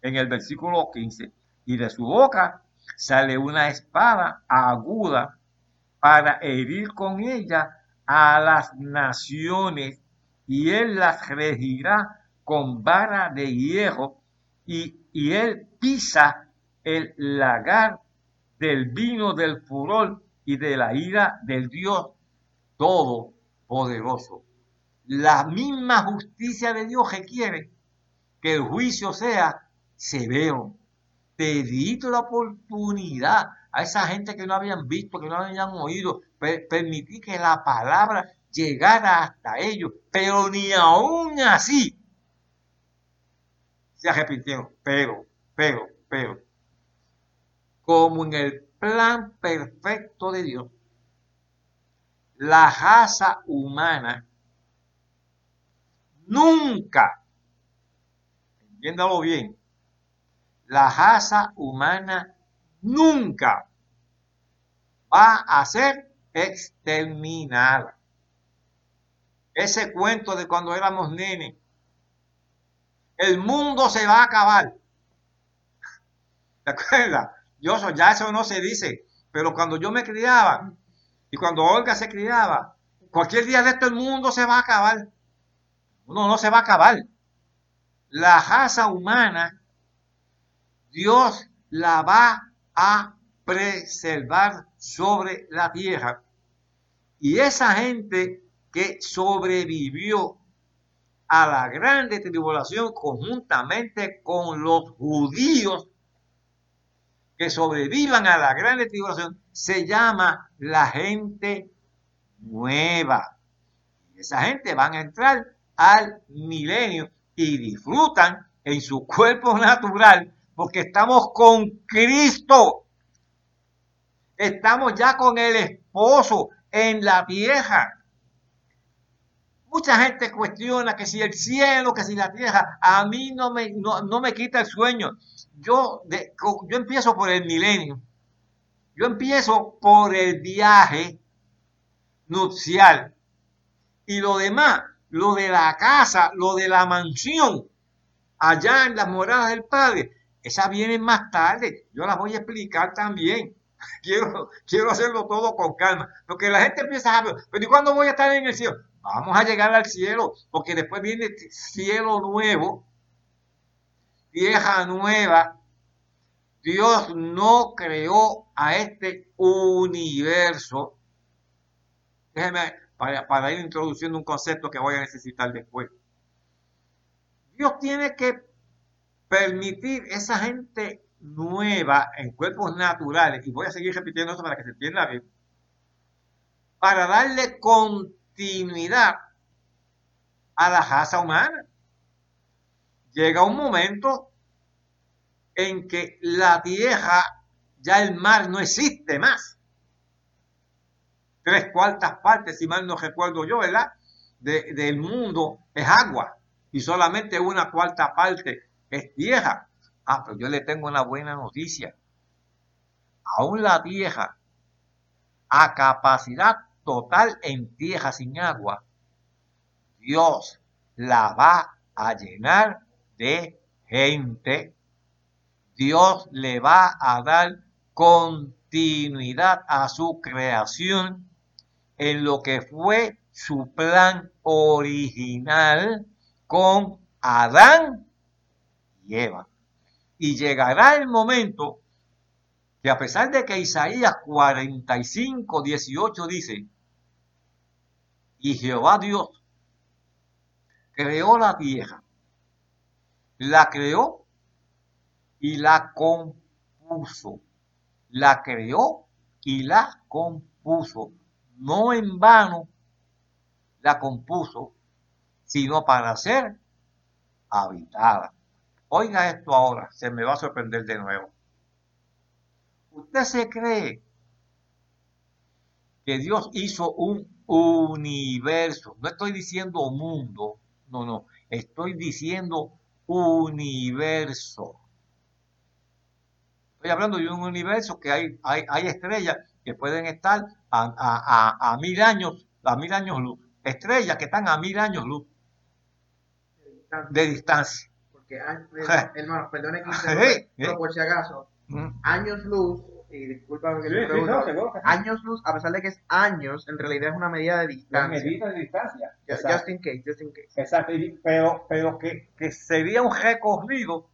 en 0.01 0.15
el 0.17 0.27
versículo 0.27 0.89
15. 0.93 1.31
Y 1.65 1.77
de 1.77 1.89
su 1.89 2.03
boca 2.03 2.63
sale 2.97 3.38
una 3.38 3.69
espada 3.69 4.43
aguda 4.47 5.38
para 5.99 6.39
herir 6.41 6.89
con 6.93 7.21
ella 7.21 7.69
a 8.05 8.39
las 8.39 8.73
naciones 8.75 9.99
y 10.47 10.69
él 10.69 10.95
las 10.95 11.27
regirá 11.27 12.21
con 12.43 12.83
vara 12.83 13.29
de 13.29 13.53
hierro 13.53 14.21
y, 14.65 14.95
él 15.13 15.67
pisa 15.79 16.47
el 16.83 17.13
lagar 17.17 17.99
del 18.59 18.89
vino 18.89 19.33
del 19.33 19.61
furor 19.61 20.23
y 20.45 20.57
de 20.57 20.77
la 20.77 20.93
ira 20.93 21.39
del 21.43 21.69
Dios 21.69 22.09
Todopoderoso. 22.77 24.43
La 25.07 25.45
misma 25.45 26.03
justicia 26.03 26.73
de 26.73 26.85
Dios 26.85 27.11
requiere 27.11 27.71
que 28.41 28.55
el 28.55 28.61
juicio 28.61 29.11
sea 29.11 29.67
severo. 29.95 30.75
Te 31.35 31.63
la 32.03 32.19
oportunidad 32.19 33.47
a 33.72 33.84
esa 33.84 34.07
gente 34.07 34.36
que 34.36 34.47
no 34.47 34.53
habían 34.53 34.88
visto, 34.88 35.20
que 35.20 35.28
no 35.28 35.36
habían 35.36 35.70
oído, 35.72 36.22
permití 36.39 37.20
que 37.20 37.38
la 37.38 37.63
palabra 37.63 38.32
llegara 38.51 39.24
hasta 39.24 39.59
ellos, 39.59 39.91
pero 40.11 40.49
ni 40.49 40.72
aún 40.74 41.39
así 41.39 41.97
se 43.95 44.09
arrepintieron. 44.09 44.70
Pero, 44.84 45.26
pero, 45.55 45.88
pero, 46.09 46.39
como 47.82 48.26
en 48.26 48.34
el 48.34 48.63
plan 48.80 49.34
perfecto 49.39 50.32
de 50.32 50.43
Dios, 50.43 50.68
la 52.38 52.70
raza 52.70 53.41
humana 53.47 54.26
nunca, 56.28 57.24
entiéndalo 58.72 59.22
bien, 59.22 59.57
la 60.68 60.89
raza 60.89 61.53
humana 61.55 62.36
nunca 62.88 63.69
va 65.13 65.35
a 65.47 65.65
ser 65.65 66.11
exterminada. 66.33 67.97
Ese 69.53 69.91
cuento 69.91 70.35
de 70.35 70.47
cuando 70.47 70.75
éramos 70.75 71.11
nenes, 71.11 71.55
el 73.17 73.39
mundo 73.39 73.89
se 73.89 74.05
va 74.05 74.21
a 74.21 74.25
acabar. 74.25 74.73
¿Te 76.63 76.71
acuerdas? 76.71 77.31
Yo, 77.59 77.89
ya 77.91 78.11
eso 78.11 78.31
no 78.31 78.43
se 78.43 78.61
dice, 78.61 79.05
pero 79.31 79.53
cuando 79.53 79.77
yo 79.77 79.91
me 79.91 80.03
criaba 80.03 80.71
y 81.31 81.38
cuando 81.38 81.63
Olga 81.63 81.95
se 81.95 82.07
criaba, 82.07 82.75
cualquier 83.09 83.45
día 83.45 83.63
de 83.63 83.71
esto 83.71 83.88
el 83.88 83.95
mundo 83.95 84.31
se 84.31 84.45
va 84.45 84.57
a 84.57 84.59
acabar. 84.59 85.09
No, 86.05 86.27
no 86.27 86.38
se 86.38 86.49
va 86.49 86.59
a 86.59 86.61
acabar. 86.61 86.97
La 88.09 88.39
raza 88.39 88.88
humana, 88.88 89.59
Dios 90.91 91.49
la 91.69 92.03
va 92.03 92.47
a 92.80 93.15
preservar 93.43 94.67
sobre 94.78 95.47
la 95.49 95.71
tierra. 95.71 96.21
Y 97.19 97.39
esa 97.39 97.73
gente 97.73 98.43
que 98.71 98.99
sobrevivió 99.01 100.38
a 101.28 101.47
la 101.47 101.67
grande 101.69 102.19
tribulación 102.19 102.93
conjuntamente 102.93 104.21
con 104.21 104.61
los 104.61 104.91
judíos 104.91 105.88
que 107.36 107.49
sobrevivan 107.49 108.28
a 108.28 108.38
la 108.38 108.53
grande 108.53 108.86
tribulación 108.86 109.41
se 109.51 109.88
llama 109.88 110.51
la 110.59 110.86
gente 110.86 111.71
nueva. 112.39 113.38
Esa 114.15 114.43
gente 114.43 114.75
van 114.75 114.93
a 114.93 115.01
entrar 115.01 115.47
al 115.75 116.21
milenio 116.28 117.09
y 117.36 117.57
disfrutan 117.57 118.45
en 118.63 118.82
su 118.82 119.07
cuerpo 119.07 119.57
natural 119.57 120.32
porque 120.58 120.80
estamos 120.80 121.34
con 121.36 121.70
Cristo. 121.86 122.88
Estamos 124.36 124.95
ya 124.95 125.16
con 125.16 125.38
el 125.38 125.55
esposo 125.55 126.49
en 126.72 127.05
la 127.05 127.26
vieja. 127.26 128.03
Mucha 129.68 130.03
gente 130.03 130.32
cuestiona 130.32 130.95
que 130.95 131.05
si 131.05 131.22
el 131.22 131.32
cielo, 131.34 131.93
que 131.93 132.03
si 132.03 132.16
la 132.16 132.32
tierra, 132.32 132.80
a 132.82 133.05
mí 133.05 133.34
no 133.36 133.53
me, 133.53 133.70
no, 133.70 134.20
me 134.20 134.34
quita 134.34 134.62
el 134.62 134.66
sueño. 134.66 135.20
Yo, 135.60 136.01
yo 136.10 136.78
empiezo 136.78 137.16
por 137.16 137.30
el 137.30 137.45
milenio. 137.45 138.01
Yo 138.95 139.05
empiezo 139.05 139.78
por 139.80 140.16
el 140.16 140.41
viaje 140.41 141.20
nupcial. 142.30 143.14
Y 144.08 144.22
lo 144.22 144.39
demás, 144.39 144.82
lo 145.10 145.36
de 145.36 145.49
la 145.49 145.78
casa, 145.78 146.32
lo 146.34 146.55
de 146.55 146.68
la 146.68 146.88
mansión, 146.88 147.68
allá 148.39 148.88
en 148.88 148.95
las 148.95 149.08
moradas 149.08 149.49
del 149.49 149.64
Padre, 149.64 150.16
esas 150.47 150.69
vienen 150.69 151.01
más 151.01 151.29
tarde. 151.31 151.87
Yo 151.93 152.05
las 152.05 152.17
voy 152.17 152.33
a 152.33 152.37
explicar 152.37 152.93
también. 152.93 153.55
Quiero, 154.01 154.49
quiero 154.65 154.89
hacerlo 154.89 155.27
todo 155.27 155.55
con 155.55 155.75
calma. 155.75 156.09
Porque 156.25 156.49
la 156.49 156.61
gente 156.61 156.81
empieza 156.81 157.13
a 157.13 157.19
hablar, 157.19 157.35
pero 157.51 157.63
¿y 157.63 157.67
cuándo 157.67 157.93
voy 157.93 158.07
a 158.07 158.11
estar 158.11 158.31
en 158.33 158.47
el 158.47 158.55
cielo? 158.55 158.75
Vamos 159.03 159.37
a 159.37 159.43
llegar 159.43 159.71
al 159.73 159.85
cielo, 159.85 160.33
porque 160.49 160.73
después 160.73 161.01
viene 161.01 161.29
cielo 161.51 162.19
nuevo, 162.19 162.87
vieja 164.31 164.85
nueva. 164.87 165.61
Dios 166.63 167.15
no 167.15 167.73
creó 167.75 168.47
a 168.55 168.77
este 168.77 169.31
universo. 169.37 170.97
Déjeme 172.33 172.73
para, 172.97 173.27
para 173.27 173.51
ir 173.51 173.59
introduciendo 173.59 174.17
un 174.17 174.23
concepto 174.23 174.71
que 174.71 174.79
voy 174.79 174.95
a 174.95 175.01
necesitar 175.01 175.53
después. 175.53 175.89
Dios 177.55 177.77
tiene 177.79 178.15
que 178.15 178.46
permitir 179.28 180.03
esa 180.09 180.38
gente 180.39 181.03
nueva 181.19 182.11
en 182.17 182.32
cuerpos 182.32 182.75
naturales, 182.75 183.45
y 183.45 183.51
voy 183.51 183.67
a 183.67 183.71
seguir 183.71 183.93
repitiendo 183.93 184.34
eso 184.34 184.43
para 184.43 184.55
que 184.55 184.63
se 184.63 184.69
entienda 184.69 185.07
bien, 185.07 185.23
para 186.80 187.07
darle 187.07 187.59
continuidad 187.59 189.15
a 190.55 190.69
la 190.69 190.82
raza 190.82 191.19
humana. 191.19 191.65
Llega 193.11 193.43
un 193.43 193.55
momento 193.55 194.32
en 195.55 195.88
que 195.88 196.19
la 196.21 196.61
tierra, 196.61 197.23
ya 197.80 198.03
el 198.03 198.15
mar 198.15 198.49
no 198.49 198.59
existe 198.59 199.17
más. 199.17 199.57
Tres 201.43 201.71
cuartas 201.71 202.19
partes, 202.21 202.59
si 202.59 202.67
mal 202.67 202.86
no 202.86 202.95
recuerdo 202.95 203.45
yo, 203.45 203.59
¿verdad? 203.59 203.91
del 204.39 204.97
mundo 204.97 205.65
es 205.73 205.88
agua 205.88 206.38
y 206.71 206.80
solamente 206.80 207.39
una 207.39 207.71
cuarta 207.71 208.13
parte 208.13 208.66
es 208.89 209.13
tierra. 209.15 209.67
Ah, 210.05 210.23
pero 210.25 210.38
yo 210.38 210.49
le 210.49 210.61
tengo 210.61 210.88
una 210.88 211.01
buena 211.01 211.35
noticia. 211.35 211.95
Aún 213.23 213.61
la 213.61 213.83
tierra, 213.83 214.38
a 215.49 215.73
capacidad 215.73 216.55
total 216.83 217.38
en 217.41 217.75
tierra 217.75 218.11
sin 218.11 218.39
agua, 218.39 218.83
Dios 219.99 220.59
la 220.95 221.33
va 221.33 221.77
a 221.95 222.13
llenar 222.15 222.79
de 223.17 223.59
gente. 223.85 224.73
Dios 225.75 226.29
le 226.31 226.59
va 226.59 226.97
a 226.99 227.21
dar 227.21 227.59
continuidad 227.93 229.65
a 229.67 229.89
su 229.89 230.21
creación 230.21 231.29
en 231.97 232.23
lo 232.23 232.41
que 232.41 232.61
fue 232.61 233.19
su 233.31 233.73
plan 233.73 234.31
original 234.43 236.05
con 236.47 236.99
Adán 237.21 238.07
y 239.08 239.16
Eva 239.16 239.47
y 240.18 240.36
llegará 240.36 240.95
el 240.95 241.08
momento 241.08 241.82
que 242.82 242.89
a 242.89 242.97
pesar 242.97 243.32
de 243.32 243.45
que 243.45 243.60
Isaías 243.60 244.18
45, 244.26 245.62
18 245.62 246.28
dice, 246.28 246.68
y 248.39 248.55
Jehová 248.55 248.97
Dios 248.99 249.30
creó 250.91 251.38
la 251.38 251.58
tierra, 251.58 252.03
la 253.39 253.70
creó 253.70 254.26
y 255.39 255.58
la 255.58 255.91
compuso, 255.93 257.41
la 258.10 258.41
creó 258.41 259.05
y 259.43 259.64
la 259.64 260.03
compuso, 260.08 261.12
no 261.58 261.93
en 261.93 262.20
vano 262.20 262.68
la 263.82 263.99
compuso, 263.99 264.74
sino 265.45 265.86
para 265.86 266.16
ser 266.16 266.60
habitada. 267.49 268.34
Oiga 268.89 269.29
esto 269.29 269.53
ahora, 269.53 269.89
se 269.91 270.09
me 270.09 270.23
va 270.23 270.33
a 270.33 270.38
sorprender 270.38 270.85
de 270.85 270.97
nuevo. 270.97 271.29
¿Usted 272.91 273.23
se 273.23 273.49
cree 273.49 274.01
que 276.05 276.17
Dios 276.19 276.49
hizo 276.53 276.93
un 276.93 277.27
universo? 277.47 278.95
No 278.99 279.09
estoy 279.09 279.33
diciendo 279.33 279.91
mundo, 279.91 280.59
no, 280.89 281.05
no, 281.05 281.25
estoy 281.49 281.93
diciendo 281.93 282.71
universo. 283.07 284.79
Estoy 286.75 286.91
hablando 286.91 287.17
de 287.17 287.27
un 287.27 287.41
universo 287.41 287.99
que 287.99 288.11
hay, 288.11 288.39
hay, 288.43 288.88
estrellas 288.88 289.38
que 289.65 289.73
pueden 289.73 290.05
estar 290.05 290.45
a, 290.71 291.77
mil 291.81 292.01
años, 292.01 292.47
a 292.63 292.75
mil 292.77 292.93
años 292.93 293.19
luz. 293.19 293.39
Estrellas 293.63 294.15
que 294.15 294.25
están 294.25 294.47
a 294.47 294.57
mil 294.57 294.79
años 294.79 295.03
luz 295.05 295.25
de 297.09 297.25
distancia. 297.27 297.89
Porque, 298.28 298.80
hermano, 299.15 299.49
perdone 299.49 299.84
que 299.84 300.49
pero 300.57 300.78
por 300.78 300.93
si 300.93 300.99
acaso, 300.99 301.47
años 302.03 302.45
luz, 302.45 302.82
y 303.09 303.25
disculpa 303.25 303.80
que 303.82 303.89
pregunto, 303.89 304.73
años 304.84 305.23
luz, 305.23 305.41
a 305.45 305.53
pesar 305.53 305.71
de 305.71 305.82
que 305.82 305.88
es 305.88 306.01
años, 306.09 306.67
en 306.67 306.78
realidad 306.78 307.11
es 307.11 307.15
una 307.15 307.30
medida 307.30 307.59
de 307.61 307.67
distancia. 307.67 308.23
medida 308.23 308.49
de 308.49 308.59
distancia. 308.59 309.11
Just, 309.28 309.69
in 309.69 309.78
case, 309.78 310.03
just 310.05 310.21
in 310.21 310.32
case. 310.32 310.61
Exacto, 310.61 310.93
pero, 311.23 311.65
pero 311.69 311.97
que, 311.97 312.30
que 312.38 312.51
sería 312.51 313.01
un 313.01 313.15
recorrido 313.15 314.09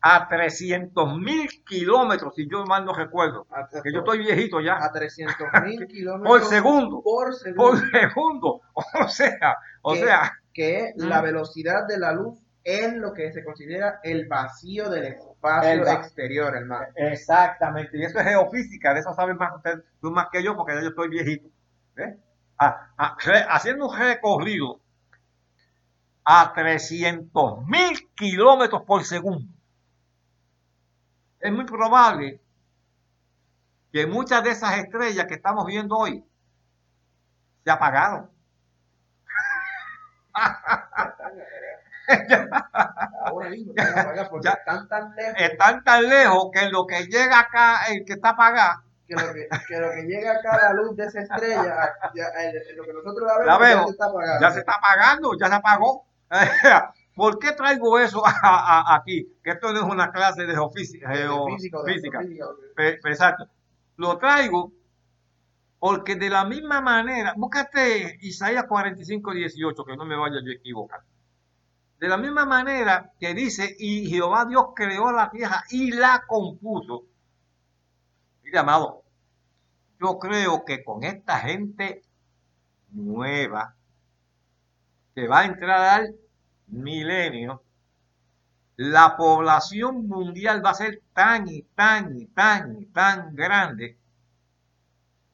a 0.00 0.28
300 0.28 1.18
mil 1.18 1.48
kilómetros, 1.64 2.34
si 2.34 2.48
yo 2.48 2.64
mal 2.64 2.84
no 2.84 2.92
recuerdo, 2.92 3.46
que 3.82 3.92
yo 3.92 4.00
estoy 4.00 4.18
viejito 4.18 4.60
ya. 4.60 4.84
A 4.84 4.92
300 4.92 5.36
mil 5.64 5.86
kilómetros 5.88 6.40
por 6.40 6.48
segundo. 6.48 7.02
Por 7.02 7.34
segundo. 7.34 7.62
Por 7.62 7.90
segundo. 7.90 8.60
O 9.00 9.08
sea, 9.08 9.56
o 9.82 9.94
sea. 9.94 10.32
Que 10.52 10.92
la 10.96 11.20
velocidad 11.20 11.86
de 11.86 11.98
la 11.98 12.12
luz 12.12 12.40
es 12.68 12.94
lo 12.94 13.14
que 13.14 13.32
se 13.32 13.42
considera 13.42 14.00
el 14.02 14.28
vacío 14.28 14.90
del 14.90 15.04
espacio 15.04 15.86
exterior, 15.86 16.54
hermano. 16.54 16.86
Exactamente, 16.94 17.96
y 17.96 18.04
eso 18.04 18.18
es 18.18 18.24
geofísica, 18.26 18.92
de 18.92 19.00
eso 19.00 19.14
saben 19.14 19.38
más 19.38 19.56
usted, 19.56 19.82
tú 20.00 20.10
más 20.10 20.28
que 20.30 20.42
yo, 20.42 20.54
porque 20.54 20.74
ya 20.74 20.82
yo 20.82 20.88
estoy 20.88 21.08
viejito. 21.08 21.48
Ah, 22.58 22.92
ah, 22.98 23.16
haciendo 23.50 23.88
un 23.88 23.96
recorrido 23.96 24.80
a 26.24 26.52
300 26.52 27.66
mil 27.66 28.10
kilómetros 28.14 28.82
por 28.82 29.02
segundo. 29.04 29.50
Es 31.40 31.52
muy 31.52 31.64
probable 31.64 32.38
que 33.90 34.06
muchas 34.06 34.44
de 34.44 34.50
esas 34.50 34.76
estrellas 34.78 35.26
que 35.26 35.34
estamos 35.34 35.64
viendo 35.64 35.96
hoy 35.96 36.22
se 37.64 37.70
apagaron. 37.70 38.30
están 44.52 44.88
tan 44.88 45.14
lejos. 45.14 45.34
Están 45.38 45.84
tan 45.84 46.08
lejos 46.08 46.48
que 46.52 46.68
lo 46.70 46.86
que 46.86 47.06
llega 47.06 47.40
acá, 47.40 47.86
el 47.90 48.04
que 48.04 48.14
está 48.14 48.30
apagado. 48.30 48.82
Que 49.06 49.14
lo 49.14 49.32
que, 49.32 49.48
que 49.68 49.78
lo 49.78 49.90
que 49.90 50.02
llega 50.02 50.32
acá 50.32 50.58
la 50.62 50.72
luz 50.74 50.96
de 50.96 51.04
esa 51.04 51.20
estrella, 51.20 51.94
ya, 52.14 52.26
lo 52.76 52.84
que 52.84 52.92
nosotros 52.92 53.28
la 53.44 53.58
vemos, 53.58 53.86
ya 53.86 53.86
se 53.86 53.90
está 53.90 54.06
apagando. 54.06 54.40
Ya 54.40 54.50
se 54.50 54.58
está 54.60 54.74
apagando, 54.74 55.30
ya 55.38 55.46
se 55.48 55.54
apagó. 55.54 56.06
¿Por 57.14 57.38
qué 57.38 57.52
traigo 57.52 57.98
eso 57.98 58.22
aquí? 58.24 59.38
Que 59.42 59.50
esto 59.50 59.72
no 59.72 59.80
es 59.80 59.84
una 59.84 60.12
clase 60.12 60.46
de 60.46 60.52
geofísica. 60.52 61.10
geofísica. 61.10 62.20
Exacto. 62.76 63.48
Lo 63.96 64.18
traigo 64.18 64.72
porque 65.78 66.16
de 66.16 66.28
la 66.28 66.44
misma 66.44 66.80
manera, 66.80 67.34
búscate 67.36 68.18
Isaías 68.20 68.64
45, 68.68 69.32
18, 69.32 69.84
que 69.84 69.96
no 69.96 70.04
me 70.04 70.16
vaya 70.16 70.36
yo 70.44 70.50
a 70.50 70.54
equivocar. 70.54 71.00
De 71.98 72.08
la 72.08 72.16
misma 72.16 72.46
manera 72.46 73.12
que 73.18 73.34
dice, 73.34 73.74
y 73.78 74.08
Jehová 74.08 74.44
Dios 74.44 74.66
creó 74.74 75.10
la 75.10 75.30
tierra 75.30 75.64
y 75.70 75.90
la 75.90 76.24
compuso. 76.26 77.04
Mira, 78.44 78.60
amado, 78.60 79.02
yo 80.00 80.18
creo 80.18 80.64
que 80.64 80.84
con 80.84 81.02
esta 81.02 81.40
gente 81.40 82.02
nueva 82.90 83.74
que 85.14 85.26
va 85.26 85.40
a 85.40 85.46
entrar 85.46 86.00
al 86.00 86.16
milenio, 86.68 87.62
la 88.76 89.16
población 89.16 90.06
mundial 90.06 90.64
va 90.64 90.70
a 90.70 90.74
ser 90.74 91.02
tan 91.12 91.48
y 91.48 91.62
tan 91.62 92.16
y 92.16 92.26
tan 92.26 92.80
y 92.80 92.86
tan 92.86 93.34
grande 93.34 93.98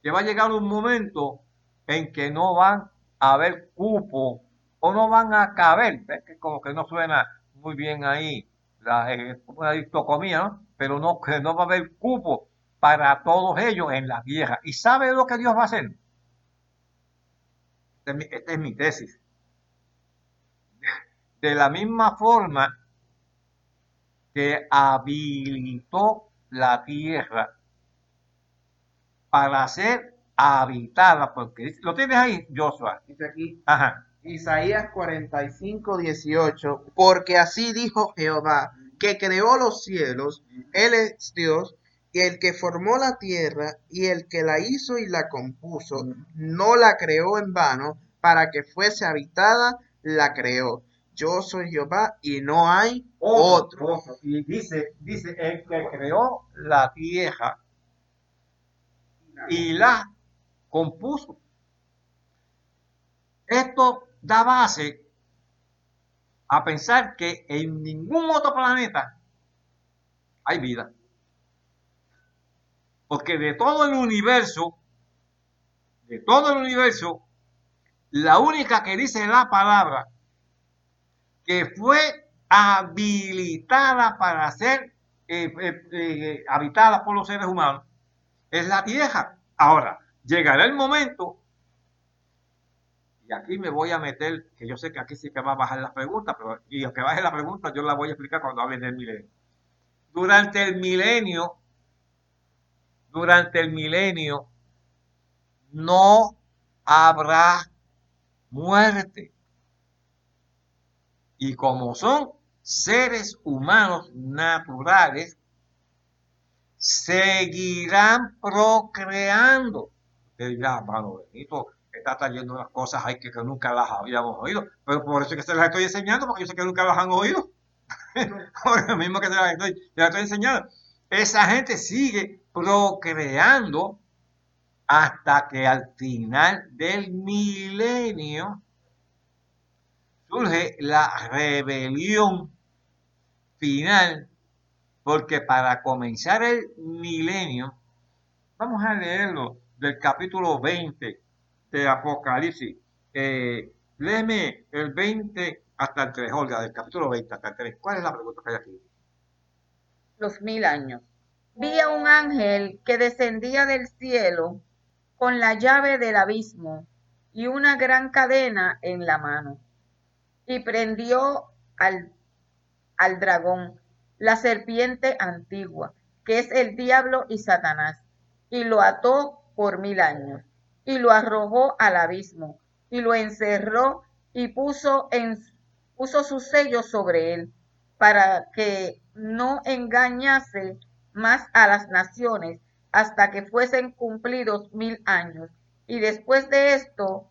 que 0.03 0.11
va 0.11 0.21
a 0.21 0.23
llegar 0.23 0.51
un 0.51 0.67
momento 0.67 1.41
en 1.87 2.11
que 2.11 2.31
no 2.31 2.55
van 2.55 2.91
a 3.19 3.35
haber 3.35 3.71
cupo 3.75 4.44
o 4.87 4.93
no 4.93 5.09
van 5.09 5.33
a 5.33 5.55
caber, 5.55 6.05
es 6.07 6.25
que 6.27 6.39
como 6.39 6.61
que 6.61 6.75
no 6.75 6.87
suena 6.87 7.27
muy 7.55 7.75
bien 7.75 8.05
ahí, 8.05 8.47
la, 8.83 9.15
eh, 9.15 9.41
una 9.47 9.71
distocomía, 9.71 10.41
¿no? 10.41 10.67
Pero 10.77 10.99
no, 10.99 11.23
que 11.23 11.41
no 11.41 11.57
va 11.57 11.63
a 11.63 11.67
haber 11.67 11.97
cupo 11.97 12.49
para 12.81 13.23
todos 13.23 13.59
ellos 13.61 13.91
en 13.93 14.07
la 14.09 14.23
tierra. 14.23 14.61
¿Y 14.63 14.75
sabe 14.75 15.11
lo 15.15 15.27
que 15.27 15.39
Dios 15.39 15.57
va 15.57 15.63
a 15.63 15.65
hacer? 15.65 15.97
Esta 18.05 18.53
es 18.53 18.59
mi, 18.59 18.75
tesis. 18.75 19.19
De 21.41 21.55
la 21.55 21.71
misma 21.71 22.19
forma 22.19 22.79
que 24.35 24.67
habilitó 24.71 26.29
la 26.51 26.85
tierra 26.85 27.57
para 29.31 29.67
ser 29.67 30.15
habitada, 30.37 31.33
porque 31.33 31.75
lo 31.81 31.95
tienes 31.95 32.19
ahí, 32.19 32.47
Joshua. 32.55 33.01
Dice 33.07 33.29
aquí, 33.31 33.63
Ajá. 33.65 34.09
Isaías 34.25 34.91
45, 34.93 35.99
18, 35.99 36.85
porque 36.95 37.37
así 37.37 37.73
dijo 37.73 38.15
Jehová, 38.17 38.73
que 38.99 39.19
creó 39.19 39.59
los 39.59 39.85
cielos, 39.85 40.43
Él 40.73 40.95
es 40.95 41.33
Dios, 41.35 41.77
y 42.11 42.21
el 42.21 42.39
que 42.39 42.55
formó 42.55 42.97
la 42.97 43.19
tierra, 43.19 43.77
y 43.91 44.07
el 44.07 44.27
que 44.29 44.43
la 44.43 44.61
hizo 44.61 44.99
y 44.99 45.07
la 45.07 45.29
compuso, 45.29 46.07
no 46.35 46.77
la 46.77 46.97
creó 46.97 47.39
en 47.39 47.53
vano, 47.53 47.99
para 48.21 48.51
que 48.51 48.63
fuese 48.63 49.05
habitada, 49.05 49.79
la 50.03 50.33
creó. 50.33 50.83
Yo 51.15 51.43
soy 51.43 51.71
Jehová 51.71 52.17
y 52.23 52.41
no 52.41 52.71
hay 52.71 53.07
otro. 53.19 54.03
Y 54.23 54.43
dice, 54.45 54.95
dice, 55.01 55.37
el 55.39 55.65
que 55.65 55.89
creó 55.93 56.49
la 56.55 56.93
tierra 56.95 57.59
y 59.49 59.75
la 59.75 60.11
compuso. 60.69 61.39
Esto 63.47 64.09
da 64.25 64.43
base 64.43 65.05
a 66.49 66.65
pensar 66.65 67.15
que 67.17 67.45
en 67.49 67.83
ningún 67.83 68.31
otro 68.31 68.55
planeta 68.55 69.19
hay 70.45 70.59
vida. 70.59 70.91
Porque 73.07 73.39
de 73.39 73.55
todo 73.55 73.85
el 73.85 73.95
universo, 73.95 74.79
de 76.05 76.21
todo 76.21 76.53
el 76.53 76.59
universo, 76.59 77.23
la 78.11 78.39
única 78.39 78.83
que 78.83 78.97
dice 78.97 79.27
la 79.27 79.51
palabra 79.51 80.09
que 81.45 81.67
fue 81.77 82.31
habilitada 82.49 84.17
para 84.17 84.51
ser 84.53 84.95
eh, 85.29 85.53
eh, 85.61 85.83
eh, 85.93 86.45
habitada 86.49 87.05
por 87.05 87.15
los 87.15 87.27
seres 87.27 87.47
humanos 87.47 87.85
es 88.51 88.67
la 88.69 88.85
Tierra. 88.85 89.39
Ahora, 89.57 89.99
llegará 90.25 90.65
el 90.65 90.75
momento 90.75 91.44
y 93.27 93.33
aquí 93.33 93.59
me 93.59 93.71
voy 93.71 93.91
a 93.91 93.99
meter, 93.99 94.51
que 94.57 94.67
yo 94.69 94.77
sé 94.77 94.93
que 94.93 95.01
aquí 95.01 95.17
sí 95.17 95.31
que 95.31 95.41
va 95.41 95.53
a 95.53 95.57
bajar 95.57 95.81
la 95.81 95.95
pregunta, 95.95 96.37
pero 96.37 96.61
y 96.69 96.85
aunque 96.85 97.01
baje 97.01 97.23
la 97.23 97.33
pregunta, 97.33 97.73
yo 97.75 97.83
la 97.83 97.95
voy 97.95 98.09
a 98.09 98.13
explicar 98.13 98.41
cuando 98.41 98.63
hable 98.63 98.79
del 98.79 98.95
milenio. 98.97 99.29
Durante 100.13 100.63
el 100.63 100.77
milenio, 100.77 101.57
durante 103.11 103.61
el 103.61 103.73
milenio, 103.73 104.49
no 105.73 106.37
habrá 106.85 107.71
muerte. 108.51 109.33
Y 111.39 111.55
como 111.55 111.95
son 111.95 112.31
seres 112.63 113.39
humanos 113.43 114.11
naturales, 114.15 115.39
seguirán 116.77 118.39
procreando. 118.41 119.91
Usted 120.31 120.61
hermano 120.61 121.21
Benito, 121.33 121.74
está 121.99 122.17
trayendo 122.17 122.55
unas 122.55 122.69
cosas 122.71 123.05
ahí 123.05 123.19
que, 123.19 123.31
nunca 123.45 123.73
las 123.73 123.91
habíamos 123.91 124.37
oído. 124.39 124.67
Pero 124.85 125.05
por 125.05 125.23
eso 125.23 125.35
es 125.35 125.37
que 125.37 125.43
se 125.43 125.55
las 125.55 125.67
estoy 125.67 125.85
enseñando, 125.85 126.27
porque 126.27 126.43
yo 126.43 126.47
sé 126.47 126.55
que 126.55 126.65
nunca 126.65 126.85
las 126.85 126.99
han 126.99 127.11
oído. 127.11 127.51
por 128.65 128.89
lo 128.89 128.97
mismo 128.97 129.21
que 129.21 129.29
se 129.29 129.35
las 129.35 129.53
estoy, 129.53 130.21
enseñando. 130.21 130.69
Esa 131.11 131.45
gente 131.47 131.77
sigue 131.77 132.41
procreando 132.53 133.99
hasta 134.87 135.49
que 135.49 135.67
al 135.67 135.93
final 135.97 136.69
del 136.73 137.13
milenio 137.13 138.63
surge 140.29 140.77
la 140.81 141.29
rebelión 141.31 142.51
final, 143.59 144.29
porque 145.03 145.41
para 145.41 145.83
comenzar 145.83 146.43
el 146.43 146.71
milenio, 146.77 147.75
vamos 148.59 148.83
a 148.85 148.95
leerlo 148.95 149.59
del 149.79 149.99
capítulo 149.99 150.59
20 150.61 151.24
de 151.79 151.89
Apocalipsis. 151.89 152.77
Eh, 153.13 153.73
léeme 153.99 154.67
el 154.71 154.93
20 154.93 155.65
hasta 155.77 156.05
el 156.05 156.13
3, 156.13 156.33
Olga, 156.33 156.61
del 156.61 156.73
capítulo 156.73 157.09
20 157.09 157.35
hasta 157.35 157.49
el 157.49 157.57
3. 157.57 157.77
¿Cuál 157.81 157.97
es 157.97 158.05
la 158.05 158.13
pregunta 158.13 158.43
que 158.45 158.51
hay 158.51 158.57
aquí? 158.57 158.81
Los 160.19 160.41
mil 160.41 160.65
años. 160.65 161.03
Vi 161.57 161.81
a 161.81 161.89
un 161.89 162.07
ángel 162.07 162.81
que 162.85 162.97
descendía 162.97 163.67
del 163.67 163.89
cielo 163.89 164.61
con 165.17 165.41
la 165.41 165.55
llave 165.55 165.99
del 165.99 166.15
abismo 166.15 166.87
y 167.33 167.49
una 167.49 167.77
gran 167.77 168.11
cadena 168.11 168.79
en 168.81 169.05
la 169.05 169.19
mano. 169.19 169.59
Y 170.47 170.61
prendió 170.61 171.47
al, 171.77 172.13
al 172.97 173.19
dragón, 173.19 173.81
la 174.19 174.37
serpiente 174.37 175.17
antigua, 175.19 175.93
que 176.25 176.39
es 176.39 176.53
el 176.53 176.77
diablo 176.77 177.27
y 177.29 177.39
Satanás, 177.39 177.99
y 178.49 178.63
lo 178.63 178.81
ató 178.81 179.41
por 179.57 179.79
mil 179.79 180.01
años, 180.01 180.43
y 180.85 180.99
lo 180.99 181.11
arrojó 181.11 181.77
al 181.79 181.97
abismo, 181.97 182.61
y 182.91 183.01
lo 183.01 183.15
encerró 183.15 184.03
y 184.33 184.49
puso, 184.49 185.09
en, 185.11 185.39
puso 185.97 186.25
su 186.25 186.41
sello 186.41 186.83
sobre 186.83 187.35
él, 187.35 187.53
para 187.99 188.51
que 188.53 189.01
no 189.15 189.61
engañase 189.65 190.79
más 191.13 191.47
a 191.53 191.67
las 191.67 191.89
naciones 191.89 192.61
hasta 192.93 193.31
que 193.31 193.43
fuesen 193.47 193.93
cumplidos 193.93 194.73
mil 194.73 195.03
años. 195.05 195.51
Y 195.87 196.01
después 196.01 196.49
de 196.51 196.75
esto 196.75 197.29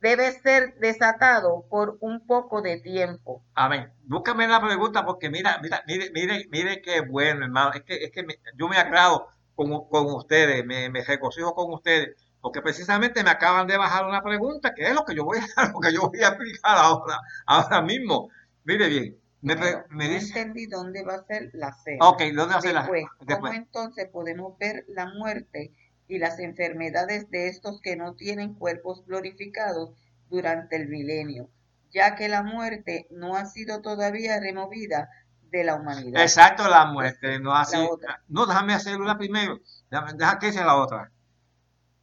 debe 0.00 0.32
ser 0.32 0.74
desatado 0.78 1.66
por 1.68 1.98
un 2.00 2.26
poco 2.26 2.62
de 2.62 2.80
tiempo. 2.80 3.44
Amén. 3.54 3.92
Búscame 4.04 4.48
la 4.48 4.60
pregunta 4.60 5.04
porque 5.04 5.28
mira, 5.28 5.58
mira, 5.62 5.82
mire, 5.86 6.10
mire, 6.12 6.46
mire 6.50 6.82
qué 6.82 7.00
bueno, 7.02 7.44
hermano. 7.44 7.72
Es 7.74 7.82
que, 7.82 8.04
es 8.04 8.10
que 8.10 8.24
yo 8.56 8.68
me 8.68 8.76
agrado 8.76 9.28
con, 9.54 9.88
con 9.88 10.06
ustedes, 10.06 10.64
me, 10.64 10.88
me, 10.88 11.04
regocijo 11.04 11.54
con 11.54 11.72
ustedes, 11.74 12.16
porque 12.40 12.62
precisamente 12.62 13.22
me 13.22 13.30
acaban 13.30 13.66
de 13.66 13.76
bajar 13.76 14.06
una 14.06 14.22
pregunta, 14.22 14.74
que 14.74 14.84
es 14.84 14.94
lo 14.94 15.04
que 15.04 15.14
yo 15.14 15.24
voy 15.24 15.38
a, 15.38 15.64
lo 15.72 15.80
que 15.80 15.92
yo 15.92 16.08
voy 16.08 16.22
a 16.22 16.28
explicar 16.28 16.76
ahora, 16.76 17.20
ahora 17.46 17.82
mismo. 17.82 18.30
Mire 18.64 18.88
bien, 18.88 19.16
me, 19.42 19.56
me 19.56 20.08
no 20.08 20.14
dice... 20.14 20.38
entendí 20.38 20.66
dónde 20.66 21.02
va 21.02 21.14
a 21.14 21.24
ser 21.24 21.50
la 21.52 21.72
cena. 21.72 22.08
Ok, 22.08 22.22
¿dónde 22.34 22.54
va 22.54 22.58
a 22.58 22.62
ser 22.62 22.74
la 22.74 22.86
cena? 22.86 23.08
¿cómo 23.18 23.52
entonces 23.52 24.08
podemos 24.08 24.58
ver 24.58 24.84
la 24.88 25.06
muerte 25.06 25.72
y 26.08 26.18
las 26.18 26.38
enfermedades 26.38 27.30
de 27.30 27.48
estos 27.48 27.80
que 27.80 27.96
no 27.96 28.14
tienen 28.14 28.54
cuerpos 28.54 29.04
glorificados 29.06 29.92
durante 30.28 30.76
el 30.76 30.88
milenio? 30.88 31.48
Ya 31.92 32.14
que 32.14 32.28
la 32.28 32.42
muerte 32.42 33.06
no 33.10 33.36
ha 33.36 33.46
sido 33.46 33.80
todavía 33.80 34.38
removida 34.38 35.10
de 35.50 35.64
la 35.64 35.74
humanidad. 35.74 36.22
Exacto, 36.22 36.68
la 36.68 36.86
muerte 36.86 37.40
no 37.40 37.54
ha 37.54 37.64
sido... 37.64 37.98
No, 38.28 38.46
déjame 38.46 38.74
hacer 38.74 39.00
una 39.00 39.18
primero. 39.18 39.58
Déjame, 39.90 40.12
deja 40.14 40.38
que 40.38 40.52
sea 40.52 40.64
la 40.64 40.76
otra. 40.76 41.10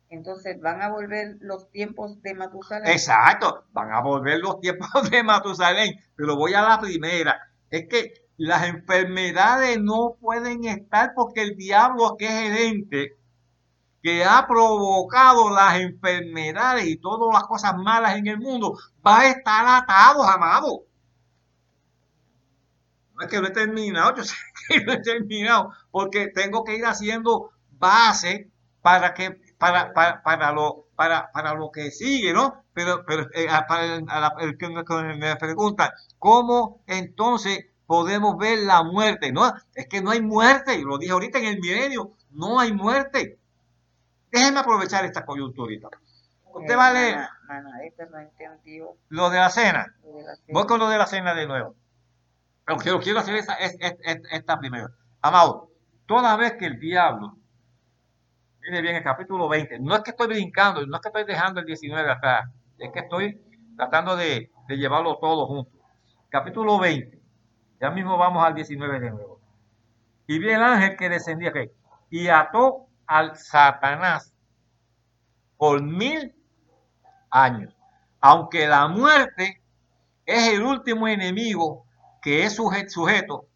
Entonces 0.10 0.60
van 0.62 0.82
a 0.82 0.90
volver 0.90 1.38
los 1.42 1.70
tiempos 1.70 2.22
de 2.22 2.34
Matusalén. 2.34 2.92
Exacto, 2.92 3.66
van 3.74 3.92
a 3.92 4.02
volver 4.02 4.40
los 4.40 4.60
tiempos 4.60 5.10
de 5.12 5.24
Matusalén, 5.24 6.00
pero 6.16 6.36
voy 6.36 6.54
a 6.54 6.62
la 6.62 6.80
primera. 6.80 7.40
Es 7.70 7.88
que 7.90 8.14
las 8.38 8.68
enfermedades 8.68 9.80
no 9.82 10.16
pueden 10.22 10.64
estar 10.66 11.14
porque 11.16 11.42
el 11.42 11.58
diablo, 11.58 12.16
que 12.18 12.26
es 12.28 12.52
el 12.52 12.58
ente 12.58 13.18
que 14.02 14.24
ha 14.24 14.48
provocado 14.48 15.50
las 15.50 15.80
enfermedades 15.80 16.86
y 16.86 16.98
todas 16.98 17.34
las 17.34 17.44
cosas 17.44 17.76
malas 17.76 18.16
en 18.16 18.28
el 18.28 18.38
mundo, 18.38 18.78
va 19.06 19.22
a 19.22 19.28
estar 19.28 19.66
atado, 19.68 20.24
amado. 20.24 20.84
No 23.16 23.24
es 23.24 23.28
que 23.28 23.42
no 23.42 23.48
he 23.48 23.52
terminado, 23.52 24.16
yo 24.16 24.24
sé 24.24 24.36
que 24.70 24.86
no 24.86 24.94
he 24.94 25.02
terminado, 25.02 25.74
porque 25.92 26.28
tengo 26.28 26.64
que 26.64 26.78
ir 26.78 26.86
haciendo 26.86 27.52
base 27.72 28.50
para 28.82 29.14
que 29.14 29.42
para, 29.58 29.94
para, 29.94 30.22
para 30.24 30.52
lo 30.52 30.86
para, 30.96 31.32
para 31.32 31.54
lo 31.54 31.72
que 31.72 31.92
sigue, 31.92 32.34
¿no? 32.34 32.64
Pero, 32.74 33.06
pero 33.06 33.28
eh, 33.34 33.48
para 33.68 33.86
el, 33.86 34.06
a 34.10 34.20
la- 34.20 34.36
el 34.40 34.58
que 34.58 34.68
me, 34.70 35.36
pregunta, 35.36 35.94
¿cómo 36.18 36.82
entonces 36.88 37.66
podemos 37.86 38.38
ver 38.38 38.60
la 38.60 38.84
muerte? 38.84 39.32
No, 39.32 39.54
es 39.76 39.88
que 39.88 40.02
no 40.02 40.10
hay 40.12 40.22
muerte, 40.22 40.82
lo 40.84 40.98
dije 40.98 41.12
ahorita 41.12 41.38
en 41.40 41.46
el 41.46 41.60
milenio, 41.60 42.14
no 42.32 42.60
hay 42.60 42.74
muerte. 42.74 43.40
Déjeme 44.32 44.60
aprovechar 44.60 45.06
esta 45.06 45.26
coyunturita. 45.26 45.90
Usted 46.46 46.76
va 46.78 46.88
a 46.88 46.94
leer 46.94 47.18
entendió 48.22 48.96
lo 49.10 49.30
de 49.30 49.38
la 49.40 49.50
cena. 49.50 49.96
Voy 50.50 50.66
con 50.66 50.80
lo 50.80 50.90
de 50.90 50.98
la 50.98 51.06
cena 51.06 51.34
de 51.34 51.48
nuevo. 51.48 51.76
Pero 52.66 52.80
quiero, 52.80 53.00
quiero 53.00 53.20
hacer 53.20 53.36
esa, 53.36 53.54
es- 53.56 53.78
es- 53.80 53.96
es- 54.04 54.22
esta 54.32 54.60
primero. 54.60 54.90
Amado, 55.22 55.70
toda 56.06 56.36
vez 56.36 56.54
que 56.58 56.66
el 56.66 56.80
diablo, 56.80 57.38
bien 58.72 58.96
el 58.96 59.04
capítulo 59.04 59.48
20, 59.50 59.80
no 59.80 59.96
es 59.96 60.02
que 60.02 60.12
estoy 60.12 60.28
brincando, 60.28 60.86
no 60.86 60.96
es 60.96 61.02
que 61.02 61.10
estoy 61.10 61.24
dejando 61.26 61.60
el 61.60 61.66
19 61.66 62.12
atrás, 62.12 62.50
es 62.78 62.92
que 62.92 63.00
estoy 63.00 63.42
tratando 63.76 64.16
de, 64.16 64.52
de 64.68 64.78
llevarlo 64.78 65.18
todo 65.20 65.46
junto. 65.48 65.72
Capítulo 66.30 66.80
20, 66.80 67.20
ya 67.82 67.90
mismo 67.92 68.18
vamos 68.18 68.46
al 68.46 68.54
19 68.56 69.00
de 69.00 69.12
nuevo. 69.12 69.40
Y 70.28 70.40
vi 70.40 70.52
el 70.52 70.62
ángel 70.62 70.98
que 70.98 71.10
descendía 71.10 71.54
y 72.10 72.28
ató 72.28 72.88
al 73.06 73.36
Satanás 73.38 74.34
por 75.58 75.82
mil 75.82 76.36
años. 77.32 77.74
Aunque 78.22 78.68
la 78.68 78.88
muerte 78.88 79.62
es 80.26 80.54
el 80.54 80.64
último 80.64 81.08
enemigo 81.08 81.86
que 82.22 82.44
es 82.44 82.58
suje- 82.60 82.90
sujeto, 82.90 83.47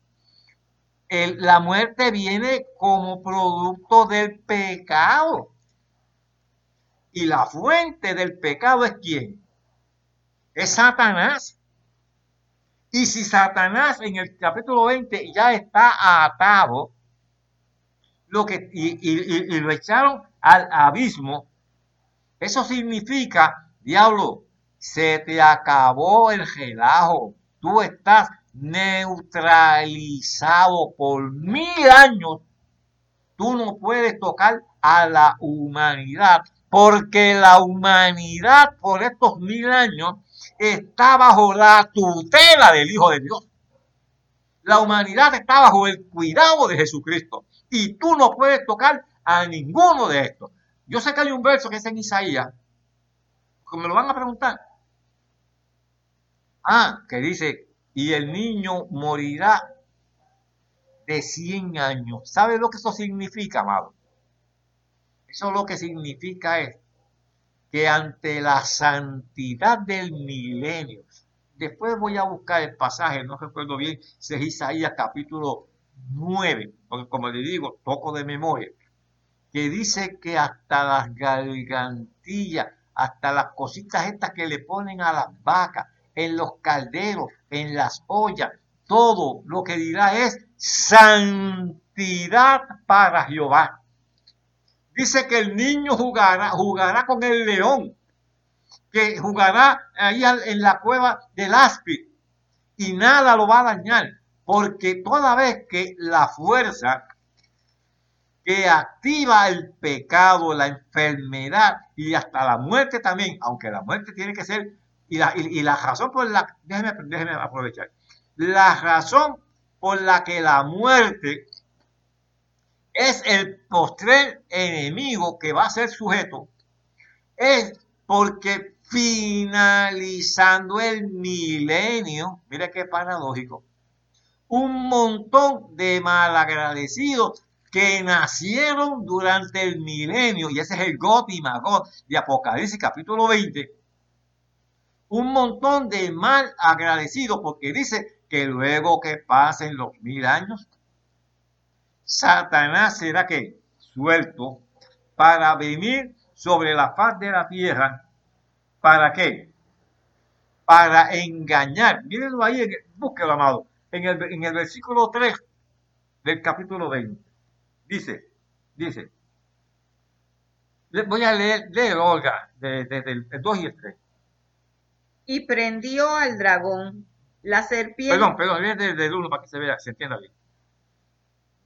la 1.12 1.59
muerte 1.59 2.09
viene 2.12 2.66
como 2.78 3.22
producto 3.22 4.05
del 4.05 4.39
pecado. 4.39 5.53
Y 7.12 7.26
la 7.26 7.45
fuente 7.45 8.16
del 8.16 8.39
pecado 8.39 8.86
es 8.86 8.93
quién? 9.01 9.45
Es 10.53 10.72
Satanás. 10.76 11.59
Y 12.91 13.05
si 13.05 13.24
Satanás 13.26 13.99
en 14.01 14.16
el 14.18 14.38
capítulo 14.38 14.86
20 14.86 15.32
ya 15.34 15.53
está 15.53 16.24
atado, 16.26 16.91
lo 18.28 18.45
que, 18.45 18.70
y- 18.74 18.97
y 19.55 19.59
lo 19.59 19.72
echaron 19.72 20.24
al 20.39 20.68
abismo, 20.72 21.47
eso 22.39 22.64
significa, 22.64 23.70
diablo, 23.82 24.45
se 24.78 25.20
te 25.20 25.41
acabó 25.41 26.32
el 26.32 26.45
relajo. 26.55 27.36
Tú 27.59 27.82
estás 27.82 28.30
neutralizado 28.54 30.93
por 30.97 31.32
mil 31.32 31.89
años. 31.89 32.41
Tú 33.36 33.56
no 33.56 33.78
puedes 33.78 34.20
tocar 34.20 34.62
a 34.82 35.08
la 35.08 35.36
humanidad 35.39 36.41
porque 36.70 37.34
la 37.34 37.62
humanidad 37.62 38.78
por 38.80 39.04
estos 39.04 39.39
mil 39.39 39.70
años 39.70 40.16
está 40.58 41.18
bajo 41.18 41.54
la 41.54 41.89
tutela 41.93 42.72
del 42.72 42.89
Hijo 42.89 43.10
de 43.10 43.20
Dios. 43.20 43.47
La 44.64 44.80
humanidad 44.80 45.36
está 45.36 45.60
bajo 45.62 45.88
el 45.88 46.08
cuidado 46.08 46.68
de 46.68 46.78
Jesucristo 46.78 47.45
y 47.70 47.95
tú 47.95 48.16
no 48.16 48.32
puedes 48.32 48.66
tocar 48.66 49.04
a 49.24 49.45
ninguno 49.47 50.08
de 50.08 50.22
estos. 50.22 50.52
Yo 50.86 51.02
sé 51.02 51.14
que 51.14 51.22
hay 51.22 51.32
un 51.32 51.41
verso 51.41 51.70
que 51.70 51.78
es 51.78 51.86
en 51.86 51.97
Isaías, 51.97 52.54
que 53.70 53.78
me 53.78 53.88
lo 53.88 53.95
van 53.95 54.10
a 54.10 54.16
preguntar. 54.16 54.60
Ah, 56.64 57.02
que 57.10 57.18
dice, 57.18 57.70
y 57.94 58.14
el 58.14 58.32
niño 58.32 58.86
morirá 58.89 59.74
de 61.08 61.22
100 61.22 61.78
años. 61.78 62.22
¿Sabe 62.30 62.58
lo 62.58 62.70
que 62.70 62.78
eso 62.78 62.92
significa, 62.92 63.62
amado? 63.62 63.94
Eso 65.28 65.52
lo 65.52 65.66
que 65.66 65.78
significa 65.78 66.60
es 66.60 66.78
que 67.72 67.88
ante 67.88 68.42
la 68.42 68.62
santidad 68.64 69.80
del 69.80 70.12
milenio, 70.12 71.04
después 71.56 71.98
voy 71.98 72.18
a 72.18 72.24
buscar 72.24 72.62
el 72.64 72.76
pasaje, 72.76 73.24
no 73.24 73.38
recuerdo 73.38 73.78
bien, 73.78 74.00
si 74.20 74.36
es 74.36 74.42
Isaías 74.42 74.94
capítulo 74.98 75.68
9, 76.10 76.74
porque 76.89 77.08
como 77.08 77.30
le 77.30 77.39
digo, 77.39 77.80
toco 77.84 78.12
de 78.12 78.26
memoria, 78.26 78.70
que 79.54 79.70
dice 79.70 80.20
que 80.20 80.38
hasta 80.38 80.84
las 80.84 81.16
gargantillas, 81.16 82.68
hasta 82.94 83.32
las 83.32 83.54
cositas 83.56 84.08
estas 84.08 84.32
que 84.32 84.48
le 84.48 84.60
ponen 84.60 85.02
a 85.02 85.14
las 85.14 85.44
vacas, 85.44 85.88
en 86.14 86.36
los 86.36 86.56
calderos, 86.62 87.28
en 87.52 87.76
las 87.76 88.04
ollas, 88.08 88.49
todo 88.88 89.43
lo 89.45 89.64
que 89.64 89.78
dirá 89.78 90.18
es 90.18 90.39
santidad 90.58 91.82
para 92.88 93.26
Jehová. 93.26 93.82
Dice 94.95 95.28
que 95.28 95.39
el 95.39 95.56
niño 95.56 95.95
jugará, 95.95 96.49
jugará 96.49 97.06
con 97.06 97.22
el 97.24 97.45
león, 97.45 97.95
que 98.91 99.18
jugará 99.20 99.80
ahí 99.95 100.24
en 100.24 100.62
la 100.62 100.80
cueva 100.80 101.20
del 101.36 101.54
áspid 101.54 101.99
y 102.76 102.93
nada 102.93 103.36
lo 103.36 103.47
va 103.47 103.60
a 103.62 103.76
dañar, 103.76 104.22
porque 104.43 104.95
toda 104.95 105.36
vez 105.36 105.66
que 105.70 105.95
la 105.99 106.28
fuerza 106.28 107.06
que 108.43 108.68
activa 108.68 109.47
el 109.47 109.72
pecado, 109.74 110.54
la 110.54 110.68
enfermedad 110.68 111.78
y 111.95 112.16
hasta 112.16 112.43
la 112.43 112.58
muerte 112.58 112.99
también, 112.99 113.38
aunque 113.41 113.70
la 113.70 113.82
muerte 113.84 114.14
tiene 114.14 114.34
que 114.34 114.43
ser, 114.43 114.80
y 115.12 115.18
la, 115.18 115.34
y, 115.36 115.62
la 115.62 115.76
razón 115.76 116.09
por 116.09 116.30
la, 116.30 116.57
déjeme, 116.64 116.93
déjeme 117.03 117.34
aprovechar, 117.34 117.91
la 118.38 118.80
razón 118.80 119.36
por 119.78 120.01
la 120.01 120.24
que 120.24 120.39
la 120.39 120.64
muerte 120.64 121.47
es 122.93 123.22
el 123.26 123.59
postrer 123.68 124.41
enemigo 124.47 125.38
que 125.38 125.51
va 125.51 125.66
a 125.66 125.70
ser 125.70 125.89
sujeto, 125.89 126.47
es 127.36 127.74
porque 128.05 128.78
finalizando 128.84 130.80
el 130.80 131.07
milenio, 131.07 132.39
mire 132.49 132.72
qué 132.72 132.86
paradójico, 132.86 133.66
un 134.47 134.88
montón 134.88 135.76
de 135.76 135.99
malagradecidos 135.99 137.43
que 137.70 138.01
nacieron 138.01 139.05
durante 139.05 139.62
el 139.62 139.82
milenio, 139.82 140.49
y 140.49 140.59
ese 140.59 140.76
es 140.76 140.80
el 140.88 140.97
Magod 140.97 141.89
de 142.07 142.18
Apocalipsis 142.18 142.80
capítulo 142.80 143.28
20, 143.28 143.80
un 145.12 145.34
montón 145.34 145.89
de 145.89 146.09
mal 146.09 146.53
agradecidos, 146.57 147.41
porque 147.43 147.74
dice 147.74 148.22
que 148.30 148.45
luego 148.45 149.01
que 149.01 149.18
pasen 149.18 149.76
los 149.76 149.91
mil 149.99 150.26
años, 150.26 150.70
Satanás 152.05 152.97
será 152.97 153.28
que 153.28 153.59
suelto 153.78 154.62
para 155.18 155.53
venir 155.55 156.16
sobre 156.34 156.74
la 156.74 156.93
faz 156.93 157.20
de 157.20 157.30
la 157.30 157.45
tierra. 157.49 158.05
¿Para 158.80 159.12
qué? 159.12 159.51
Para 160.64 161.14
engañar. 161.14 162.05
Mírenlo 162.05 162.41
ahí, 162.41 162.66
búsquelo, 162.95 163.34
amado. 163.34 163.68
En 163.91 164.05
el, 164.05 164.24
en 164.32 164.45
el 164.45 164.53
versículo 164.53 165.09
3 165.09 165.36
del 166.24 166.41
capítulo 166.41 166.88
20. 166.88 167.22
Dice, 167.86 168.30
dice. 168.78 169.12
Voy 171.05 171.24
a 171.26 171.34
leer, 171.34 171.68
leer 171.70 171.97
Olga, 171.97 172.49
desde 172.55 173.12
el 173.12 173.28
2 173.30 173.57
y 173.57 173.66
el 173.66 173.76
3. 173.76 174.01
Y 175.26 175.41
prendió 175.41 176.09
al 176.15 176.38
dragón, 176.38 177.05
la 177.41 177.63
serpiente. 177.63 178.15
Perdón, 178.15 178.36
perdón, 178.36 178.78
desde 178.78 179.05
el 179.05 179.13
1 179.13 179.30
para 179.30 179.43
que 179.43 179.49
se 179.49 179.59
vea, 179.59 179.80
se 179.80 179.91
entienda 179.91 180.17
bien 180.17 180.32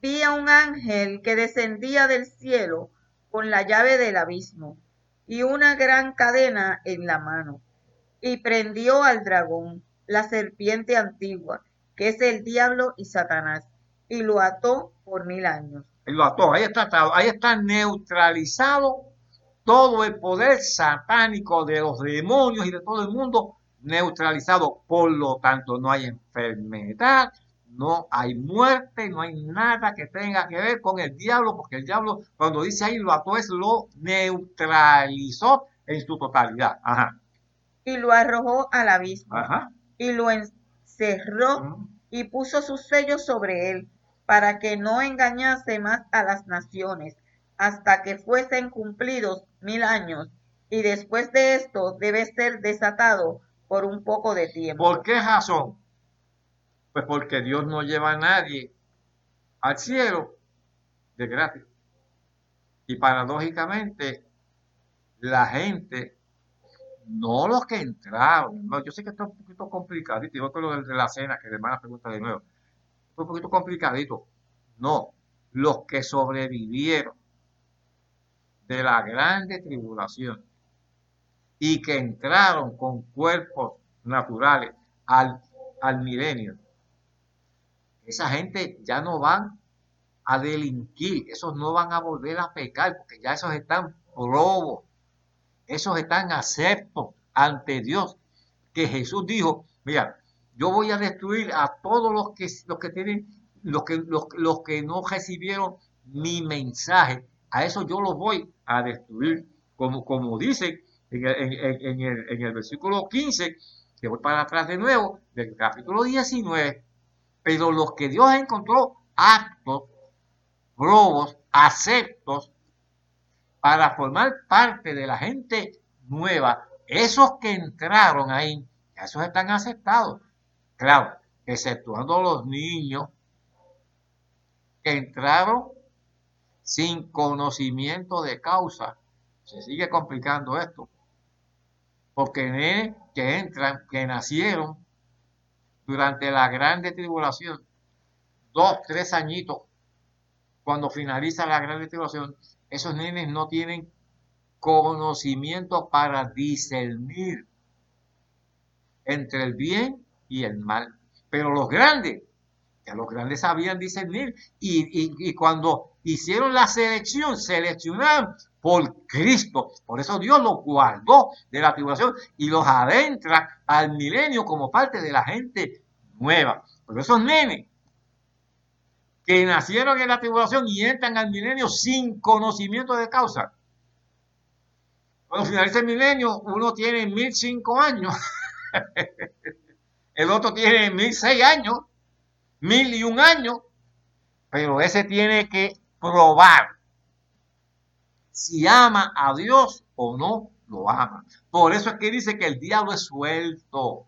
vi 0.06 0.22
a 0.22 0.34
un 0.34 0.50
ángel 0.50 1.24
que 1.24 1.36
descendía 1.36 2.08
del 2.08 2.28
cielo 2.28 2.92
con 3.32 3.50
la 3.50 3.64
llave 3.64 3.98
del 3.98 4.18
abismo 4.18 4.78
y 5.26 5.42
una 5.42 5.74
gran 5.76 6.14
cadena 6.14 6.80
en 6.86 7.08
la 7.08 7.18
mano, 7.18 7.60
y 8.22 8.38
prendió 8.38 9.02
al 9.02 9.24
dragón, 9.24 9.84
la 10.06 10.30
serpiente 10.30 10.96
antigua, 10.96 11.64
que 11.96 12.10
es 12.10 12.22
el 12.22 12.44
diablo 12.44 12.94
y 12.98 13.06
Satanás, 13.06 13.68
y 14.08 14.22
lo 14.22 14.40
ató 14.42 14.94
por 15.04 15.26
mil 15.26 15.48
años. 15.48 15.84
Y 16.06 16.12
lo 16.12 16.24
ató, 16.24 16.54
ahí 16.54 16.62
está, 16.62 16.88
ahí 17.16 17.30
está 17.30 17.56
neutralizado 17.56 19.08
todo 19.66 20.04
el 20.04 20.20
poder 20.20 20.60
satánico 20.62 21.66
de 21.66 21.82
los 21.82 22.00
demonios 22.00 22.68
y 22.68 22.72
de 22.72 22.82
todo 22.82 23.02
el 23.02 23.10
mundo, 23.10 23.58
neutralizado. 23.82 24.84
Por 24.88 25.12
lo 25.12 25.38
tanto, 25.38 25.80
no 25.80 25.92
hay 25.92 26.06
enfermedad, 26.06 27.34
no 27.70 28.08
hay 28.12 28.36
muerte, 28.36 29.10
no 29.10 29.22
hay 29.22 29.44
nada 29.44 29.94
que 29.96 30.06
tenga 30.06 30.48
que 30.48 30.56
ver 30.56 30.82
con 30.82 31.00
el 31.00 31.18
diablo, 31.18 31.58
porque 31.58 31.78
el 31.78 31.86
diablo, 31.86 32.22
cuando 32.38 32.62
dice 32.62 32.86
ahí 32.86 32.98
lo 32.98 33.12
ató, 33.12 33.38
es 33.38 33.50
lo 33.50 33.88
neutralizó 33.96 35.66
en 35.88 36.06
su 36.06 36.18
totalidad. 36.18 36.80
Ajá. 36.84 37.20
Y 37.84 37.98
lo 37.98 38.12
arrojó 38.12 38.70
al 38.72 38.88
abismo. 38.88 39.36
Ajá. 39.36 39.72
Y 39.98 40.12
lo 40.12 40.30
encerró 40.30 41.80
y 42.12 42.26
puso 42.26 42.62
sus 42.62 42.88
sellos 42.88 43.26
sobre 43.26 43.72
él, 43.72 43.90
para 44.28 44.60
que 44.60 44.78
no 44.78 45.02
engañase 45.02 45.80
más 45.80 46.04
a 46.12 46.24
las 46.24 46.46
naciones, 46.46 47.18
hasta 47.58 48.04
que 48.04 48.18
fuesen 48.18 48.70
cumplidos 48.70 49.44
mil 49.62 49.84
años. 49.84 50.30
Y 50.70 50.82
después 50.82 51.32
de 51.32 51.56
esto 51.56 51.98
debe 52.00 52.26
ser 52.26 52.60
desatado 52.60 53.42
por 53.68 53.86
un 53.86 54.04
poco 54.04 54.36
de 54.36 54.48
tiempo. 54.50 54.84
¿Por 54.84 55.04
qué 55.04 55.16
razón? 55.16 55.78
Pues 56.94 57.06
porque 57.06 57.42
Dios 57.42 57.66
no 57.66 57.82
lleva 57.82 58.12
a 58.12 58.18
nadie 58.18 58.74
al 59.62 59.78
cielo 59.78 60.36
de 61.18 61.28
gratis. 61.28 61.64
Y 62.88 62.98
paradójicamente, 62.98 64.24
la 65.20 65.48
gente, 65.48 66.18
no 67.08 67.48
los 67.48 67.66
que 67.66 67.78
entraron, 67.78 68.68
no, 68.68 68.84
yo 68.84 68.92
sé 68.92 69.04
que 69.04 69.10
está 69.10 69.24
un 69.24 69.36
poquito 69.36 69.70
complicadito, 69.70 70.38
igual 70.38 70.54
que 70.54 70.62
lo 70.62 70.82
de 70.82 70.94
la 70.94 71.08
cena, 71.08 71.40
que 71.40 71.48
hermana 71.48 71.80
pregunta 71.80 72.10
de 72.10 72.20
nuevo, 72.20 72.44
un 73.16 73.28
poquito 73.28 73.50
complicadito. 73.50 74.28
No, 74.78 75.14
los 75.54 75.86
que 75.88 76.04
sobrevivieron 76.04 77.16
de 78.68 78.84
la 78.84 79.02
grande 79.02 79.62
tribulación 79.62 80.44
y 81.60 81.82
que 81.82 81.98
entraron 81.98 82.78
con 82.78 83.04
cuerpos 83.04 83.74
naturales 84.04 84.74
al, 85.06 85.42
al 85.82 86.02
milenio, 86.02 86.58
esa 88.06 88.30
gente 88.30 88.80
ya 88.84 89.02
no 89.02 89.20
van 89.20 89.60
a 90.26 90.40
delinquir, 90.40 91.26
esos 91.30 91.56
no 91.56 91.74
van 91.74 91.94
a 91.94 92.00
volver 92.00 92.40
a 92.40 92.54
pecar, 92.54 92.98
porque 92.98 93.20
ya 93.22 93.34
esos 93.34 93.54
están 93.54 93.96
probos, 94.14 94.84
esos 95.68 95.98
están 95.98 96.32
aceptos 96.32 97.10
ante 97.34 97.82
Dios. 97.82 98.18
Que 98.74 98.88
Jesús 98.88 99.26
dijo, 99.26 99.66
mira, 99.84 100.18
yo 100.56 100.72
voy 100.72 100.92
a 100.92 100.98
destruir 100.98 101.52
a 101.54 101.76
todos 101.82 102.12
los 102.14 102.32
que, 102.34 102.48
los 102.68 102.80
que 102.80 102.90
tienen, 102.90 103.28
los 103.64 103.84
que, 103.84 103.98
los, 103.98 104.28
los 104.38 104.64
que 104.64 104.82
no 104.82 105.04
recibieron 105.08 105.76
mi 106.06 106.42
mensaje, 106.42 107.28
a 107.56 107.64
eso 107.64 107.88
yo 107.88 108.02
los 108.02 108.16
voy 108.16 108.54
a 108.66 108.84
destruir, 108.84 109.48
como, 109.78 110.04
como 110.04 110.38
dice 110.38 110.84
en 111.10 111.26
el, 111.26 112.02
en, 112.30 112.42
el, 112.42 112.54
versículo 112.54 113.08
15, 113.08 113.56
que 114.02 114.10
voy 114.10 114.20
para 114.20 114.42
atrás 114.42 114.68
de 114.68 114.78
nuevo, 114.78 115.22
del 115.34 115.56
capítulo 115.56 116.04
19, 116.04 116.84
pero 117.42 117.72
los 117.72 117.94
que 117.94 118.10
Dios 118.10 118.34
encontró 118.34 118.98
aptos, 119.16 119.84
probos, 120.76 121.38
aceptos, 121.50 122.52
para 123.62 123.96
formar 123.96 124.34
parte 124.50 124.94
de 124.94 125.08
la 125.08 125.18
gente 125.18 125.80
nueva, 126.10 126.68
esos 126.88 127.36
que 127.40 127.54
entraron 127.54 128.32
ahí, 128.32 128.68
esos 128.98 129.24
están 129.24 129.50
aceptados. 129.50 130.20
Claro, 130.76 131.16
exceptuando 131.46 132.22
los 132.22 132.46
niños 132.46 133.08
que 134.84 134.92
entraron 134.92 135.75
sin 136.66 137.04
conocimiento 137.12 138.24
de 138.24 138.42
causa. 138.42 138.98
Se 139.46 139.62
sigue 139.62 139.88
complicando 139.88 140.58
esto. 140.58 140.90
Porque 142.16 142.94
que 143.14 143.38
entran, 143.38 143.84
que 143.90 144.06
nacieron 144.08 144.84
durante 145.86 146.32
la 146.32 146.50
grande 146.50 146.92
tribulación, 146.92 147.64
dos, 148.52 148.80
tres 148.88 149.14
añitos, 149.14 149.60
cuando 150.64 150.90
finaliza 150.90 151.46
la 151.46 151.60
grande 151.60 151.88
tribulación, 151.88 152.36
esos 152.70 152.96
nenes 152.96 153.30
no 153.30 153.48
tienen 153.48 153.92
conocimiento 154.60 155.90
para 155.90 156.30
discernir 156.30 157.46
entre 159.06 159.44
el 159.44 159.54
bien 159.54 160.04
y 160.28 160.46
el 160.46 160.58
mal. 160.58 160.96
Pero 161.30 161.52
los 161.52 161.70
grandes, 161.70 162.24
ya 162.88 162.96
los 162.96 163.08
grandes 163.08 163.42
sabían 163.42 163.78
discernir 163.78 164.34
y, 164.60 165.30
y 165.30 165.36
cuando 165.36 165.95
hicieron 166.06 166.54
la 166.54 166.68
selección, 166.68 167.36
seleccionaron 167.36 168.36
por 168.62 169.06
Cristo. 169.08 169.72
Por 169.86 170.00
eso 170.00 170.20
Dios 170.20 170.42
los 170.42 170.64
guardó 170.64 171.32
de 171.52 171.60
la 171.60 171.74
tribulación 171.74 172.14
y 172.38 172.48
los 172.48 172.66
adentra 172.66 173.62
al 173.66 173.98
milenio 173.98 174.46
como 174.46 174.70
parte 174.70 175.02
de 175.02 175.12
la 175.12 175.24
gente 175.24 175.84
nueva. 176.20 176.64
Pero 176.88 177.02
esos 177.02 177.22
nenes 177.22 177.68
que 179.26 179.46
nacieron 179.46 180.00
en 180.00 180.08
la 180.08 180.20
tribulación 180.20 180.66
y 180.68 180.86
entran 180.86 181.18
al 181.18 181.32
milenio 181.32 181.68
sin 181.68 182.20
conocimiento 182.20 182.96
de 182.96 183.10
causa. 183.10 183.54
Cuando 185.28 185.50
finaliza 185.50 185.80
el 185.80 185.86
milenio, 185.86 186.40
uno 186.42 186.72
tiene 186.74 187.08
mil 187.08 187.34
cinco 187.34 187.82
años, 187.82 188.14
el 190.14 190.30
otro 190.30 190.54
tiene 190.54 190.92
mil 190.92 191.14
seis 191.16 191.44
años, 191.44 191.80
mil 192.60 192.94
y 192.94 193.04
un 193.04 193.20
años, 193.20 193.62
pero 194.52 194.80
ese 194.80 195.04
tiene 195.04 195.50
que 195.50 195.74
probar 196.12 196.76
si 198.32 198.68
ama 198.68 199.14
a 199.16 199.34
Dios 199.34 199.84
o 199.96 200.18
no 200.18 200.52
lo 200.68 200.90
ama. 200.90 201.26
Por 201.50 201.74
eso 201.74 201.90
es 201.90 201.96
que 201.98 202.12
dice 202.12 202.38
que 202.38 202.48
el 202.48 202.60
diablo 202.60 202.92
es 202.94 203.06
suelto 203.06 204.06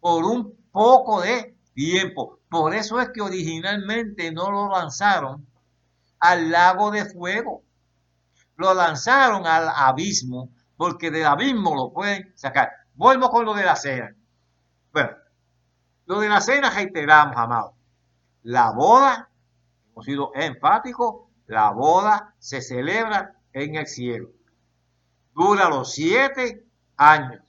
por 0.00 0.24
un 0.24 0.56
poco 0.72 1.20
de 1.20 1.56
tiempo. 1.74 2.40
Por 2.48 2.74
eso 2.74 3.00
es 3.00 3.10
que 3.10 3.20
originalmente 3.20 4.32
no 4.32 4.50
lo 4.50 4.68
lanzaron 4.70 5.46
al 6.20 6.50
lago 6.50 6.90
de 6.90 7.04
fuego. 7.04 7.62
Lo 8.56 8.72
lanzaron 8.72 9.46
al 9.46 9.68
abismo, 9.68 10.48
porque 10.76 11.10
del 11.10 11.26
abismo 11.26 11.74
lo 11.74 11.92
pueden 11.92 12.32
sacar. 12.34 12.70
Vuelvo 12.94 13.28
con 13.28 13.44
lo 13.44 13.52
de 13.52 13.64
la 13.64 13.76
cena. 13.76 14.14
Bueno, 14.92 15.10
lo 16.06 16.20
de 16.20 16.28
la 16.30 16.40
cena 16.40 16.70
reiteramos, 16.70 17.36
amado. 17.36 17.74
La 18.42 18.70
boda, 18.70 19.28
sido 20.02 20.32
enfáticos, 20.34 21.26
La 21.46 21.70
boda 21.70 22.34
se 22.38 22.60
celebra 22.60 23.36
en 23.52 23.76
el 23.76 23.86
cielo. 23.86 24.30
Dura 25.32 25.68
los 25.68 25.92
siete 25.92 26.64
años. 26.96 27.42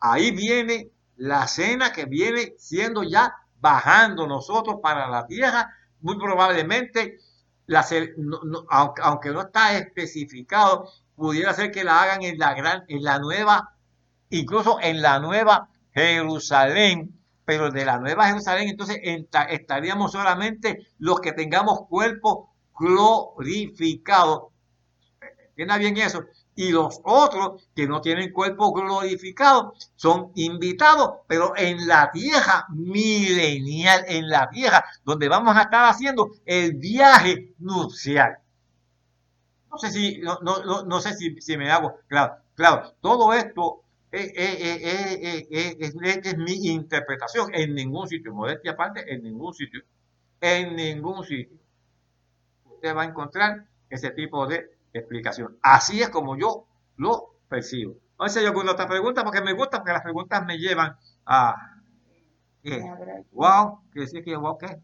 Ahí 0.00 0.32
viene 0.32 0.90
la 1.16 1.46
cena 1.46 1.92
que 1.92 2.04
viene 2.04 2.54
siendo 2.58 3.02
ya 3.02 3.34
bajando 3.58 4.26
nosotros 4.26 4.76
para 4.82 5.08
la 5.08 5.26
tierra. 5.26 5.74
Muy 6.00 6.18
probablemente, 6.18 7.18
aunque, 8.68 9.30
no 9.30 9.40
está 9.40 9.76
especificado, 9.78 10.90
pudiera 11.14 11.54
ser 11.54 11.72
que 11.72 11.84
la 11.84 12.02
hagan 12.02 12.22
en 12.22 12.38
la 12.38 12.54
gran, 12.54 12.84
en 12.88 13.02
la 13.02 13.18
nueva, 13.18 13.74
incluso 14.30 14.78
en 14.80 15.00
la 15.00 15.18
nueva 15.18 15.68
Jerusalén, 15.94 17.15
pero 17.46 17.70
de 17.70 17.84
la 17.86 17.98
nueva 17.98 18.26
Jerusalén, 18.26 18.68
entonces 18.68 19.00
estaríamos 19.48 20.12
solamente 20.12 20.88
los 20.98 21.20
que 21.20 21.32
tengamos 21.32 21.86
cuerpo 21.88 22.52
glorificado. 22.78 24.50
Entienda 25.50 25.78
bien 25.78 25.96
eso. 25.96 26.24
Y 26.56 26.70
los 26.70 27.00
otros 27.04 27.68
que 27.74 27.86
no 27.86 28.00
tienen 28.00 28.32
cuerpo 28.32 28.72
glorificado 28.72 29.74
son 29.94 30.32
invitados, 30.34 31.20
pero 31.28 31.52
en 31.56 31.86
la 31.86 32.10
tierra 32.10 32.66
milenial, 32.70 34.04
en 34.08 34.28
la 34.28 34.50
tierra, 34.50 34.84
donde 35.04 35.28
vamos 35.28 35.56
a 35.56 35.62
estar 35.62 35.84
haciendo 35.88 36.30
el 36.44 36.74
viaje 36.74 37.54
nupcial. 37.58 38.38
No 39.70 39.78
sé 39.78 39.90
si, 39.92 40.18
no, 40.18 40.40
no, 40.42 40.82
no 40.82 41.00
sé 41.00 41.14
si, 41.14 41.40
si 41.40 41.56
me 41.56 41.70
hago 41.70 42.00
claro. 42.08 42.36
Claro, 42.54 42.94
todo 43.00 43.34
esto 43.34 43.82
es, 44.16 45.94
es, 45.94 46.36
mi 46.36 46.68
interpretación. 46.68 47.54
En 47.54 47.74
ningún 47.74 48.08
sitio, 48.08 48.34
modestia 48.34 48.72
aparte, 48.72 49.12
en 49.12 49.22
ningún 49.22 49.54
sitio, 49.54 49.82
en 50.40 50.76
ningún 50.76 51.24
sitio, 51.24 51.58
usted 52.64 52.94
va 52.94 53.02
a 53.02 53.06
encontrar 53.06 53.66
ese 53.88 54.10
tipo 54.10 54.46
de 54.46 54.70
explicación. 54.92 55.58
Así 55.62 56.00
es 56.02 56.08
como 56.08 56.36
yo 56.36 56.66
lo 56.96 57.36
percibo. 57.48 57.96
No 58.18 58.28
sé 58.28 58.42
yo 58.42 58.48
alguna 58.48 58.72
otra 58.72 58.86
pregunta, 58.86 59.22
porque 59.22 59.42
me 59.42 59.52
gusta, 59.52 59.78
porque 59.78 59.92
las 59.92 60.02
preguntas 60.02 60.44
me 60.44 60.58
llevan 60.58 60.96
a... 61.26 61.72
Wow, 63.32 63.80
¿qué 63.92 64.00
decir 64.00 64.24
que 64.24 64.36
wow, 64.36 64.58
¿qué? 64.58 64.80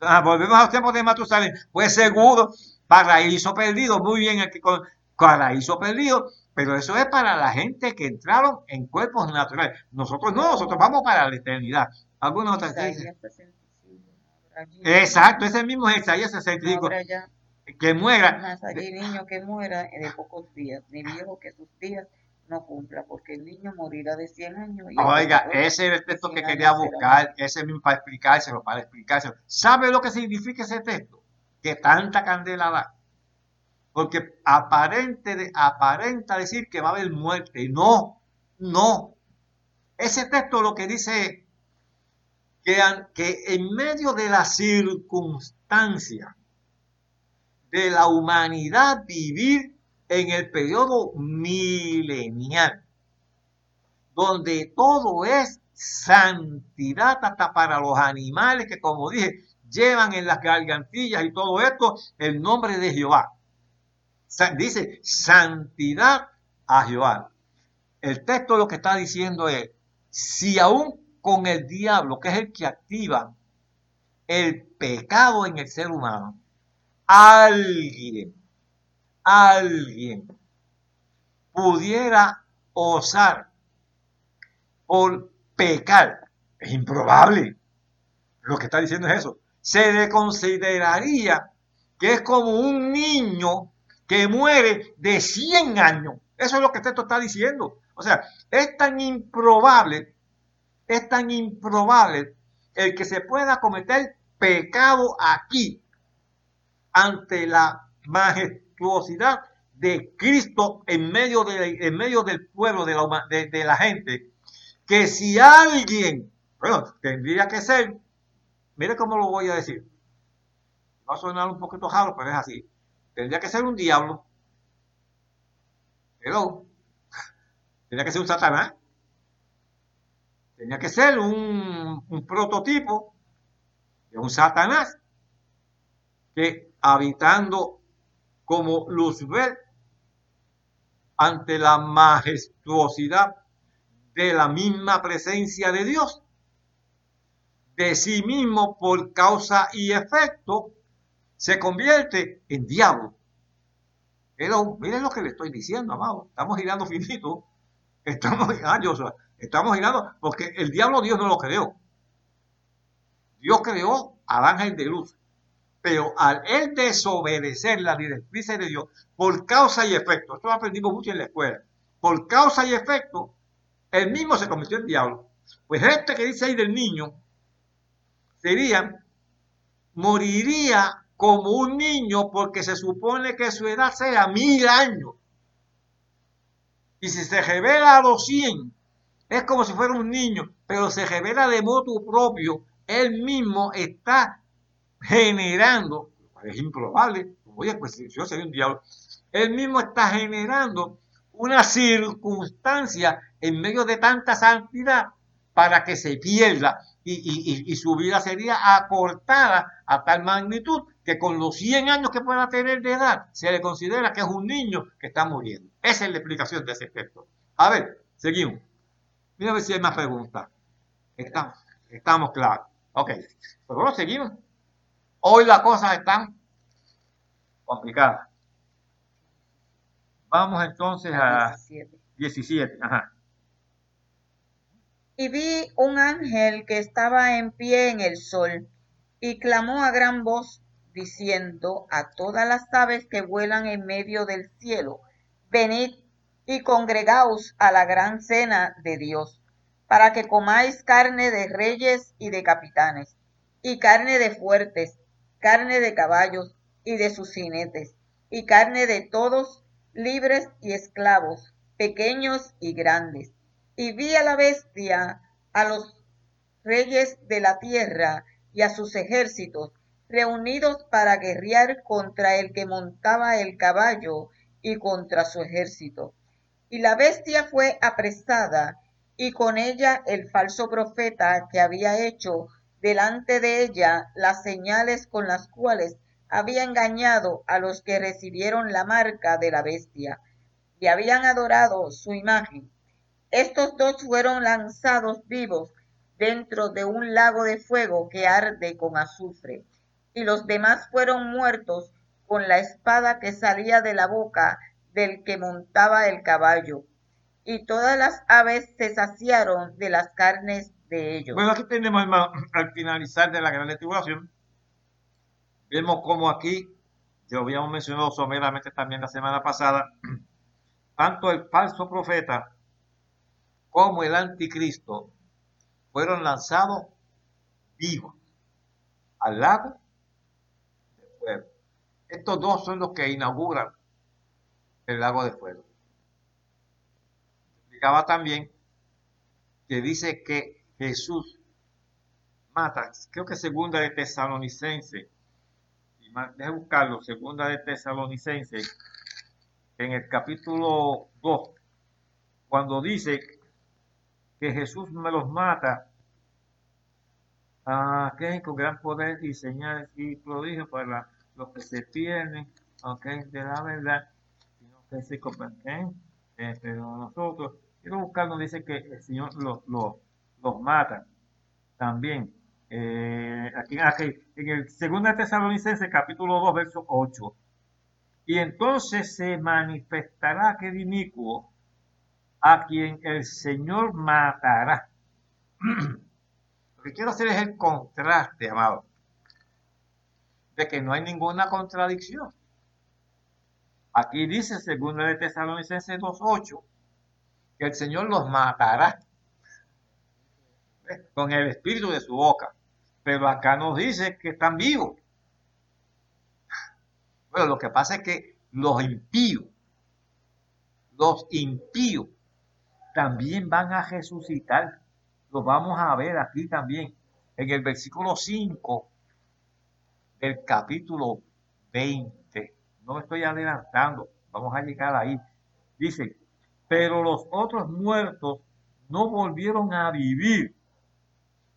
Ah, 0.00 0.22
volvemos 0.22 0.58
a 0.58 0.62
los 0.62 0.70
tiempos 0.70 0.94
de 0.94 1.02
Matusalén. 1.02 1.54
Pues 1.70 1.94
seguro, 1.94 2.50
paraíso 2.86 3.54
perdido, 3.54 3.98
muy 4.00 4.20
bien 4.20 4.40
aquí 4.40 4.58
con 4.58 4.82
paraíso 5.14 5.78
perdido, 5.78 6.30
pero 6.64 6.76
eso 6.76 6.94
es 6.94 7.06
para 7.06 7.36
la 7.36 7.52
gente 7.52 7.94
que 7.94 8.06
entraron 8.06 8.60
en 8.68 8.86
cuerpos 8.86 9.32
naturales. 9.32 9.80
Nosotros 9.92 10.34
no, 10.34 10.42
nosotros 10.42 10.78
vamos 10.78 11.00
para 11.02 11.26
la 11.26 11.34
eternidad. 11.34 11.88
Algunos 12.20 12.56
otras 12.56 12.74
Exacto, 14.84 15.46
ese 15.46 15.64
mismo 15.64 15.88
es 15.88 15.98
Isaías 15.98 16.30
65. 16.32 16.90
Que 17.78 17.94
muera. 17.94 18.58
El 18.74 18.94
niño 18.94 19.24
que 19.24 19.40
muera 19.40 19.84
de 19.84 20.12
pocos 20.14 20.54
días, 20.54 20.82
ni 20.90 21.02
viejo 21.02 21.38
que 21.38 21.52
sus 21.52 21.66
días 21.78 22.06
no 22.48 22.66
cumpla, 22.66 23.04
porque 23.04 23.36
el 23.36 23.44
niño 23.46 23.72
morirá 23.74 24.16
de 24.16 24.28
100 24.28 24.56
años. 24.56 24.88
Oiga, 24.98 25.48
ese 25.52 25.86
es 25.86 25.92
el 25.94 26.04
texto 26.04 26.30
que 26.30 26.42
quería 26.42 26.72
buscar, 26.72 27.32
ese 27.38 27.64
mismo 27.64 27.80
para 27.80 27.96
explicárselo, 27.96 28.62
para 28.62 28.80
explicárselo. 28.80 29.34
¿Sabe 29.46 29.90
lo 29.90 30.02
que 30.02 30.10
significa 30.10 30.64
ese 30.64 30.80
texto? 30.80 31.22
Que 31.62 31.76
tanta 31.76 32.22
candela 32.22 32.70
da. 32.70 32.94
Porque 33.92 34.38
aparente 34.44 35.50
aparenta 35.54 36.38
decir 36.38 36.68
que 36.70 36.80
va 36.80 36.90
a 36.90 36.92
haber 36.92 37.10
muerte. 37.12 37.68
No, 37.68 38.20
no. 38.58 39.16
Ese 39.98 40.26
texto 40.26 40.62
lo 40.62 40.74
que 40.74 40.86
dice 40.86 41.46
que, 42.64 42.80
que 43.14 43.44
en 43.48 43.74
medio 43.74 44.12
de 44.12 44.28
la 44.28 44.44
circunstancia 44.44 46.36
de 47.70 47.90
la 47.90 48.06
humanidad 48.08 49.04
vivir 49.06 49.76
en 50.08 50.30
el 50.30 50.50
periodo 50.50 51.12
milenial, 51.14 52.84
donde 54.14 54.72
todo 54.76 55.24
es 55.24 55.60
santidad 55.72 57.18
hasta 57.22 57.52
para 57.52 57.80
los 57.80 57.96
animales 57.98 58.66
que, 58.66 58.80
como 58.80 59.10
dije, 59.10 59.44
llevan 59.68 60.12
en 60.14 60.26
las 60.26 60.40
gargantillas 60.40 61.24
y 61.24 61.32
todo 61.32 61.60
esto 61.60 61.96
el 62.18 62.40
nombre 62.42 62.78
de 62.78 62.92
Jehová 62.92 63.32
dice 64.56 65.00
santidad 65.02 66.28
a 66.66 66.84
Jehová. 66.84 67.30
El 68.00 68.24
texto 68.24 68.56
lo 68.56 68.68
que 68.68 68.76
está 68.76 68.96
diciendo 68.96 69.48
es, 69.48 69.70
si 70.10 70.58
aún 70.58 71.00
con 71.20 71.46
el 71.46 71.66
diablo, 71.66 72.18
que 72.20 72.28
es 72.28 72.38
el 72.38 72.52
que 72.52 72.66
activa 72.66 73.34
el 74.26 74.62
pecado 74.62 75.46
en 75.46 75.58
el 75.58 75.68
ser 75.68 75.90
humano, 75.90 76.38
alguien, 77.06 78.34
alguien 79.24 80.38
pudiera 81.52 82.44
osar 82.72 83.50
por 84.86 85.30
pecar, 85.56 86.30
es 86.58 86.72
improbable. 86.72 87.56
Lo 88.42 88.56
que 88.56 88.64
está 88.64 88.80
diciendo 88.80 89.08
es 89.08 89.18
eso. 89.18 89.38
Se 89.60 89.92
le 89.92 90.08
consideraría 90.08 91.50
que 91.98 92.14
es 92.14 92.22
como 92.22 92.50
un 92.52 92.92
niño 92.92 93.70
que 94.10 94.26
muere 94.26 94.92
de 94.96 95.20
100 95.20 95.78
años. 95.78 96.14
Eso 96.36 96.56
es 96.56 96.62
lo 96.62 96.72
que 96.72 96.78
este 96.78 96.90
está 96.90 97.20
diciendo. 97.20 97.78
O 97.94 98.02
sea, 98.02 98.24
es 98.50 98.76
tan 98.76 99.00
improbable, 99.00 100.16
es 100.88 101.08
tan 101.08 101.30
improbable 101.30 102.34
el 102.74 102.96
que 102.96 103.04
se 103.04 103.20
pueda 103.20 103.60
cometer 103.60 104.16
pecado 104.36 105.16
aquí 105.20 105.80
ante 106.92 107.46
la 107.46 107.88
majestuosidad 108.06 109.42
de 109.74 110.12
Cristo 110.18 110.82
en 110.88 111.12
medio, 111.12 111.44
de, 111.44 111.78
en 111.80 111.96
medio 111.96 112.24
del 112.24 112.48
pueblo, 112.48 112.84
de 112.86 112.94
la, 112.96 113.26
de 113.30 113.64
la 113.64 113.76
gente, 113.76 114.32
que 114.86 115.06
si 115.06 115.38
alguien, 115.38 116.32
bueno, 116.58 116.82
tendría 117.00 117.46
que 117.46 117.60
ser, 117.60 117.96
mire 118.74 118.96
cómo 118.96 119.16
lo 119.16 119.30
voy 119.30 119.50
a 119.50 119.54
decir, 119.54 119.88
va 121.08 121.14
a 121.14 121.16
sonar 121.16 121.48
un 121.48 121.60
poquito 121.60 121.88
raro, 121.88 122.16
pero 122.16 122.30
es 122.30 122.36
así 122.36 122.69
tendría 123.14 123.40
que 123.40 123.48
ser 123.48 123.64
un 123.64 123.76
diablo. 123.76 124.24
Hello. 126.20 126.66
Tendría 127.88 128.04
que 128.04 128.12
ser 128.12 128.20
un 128.20 128.28
satanás. 128.28 128.74
Tenía 130.60 130.78
que 130.78 130.90
ser 130.90 131.18
un, 131.18 132.04
prototipo 132.28 133.14
de 134.10 134.18
un 134.18 134.28
satanás 134.28 134.98
que 136.34 136.74
habitando 136.82 137.80
como 138.44 138.86
Luzbel 138.90 139.56
ante 141.16 141.58
la 141.58 141.78
majestuosidad 141.78 143.36
de 144.14 144.34
la 144.34 144.48
misma 144.48 145.00
presencia 145.00 145.72
de 145.72 145.84
Dios, 145.84 146.22
de 147.76 147.94
sí 147.94 148.22
mismo 148.22 148.78
por 148.78 149.14
causa 149.14 149.70
y 149.72 149.92
efecto, 149.92 150.74
se 151.40 151.58
convierte 151.58 152.42
en 152.50 152.66
diablo. 152.66 153.14
Pero 154.36 154.76
miren 154.78 155.02
lo 155.02 155.08
que 155.08 155.22
le 155.22 155.30
estoy 155.30 155.50
diciendo, 155.50 155.94
amado. 155.94 156.26
Estamos 156.28 156.58
girando 156.58 156.84
finito. 156.84 157.46
Estamos, 158.04 158.52
girando, 158.56 159.14
estamos 159.38 159.74
girando 159.74 160.12
porque 160.20 160.52
el 160.54 160.70
diablo 160.70 161.00
Dios 161.00 161.18
no 161.18 161.28
lo 161.28 161.38
creó. 161.38 161.74
Dios 163.38 163.62
creó 163.62 164.18
al 164.26 164.44
ángel 164.44 164.76
de 164.76 164.84
luz. 164.84 165.16
Pero 165.80 166.12
al 166.18 166.42
él 166.46 166.74
desobedecer 166.74 167.80
la 167.80 167.96
directriz 167.96 168.48
de 168.48 168.58
Dios 168.58 168.84
por 169.16 169.46
causa 169.46 169.86
y 169.86 169.94
efecto, 169.94 170.36
esto 170.36 170.46
lo 170.46 170.52
aprendimos 170.52 170.92
mucho 170.92 171.10
en 171.10 171.18
la 171.18 171.24
escuela, 171.24 171.62
por 172.00 172.28
causa 172.28 172.66
y 172.66 172.74
efecto, 172.74 173.32
él 173.90 174.10
mismo 174.12 174.36
se 174.36 174.46
convirtió 174.46 174.76
en 174.76 174.86
diablo. 174.86 175.30
Pues 175.66 175.82
este 175.82 176.14
que 176.14 176.26
dice 176.26 176.44
ahí 176.44 176.54
del 176.54 176.74
niño 176.74 177.14
sería, 178.42 179.02
moriría 179.94 181.06
como 181.20 181.50
un 181.50 181.76
niño 181.76 182.30
porque 182.30 182.62
se 182.62 182.74
supone 182.76 183.36
que 183.36 183.52
su 183.52 183.68
edad 183.68 183.92
sea 183.92 184.28
mil 184.28 184.66
años. 184.66 185.16
Y 186.98 187.10
si 187.10 187.24
se 187.26 187.42
revela 187.42 187.98
a 187.98 188.00
los 188.00 188.24
cien, 188.24 188.72
es 189.28 189.42
como 189.44 189.64
si 189.64 189.74
fuera 189.74 189.92
un 189.92 190.08
niño, 190.08 190.50
pero 190.66 190.90
se 190.90 191.04
revela 191.04 191.46
de 191.46 191.60
modo 191.60 192.02
propio, 192.06 192.64
él 192.86 193.22
mismo 193.22 193.70
está 193.74 194.40
generando, 194.98 196.10
es 196.42 196.56
improbable, 196.56 197.34
oye, 197.54 197.74
pues 197.74 198.02
yo 198.08 198.24
sería 198.24 198.46
un 198.46 198.52
diablo, 198.52 198.80
él 199.30 199.50
mismo 199.50 199.78
está 199.78 200.08
generando 200.08 201.00
una 201.32 201.62
circunstancia 201.64 203.20
en 203.42 203.60
medio 203.60 203.84
de 203.84 203.98
tanta 203.98 204.34
santidad 204.36 205.08
para 205.52 205.84
que 205.84 205.96
se 205.96 206.16
pierda 206.16 206.80
y, 207.04 207.76
su 207.76 207.96
vida 207.96 208.20
sería 208.20 208.76
acortada 208.76 209.82
a 209.86 210.04
tal 210.04 210.22
magnitud 210.22 210.82
que 211.04 211.18
con 211.18 211.38
los 211.38 211.56
100 211.56 211.88
años 211.88 212.10
que 212.10 212.20
pueda 212.20 212.48
tener 212.48 212.82
de 212.82 212.92
edad 212.92 213.26
se 213.32 213.50
le 213.50 213.60
considera 213.60 214.12
que 214.12 214.20
es 214.20 214.26
un 214.26 214.46
niño 214.46 214.86
que 214.98 215.08
está 215.08 215.24
muriendo. 215.24 215.70
Esa 215.82 216.04
es 216.04 216.10
la 216.10 216.18
explicación 216.18 216.64
de 216.64 216.72
ese 216.72 216.84
efecto. 216.84 217.26
A 217.56 217.70
ver, 217.70 218.04
seguimos. 218.16 218.60
Mira 219.38 219.52
a 219.52 219.54
ver 219.54 219.62
si 219.62 219.72
hay 219.72 219.80
más 219.80 219.94
preguntas. 219.94 220.48
Estamos, 221.16 221.56
estamos 221.88 222.30
claros. 222.32 222.66
Ok, 222.92 223.10
pero 223.66 223.94
seguimos. 223.94 224.32
Hoy 225.20 225.44
las 225.44 225.60
cosas 225.60 225.98
están 225.98 226.34
complicada. 227.64 228.28
Vamos 230.28 230.64
entonces 230.64 231.12
a 231.14 231.56
17. 232.16 232.78
Ajá. 232.80 233.12
Y 235.20 235.28
vi 235.28 235.70
un 235.76 235.98
ángel 235.98 236.64
que 236.64 236.78
estaba 236.78 237.36
en 237.36 237.52
pie 237.52 237.90
en 237.90 238.00
el 238.00 238.16
sol 238.16 238.70
y 239.20 239.38
clamó 239.38 239.84
a 239.84 239.90
gran 239.90 240.24
voz 240.24 240.62
diciendo 240.94 241.86
a 241.90 242.12
todas 242.12 242.48
las 242.48 242.62
aves 242.72 243.04
que 243.04 243.20
vuelan 243.20 243.66
en 243.66 243.84
medio 243.84 244.24
del 244.24 244.50
cielo, 244.60 245.02
venid 245.50 245.90
y 246.46 246.60
congregaos 246.60 247.54
a 247.58 247.70
la 247.70 247.84
gran 247.84 248.22
cena 248.22 248.74
de 248.82 248.96
Dios, 248.96 249.42
para 249.88 250.14
que 250.14 250.26
comáis 250.26 250.82
carne 250.84 251.30
de 251.30 251.48
reyes 251.48 252.14
y 252.16 252.30
de 252.30 252.42
capitanes, 252.42 253.14
y 253.60 253.78
carne 253.78 254.18
de 254.18 254.30
fuertes, 254.30 254.96
carne 255.38 255.80
de 255.80 255.92
caballos 255.92 256.56
y 256.82 256.96
de 256.96 257.10
sus 257.10 257.34
jinetes, 257.34 257.94
y 258.30 258.46
carne 258.46 258.86
de 258.86 259.02
todos, 259.02 259.66
libres 259.92 260.48
y 260.62 260.72
esclavos, 260.72 261.52
pequeños 261.76 262.54
y 262.58 262.72
grandes. 262.72 263.34
Y 263.82 263.92
vi 263.92 264.14
a 264.14 264.22
la 264.22 264.36
bestia, 264.36 265.22
a 265.54 265.64
los 265.64 265.96
reyes 266.62 267.16
de 267.28 267.40
la 267.40 267.58
tierra 267.60 268.26
y 268.52 268.60
a 268.60 268.68
sus 268.68 268.94
ejércitos, 268.94 269.72
reunidos 270.06 270.84
para 270.90 271.16
guerrear 271.16 271.82
contra 271.82 272.36
el 272.36 272.52
que 272.52 272.66
montaba 272.66 273.40
el 273.40 273.56
caballo 273.56 274.28
y 274.60 274.76
contra 274.76 275.24
su 275.24 275.40
ejército. 275.40 276.12
Y 276.68 276.80
la 276.80 276.94
bestia 276.94 277.44
fue 277.44 277.78
apresada, 277.80 278.76
y 279.16 279.32
con 279.32 279.56
ella 279.56 280.02
el 280.04 280.28
falso 280.28 280.68
profeta 280.68 281.48
que 281.50 281.60
había 281.60 282.04
hecho 282.04 282.48
delante 282.82 283.40
de 283.40 283.62
ella 283.62 284.10
las 284.14 284.42
señales 284.42 285.06
con 285.06 285.26
las 285.26 285.48
cuales 285.48 285.96
había 286.28 286.64
engañado 286.64 287.44
a 287.46 287.58
los 287.58 287.80
que 287.80 287.98
recibieron 287.98 288.72
la 288.72 288.84
marca 288.84 289.38
de 289.38 289.50
la 289.50 289.62
bestia 289.62 290.20
y 290.78 290.88
habían 290.88 291.24
adorado 291.24 291.90
su 291.90 292.12
imagen. 292.12 292.70
Estos 293.30 293.76
dos 293.76 294.02
fueron 294.02 294.42
lanzados 294.42 295.26
vivos 295.26 295.72
dentro 296.18 296.70
de 296.70 296.84
un 296.84 297.14
lago 297.14 297.44
de 297.44 297.58
fuego 297.58 298.08
que 298.08 298.26
arde 298.26 298.76
con 298.76 298.96
azufre, 298.96 299.64
y 300.14 300.24
los 300.24 300.46
demás 300.46 300.88
fueron 300.90 301.30
muertos 301.30 301.92
con 302.26 302.48
la 302.48 302.58
espada 302.58 303.20
que 303.20 303.32
salía 303.32 303.82
de 303.82 303.94
la 303.94 304.06
boca 304.06 304.58
del 304.92 305.22
que 305.22 305.38
montaba 305.38 306.08
el 306.08 306.22
caballo, 306.22 306.84
y 307.44 307.64
todas 307.66 307.96
las 307.96 308.22
aves 308.28 308.74
se 308.76 308.94
saciaron 308.94 309.78
de 309.78 309.90
las 309.90 310.10
carnes 310.10 310.72
de 310.88 311.16
ellos. 311.16 311.34
Bueno, 311.36 311.52
aquí 311.52 311.64
tenemos, 311.64 312.04
al 312.52 312.72
finalizar 312.72 313.30
de 313.30 313.40
la 313.40 313.50
gran 313.50 313.68
tribulación, 313.78 314.28
vemos 315.70 316.00
como 316.02 316.28
aquí, 316.28 316.68
ya 317.28 317.38
habíamos 317.38 317.70
mencionado 317.70 318.10
someramente 318.10 318.72
también 318.72 319.00
la 319.00 319.08
semana 319.08 319.40
pasada, 319.40 319.88
tanto 320.96 321.30
el 321.30 321.48
falso 321.48 321.88
profeta 321.88 322.56
como 323.70 324.02
el 324.02 324.14
anticristo 324.14 325.10
fueron 325.92 326.22
lanzados 326.22 326.86
vivos 327.78 328.14
al 329.20 329.40
lago 329.40 329.80
de 330.98 331.08
fuego. 331.18 331.46
Estos 332.08 332.40
dos 332.40 332.64
son 332.64 332.78
los 332.78 332.92
que 332.92 333.08
inauguran 333.08 333.68
el 334.86 335.00
lago 335.00 335.24
de 335.24 335.32
fuego. 335.32 335.64
Explicaba 337.60 338.04
también 338.04 338.50
que 339.68 339.80
dice 339.80 340.22
que 340.24 340.64
Jesús 340.78 341.38
mata, 342.52 342.90
creo 343.10 343.24
que 343.24 343.36
segunda 343.36 343.80
de 343.80 343.90
Tesalonicense, 343.90 345.08
Deje 346.36 346.50
buscarlo, 346.50 347.00
segunda 347.02 347.48
de 347.48 347.58
Tesalonicenses, 347.58 348.76
en 349.78 349.92
el 349.92 350.08
capítulo 350.08 351.08
2, 351.22 351.50
cuando 352.48 352.82
dice 352.82 353.20
que 354.40 354.52
Jesús 354.52 354.90
me 354.90 355.12
los 355.12 355.28
mata, 355.28 355.86
ah, 357.66 358.16
con 358.42 358.56
gran 358.56 358.80
poder 358.80 359.22
y 359.22 359.34
señales 359.34 359.90
y 359.94 360.16
prodigios 360.16 360.66
para 360.68 361.08
los 361.36 361.50
que 361.50 361.60
se 361.60 361.82
pierden, 361.82 362.48
okay, 362.82 363.20
de 363.24 363.42
la 363.42 363.62
verdad, 363.62 364.08
que 364.88 365.02
se 365.02 365.20
eh, 366.38 366.58
pero 366.62 366.96
nosotros, 366.96 367.52
quiero 367.82 368.00
buscarlo, 368.00 368.38
dice 368.38 368.64
que 368.64 368.78
el 368.78 369.02
Señor 369.02 369.34
los, 369.34 369.60
los, 369.68 369.96
los 370.42 370.60
mata 370.60 371.06
también. 371.76 372.34
Eh, 372.70 373.52
aquí, 373.56 373.76
en 374.36 374.48
el 374.48 374.64
2 374.64 375.16
Tesalonicenses 375.16 375.90
capítulo 375.90 376.40
2, 376.40 376.54
verso 376.54 376.84
8. 376.88 377.36
Y 378.26 378.38
entonces 378.38 379.16
se 379.16 379.36
manifestará 379.36 380.50
aquel 380.50 380.80
inicuo 380.80 381.49
a 382.40 382.66
quien 382.66 383.00
el 383.02 383.24
Señor 383.24 383.92
matará. 383.92 384.88
Lo 385.60 386.82
que 386.82 386.92
quiero 386.92 387.10
hacer 387.10 387.28
es 387.28 387.42
el 387.42 387.56
contraste, 387.56 388.48
amado, 388.48 388.86
de 390.56 390.66
que 390.66 390.80
no 390.80 390.92
hay 390.92 391.02
ninguna 391.02 391.50
contradicción. 391.50 392.32
Aquí 393.92 394.26
dice 394.26 394.54
2 394.76 394.96
de 394.96 395.14
Tesalonicenses 395.16 395.98
2.8 395.98 396.62
que 397.58 397.66
el 397.66 397.74
Señor 397.74 398.08
los 398.08 398.28
matará 398.30 399.00
con 401.14 401.32
el 401.32 401.48
espíritu 401.48 401.90
de 401.90 402.00
su 402.00 402.14
boca. 402.14 402.54
Pero 403.02 403.28
acá 403.28 403.56
nos 403.56 403.76
dice 403.76 404.18
que 404.18 404.30
están 404.30 404.56
vivos. 404.56 404.96
Bueno, 407.30 407.46
lo 407.46 407.58
que 407.58 407.70
pasa 407.70 407.96
es 407.96 408.02
que 408.02 408.36
los 408.52 408.82
impíos, 408.82 409.44
los 410.96 411.26
impíos, 411.30 412.06
también 412.94 413.48
van 413.48 413.72
a 413.72 413.82
resucitar. 413.82 414.80
Lo 415.32 415.42
vamos 415.42 415.78
a 415.78 415.94
ver 415.96 416.18
aquí 416.18 416.48
también, 416.48 416.94
en 417.36 417.50
el 417.50 417.62
versículo 417.62 418.16
5 418.16 418.88
del 420.20 420.44
capítulo 420.44 421.20
20. 421.72 422.54
No 422.84 422.94
me 422.94 423.00
estoy 423.00 423.24
adelantando, 423.24 424.08
vamos 424.32 424.54
a 424.54 424.62
llegar 424.62 424.94
ahí. 424.96 425.18
Dice, 425.78 426.16
pero 426.68 427.02
los 427.02 427.26
otros 427.30 427.68
muertos 427.70 428.40
no 428.88 429.08
volvieron 429.08 429.72
a 429.72 429.90
vivir 429.90 430.54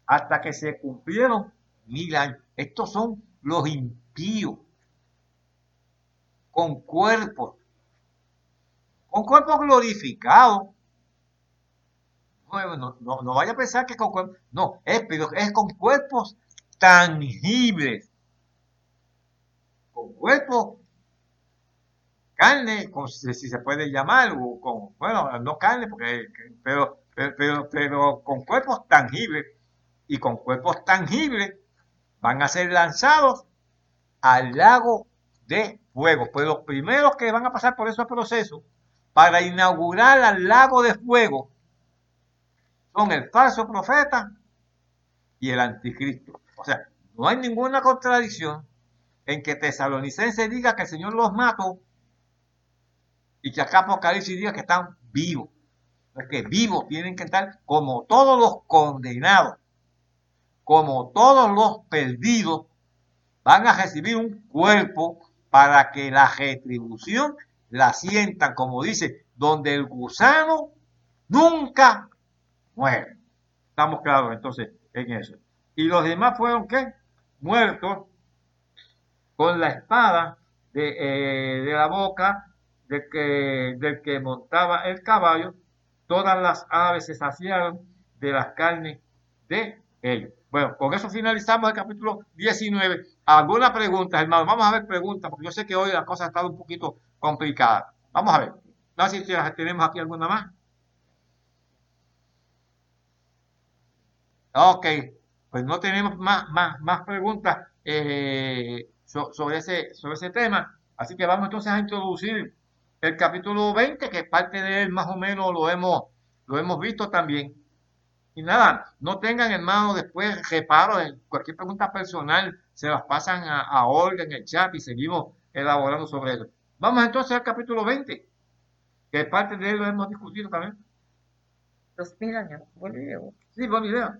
hasta 0.05 0.41
que 0.41 0.53
se 0.53 0.79
cumplieron 0.79 1.51
mil 1.87 2.15
años. 2.15 2.37
Estos 2.55 2.91
son 2.91 3.21
los 3.41 3.67
impíos, 3.67 4.57
con 6.51 6.81
cuerpos, 6.81 7.55
con 9.09 9.23
cuerpos 9.23 9.59
glorificados. 9.59 10.67
No, 12.53 13.21
no, 13.23 13.33
vaya 13.33 13.53
a 13.53 13.55
pensar 13.55 13.87
que 13.87 13.95
con 13.95 14.11
cuerpos, 14.11 14.37
no, 14.51 14.79
es, 14.85 15.03
es 15.09 15.51
con 15.53 15.69
cuerpos 15.69 16.37
tangibles, 16.77 18.11
con 19.91 20.13
cuerpos 20.13 20.75
carne, 22.35 22.91
si 23.07 23.49
se 23.49 23.59
puede 23.59 23.89
llamar, 23.89 24.33
o 24.39 24.59
con, 24.61 24.95
bueno, 24.99 25.39
no 25.39 25.57
carne, 25.57 25.87
porque, 25.87 26.27
pero, 26.63 26.99
pero, 27.15 27.69
pero 27.71 28.21
con 28.23 28.43
cuerpos 28.43 28.87
tangibles 28.87 29.45
y 30.07 30.19
con 30.19 30.37
cuerpos 30.37 30.85
tangibles 30.85 31.55
van 32.21 32.43
a 32.43 32.47
ser 32.47 32.71
lanzados 32.71 33.45
al 34.21 34.51
lago 34.51 35.07
de 35.47 35.79
fuego. 35.91 36.29
Pues 36.31 36.45
los 36.45 36.59
primeros 36.59 37.15
que 37.15 37.31
van 37.31 37.47
a 37.47 37.51
pasar 37.51 37.75
por 37.75 37.87
esos 37.87 38.05
procesos 38.05 38.61
para 39.13 39.41
inaugurar 39.41 40.21
al 40.21 40.47
lago 40.47 40.83
de 40.83 40.93
fuego 40.95 41.52
son 42.93 43.11
el 43.11 43.29
falso 43.29 43.67
profeta 43.67 44.31
y 45.39 45.49
el 45.49 45.59
anticristo. 45.59 46.41
O 46.57 46.63
sea, 46.63 46.87
no 47.15 47.27
hay 47.27 47.37
ninguna 47.37 47.81
contradicción 47.81 48.67
en 49.25 49.41
que 49.41 49.55
Tesalonicense 49.55 50.49
diga 50.49 50.75
que 50.75 50.83
el 50.83 50.87
Señor 50.87 51.13
los 51.13 51.33
mató 51.33 51.79
y 53.41 53.51
que 53.51 53.61
acá 53.61 53.79
Apocalipsis 53.79 54.37
diga 54.37 54.53
que 54.53 54.61
están 54.61 54.97
vivos. 55.11 55.49
Es 56.15 56.27
que 56.29 56.43
vivos 56.43 56.87
tienen 56.87 57.15
que 57.15 57.23
estar 57.23 57.59
como 57.65 58.03
todos 58.03 58.39
los 58.39 58.63
condenados 58.67 59.57
como 60.63 61.11
todos 61.13 61.51
los 61.51 61.85
perdidos, 61.89 62.65
van 63.43 63.67
a 63.67 63.73
recibir 63.73 64.15
un 64.15 64.47
cuerpo 64.47 65.19
para 65.49 65.91
que 65.91 66.09
la 66.09 66.27
retribución 66.27 67.35
la 67.69 67.93
sientan, 67.93 68.55
como 68.55 68.83
dice, 68.83 69.25
donde 69.35 69.73
el 69.73 69.85
gusano 69.85 70.69
nunca 71.27 72.09
muere. 72.75 73.17
Estamos 73.69 74.01
claros 74.01 74.33
entonces 74.33 74.69
en 74.93 75.11
eso. 75.11 75.35
Y 75.75 75.85
los 75.85 76.03
demás 76.03 76.37
fueron 76.37 76.67
qué? 76.67 76.93
Muertos 77.39 78.05
con 79.35 79.59
la 79.59 79.69
espada 79.69 80.37
de, 80.73 80.89
eh, 80.89 81.61
de 81.63 81.73
la 81.73 81.87
boca 81.87 82.47
del 82.87 83.03
que, 83.11 83.75
del 83.79 84.01
que 84.01 84.19
montaba 84.19 84.83
el 84.83 85.01
caballo. 85.01 85.55
Todas 86.07 86.39
las 86.41 86.67
aves 86.69 87.05
se 87.05 87.15
saciaron 87.15 87.79
de 88.19 88.31
las 88.31 88.47
carnes 88.53 88.99
de 89.47 89.81
ellos. 90.01 90.31
Bueno, 90.51 90.77
con 90.77 90.93
eso 90.93 91.09
finalizamos 91.09 91.69
el 91.69 91.75
capítulo 91.75 92.19
19 92.35 93.05
¿Alguna 93.25 93.73
pregunta, 93.73 94.21
hermano? 94.21 94.45
Vamos 94.45 94.65
a 94.65 94.71
ver 94.71 94.85
preguntas, 94.85 95.31
porque 95.31 95.45
yo 95.45 95.51
sé 95.51 95.65
que 95.65 95.75
hoy 95.75 95.91
la 95.91 96.05
cosa 96.05 96.25
ha 96.25 96.27
estado 96.27 96.49
un 96.49 96.57
poquito 96.57 96.99
complicada. 97.17 97.93
Vamos 98.11 98.33
a 98.35 98.39
ver. 98.39 98.53
No 98.95 99.09
si 99.09 99.23
tenemos 99.55 99.85
aquí 99.85 99.99
alguna 99.99 100.27
más. 100.27 100.51
Ok, 104.55 104.85
pues 105.49 105.63
no 105.65 105.79
tenemos 105.79 106.15
más, 106.17 106.47
más, 106.51 106.79
más 106.81 107.01
preguntas 107.01 107.57
eh, 107.83 108.87
sobre, 109.05 109.57
ese, 109.57 109.95
sobre 109.95 110.13
ese 110.13 110.29
tema. 110.29 110.79
Así 110.95 111.15
que 111.15 111.25
vamos 111.25 111.45
entonces 111.45 111.71
a 111.71 111.79
introducir 111.79 112.55
el 113.01 113.17
capítulo 113.17 113.73
20, 113.73 114.09
que 114.09 114.23
parte 114.25 114.61
de 114.61 114.83
él 114.83 114.91
más 114.91 115.07
o 115.07 115.17
menos 115.17 115.51
lo 115.51 115.69
hemos, 115.71 116.03
lo 116.45 116.59
hemos 116.59 116.79
visto 116.79 117.09
también. 117.09 117.55
Y 118.35 118.43
nada, 118.43 118.93
no 118.99 119.19
tengan 119.19 119.51
hermano 119.51 119.95
después 119.95 120.47
reparo 120.49 120.99
en 120.99 121.19
cualquier 121.27 121.57
pregunta 121.57 121.91
personal, 121.91 122.59
se 122.73 122.89
las 122.89 123.03
pasan 123.03 123.43
a, 123.43 123.61
a 123.61 123.87
Olga 123.87 124.23
en 124.23 124.33
el 124.33 124.45
chat 124.45 124.73
y 124.75 124.79
seguimos 124.79 125.33
elaborando 125.51 126.05
sobre 126.05 126.33
eso. 126.33 126.47
Vamos 126.77 127.03
entonces 127.03 127.31
al 127.31 127.43
capítulo 127.43 127.83
20, 127.83 128.27
que 129.11 129.25
parte 129.25 129.57
de 129.57 129.71
él 129.71 129.77
lo 129.77 129.87
hemos 129.87 130.09
discutido 130.09 130.49
también. 130.49 130.77
Dos 131.97 132.15
mil 132.19 132.35
años, 132.35 132.61
buen 132.75 132.93
video. 132.93 133.33
Sí, 133.55 133.67
buen 133.67 133.83
video 133.83 134.19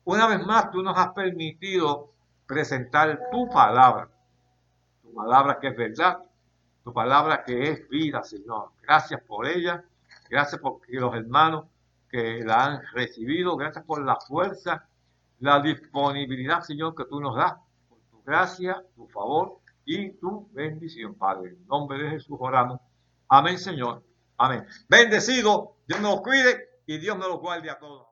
una 0.04 0.26
vez 0.26 0.44
más, 0.46 0.70
tú 0.70 0.82
nos 0.82 0.96
has 0.96 1.12
permitido 1.12 2.14
presentar 2.46 3.28
tu 3.30 3.48
palabra, 3.50 4.08
tu 5.02 5.12
palabra 5.12 5.58
que 5.60 5.68
es 5.68 5.76
verdad, 5.76 6.18
tu 6.82 6.94
palabra 6.94 7.44
que 7.44 7.70
es 7.70 7.88
vida, 7.90 8.22
Señor. 8.22 8.70
Gracias 8.82 9.20
por 9.22 9.46
ella, 9.46 9.84
gracias 10.30 10.60
por 10.60 10.80
los 10.88 11.14
hermanos 11.14 11.66
que 12.10 12.42
la 12.42 12.64
han 12.64 12.82
recibido, 12.94 13.54
gracias 13.56 13.84
por 13.84 14.02
la 14.02 14.16
fuerza, 14.16 14.88
la 15.40 15.60
disponibilidad, 15.60 16.62
Señor, 16.62 16.94
que 16.94 17.04
tú 17.04 17.20
nos 17.20 17.36
das, 17.36 17.52
por 17.88 17.98
tu 18.10 18.22
gracia, 18.22 18.82
tu 18.96 19.06
favor 19.08 19.58
y 19.84 20.12
tu 20.12 20.48
bendición, 20.52 21.14
Padre. 21.14 21.50
En 21.50 21.66
nombre 21.66 21.98
de 21.98 22.10
Jesús 22.10 22.38
oramos. 22.40 22.80
Amén, 23.28 23.58
Señor. 23.58 24.02
Amén. 24.36 24.64
Bendecido, 24.88 25.76
Dios 25.86 26.00
nos 26.00 26.20
cuide 26.22 26.68
y 26.86 26.98
Dios 26.98 27.18
nos 27.18 27.28
lo 27.28 27.38
guarde 27.38 27.70
a 27.70 27.78
todos. 27.78 28.06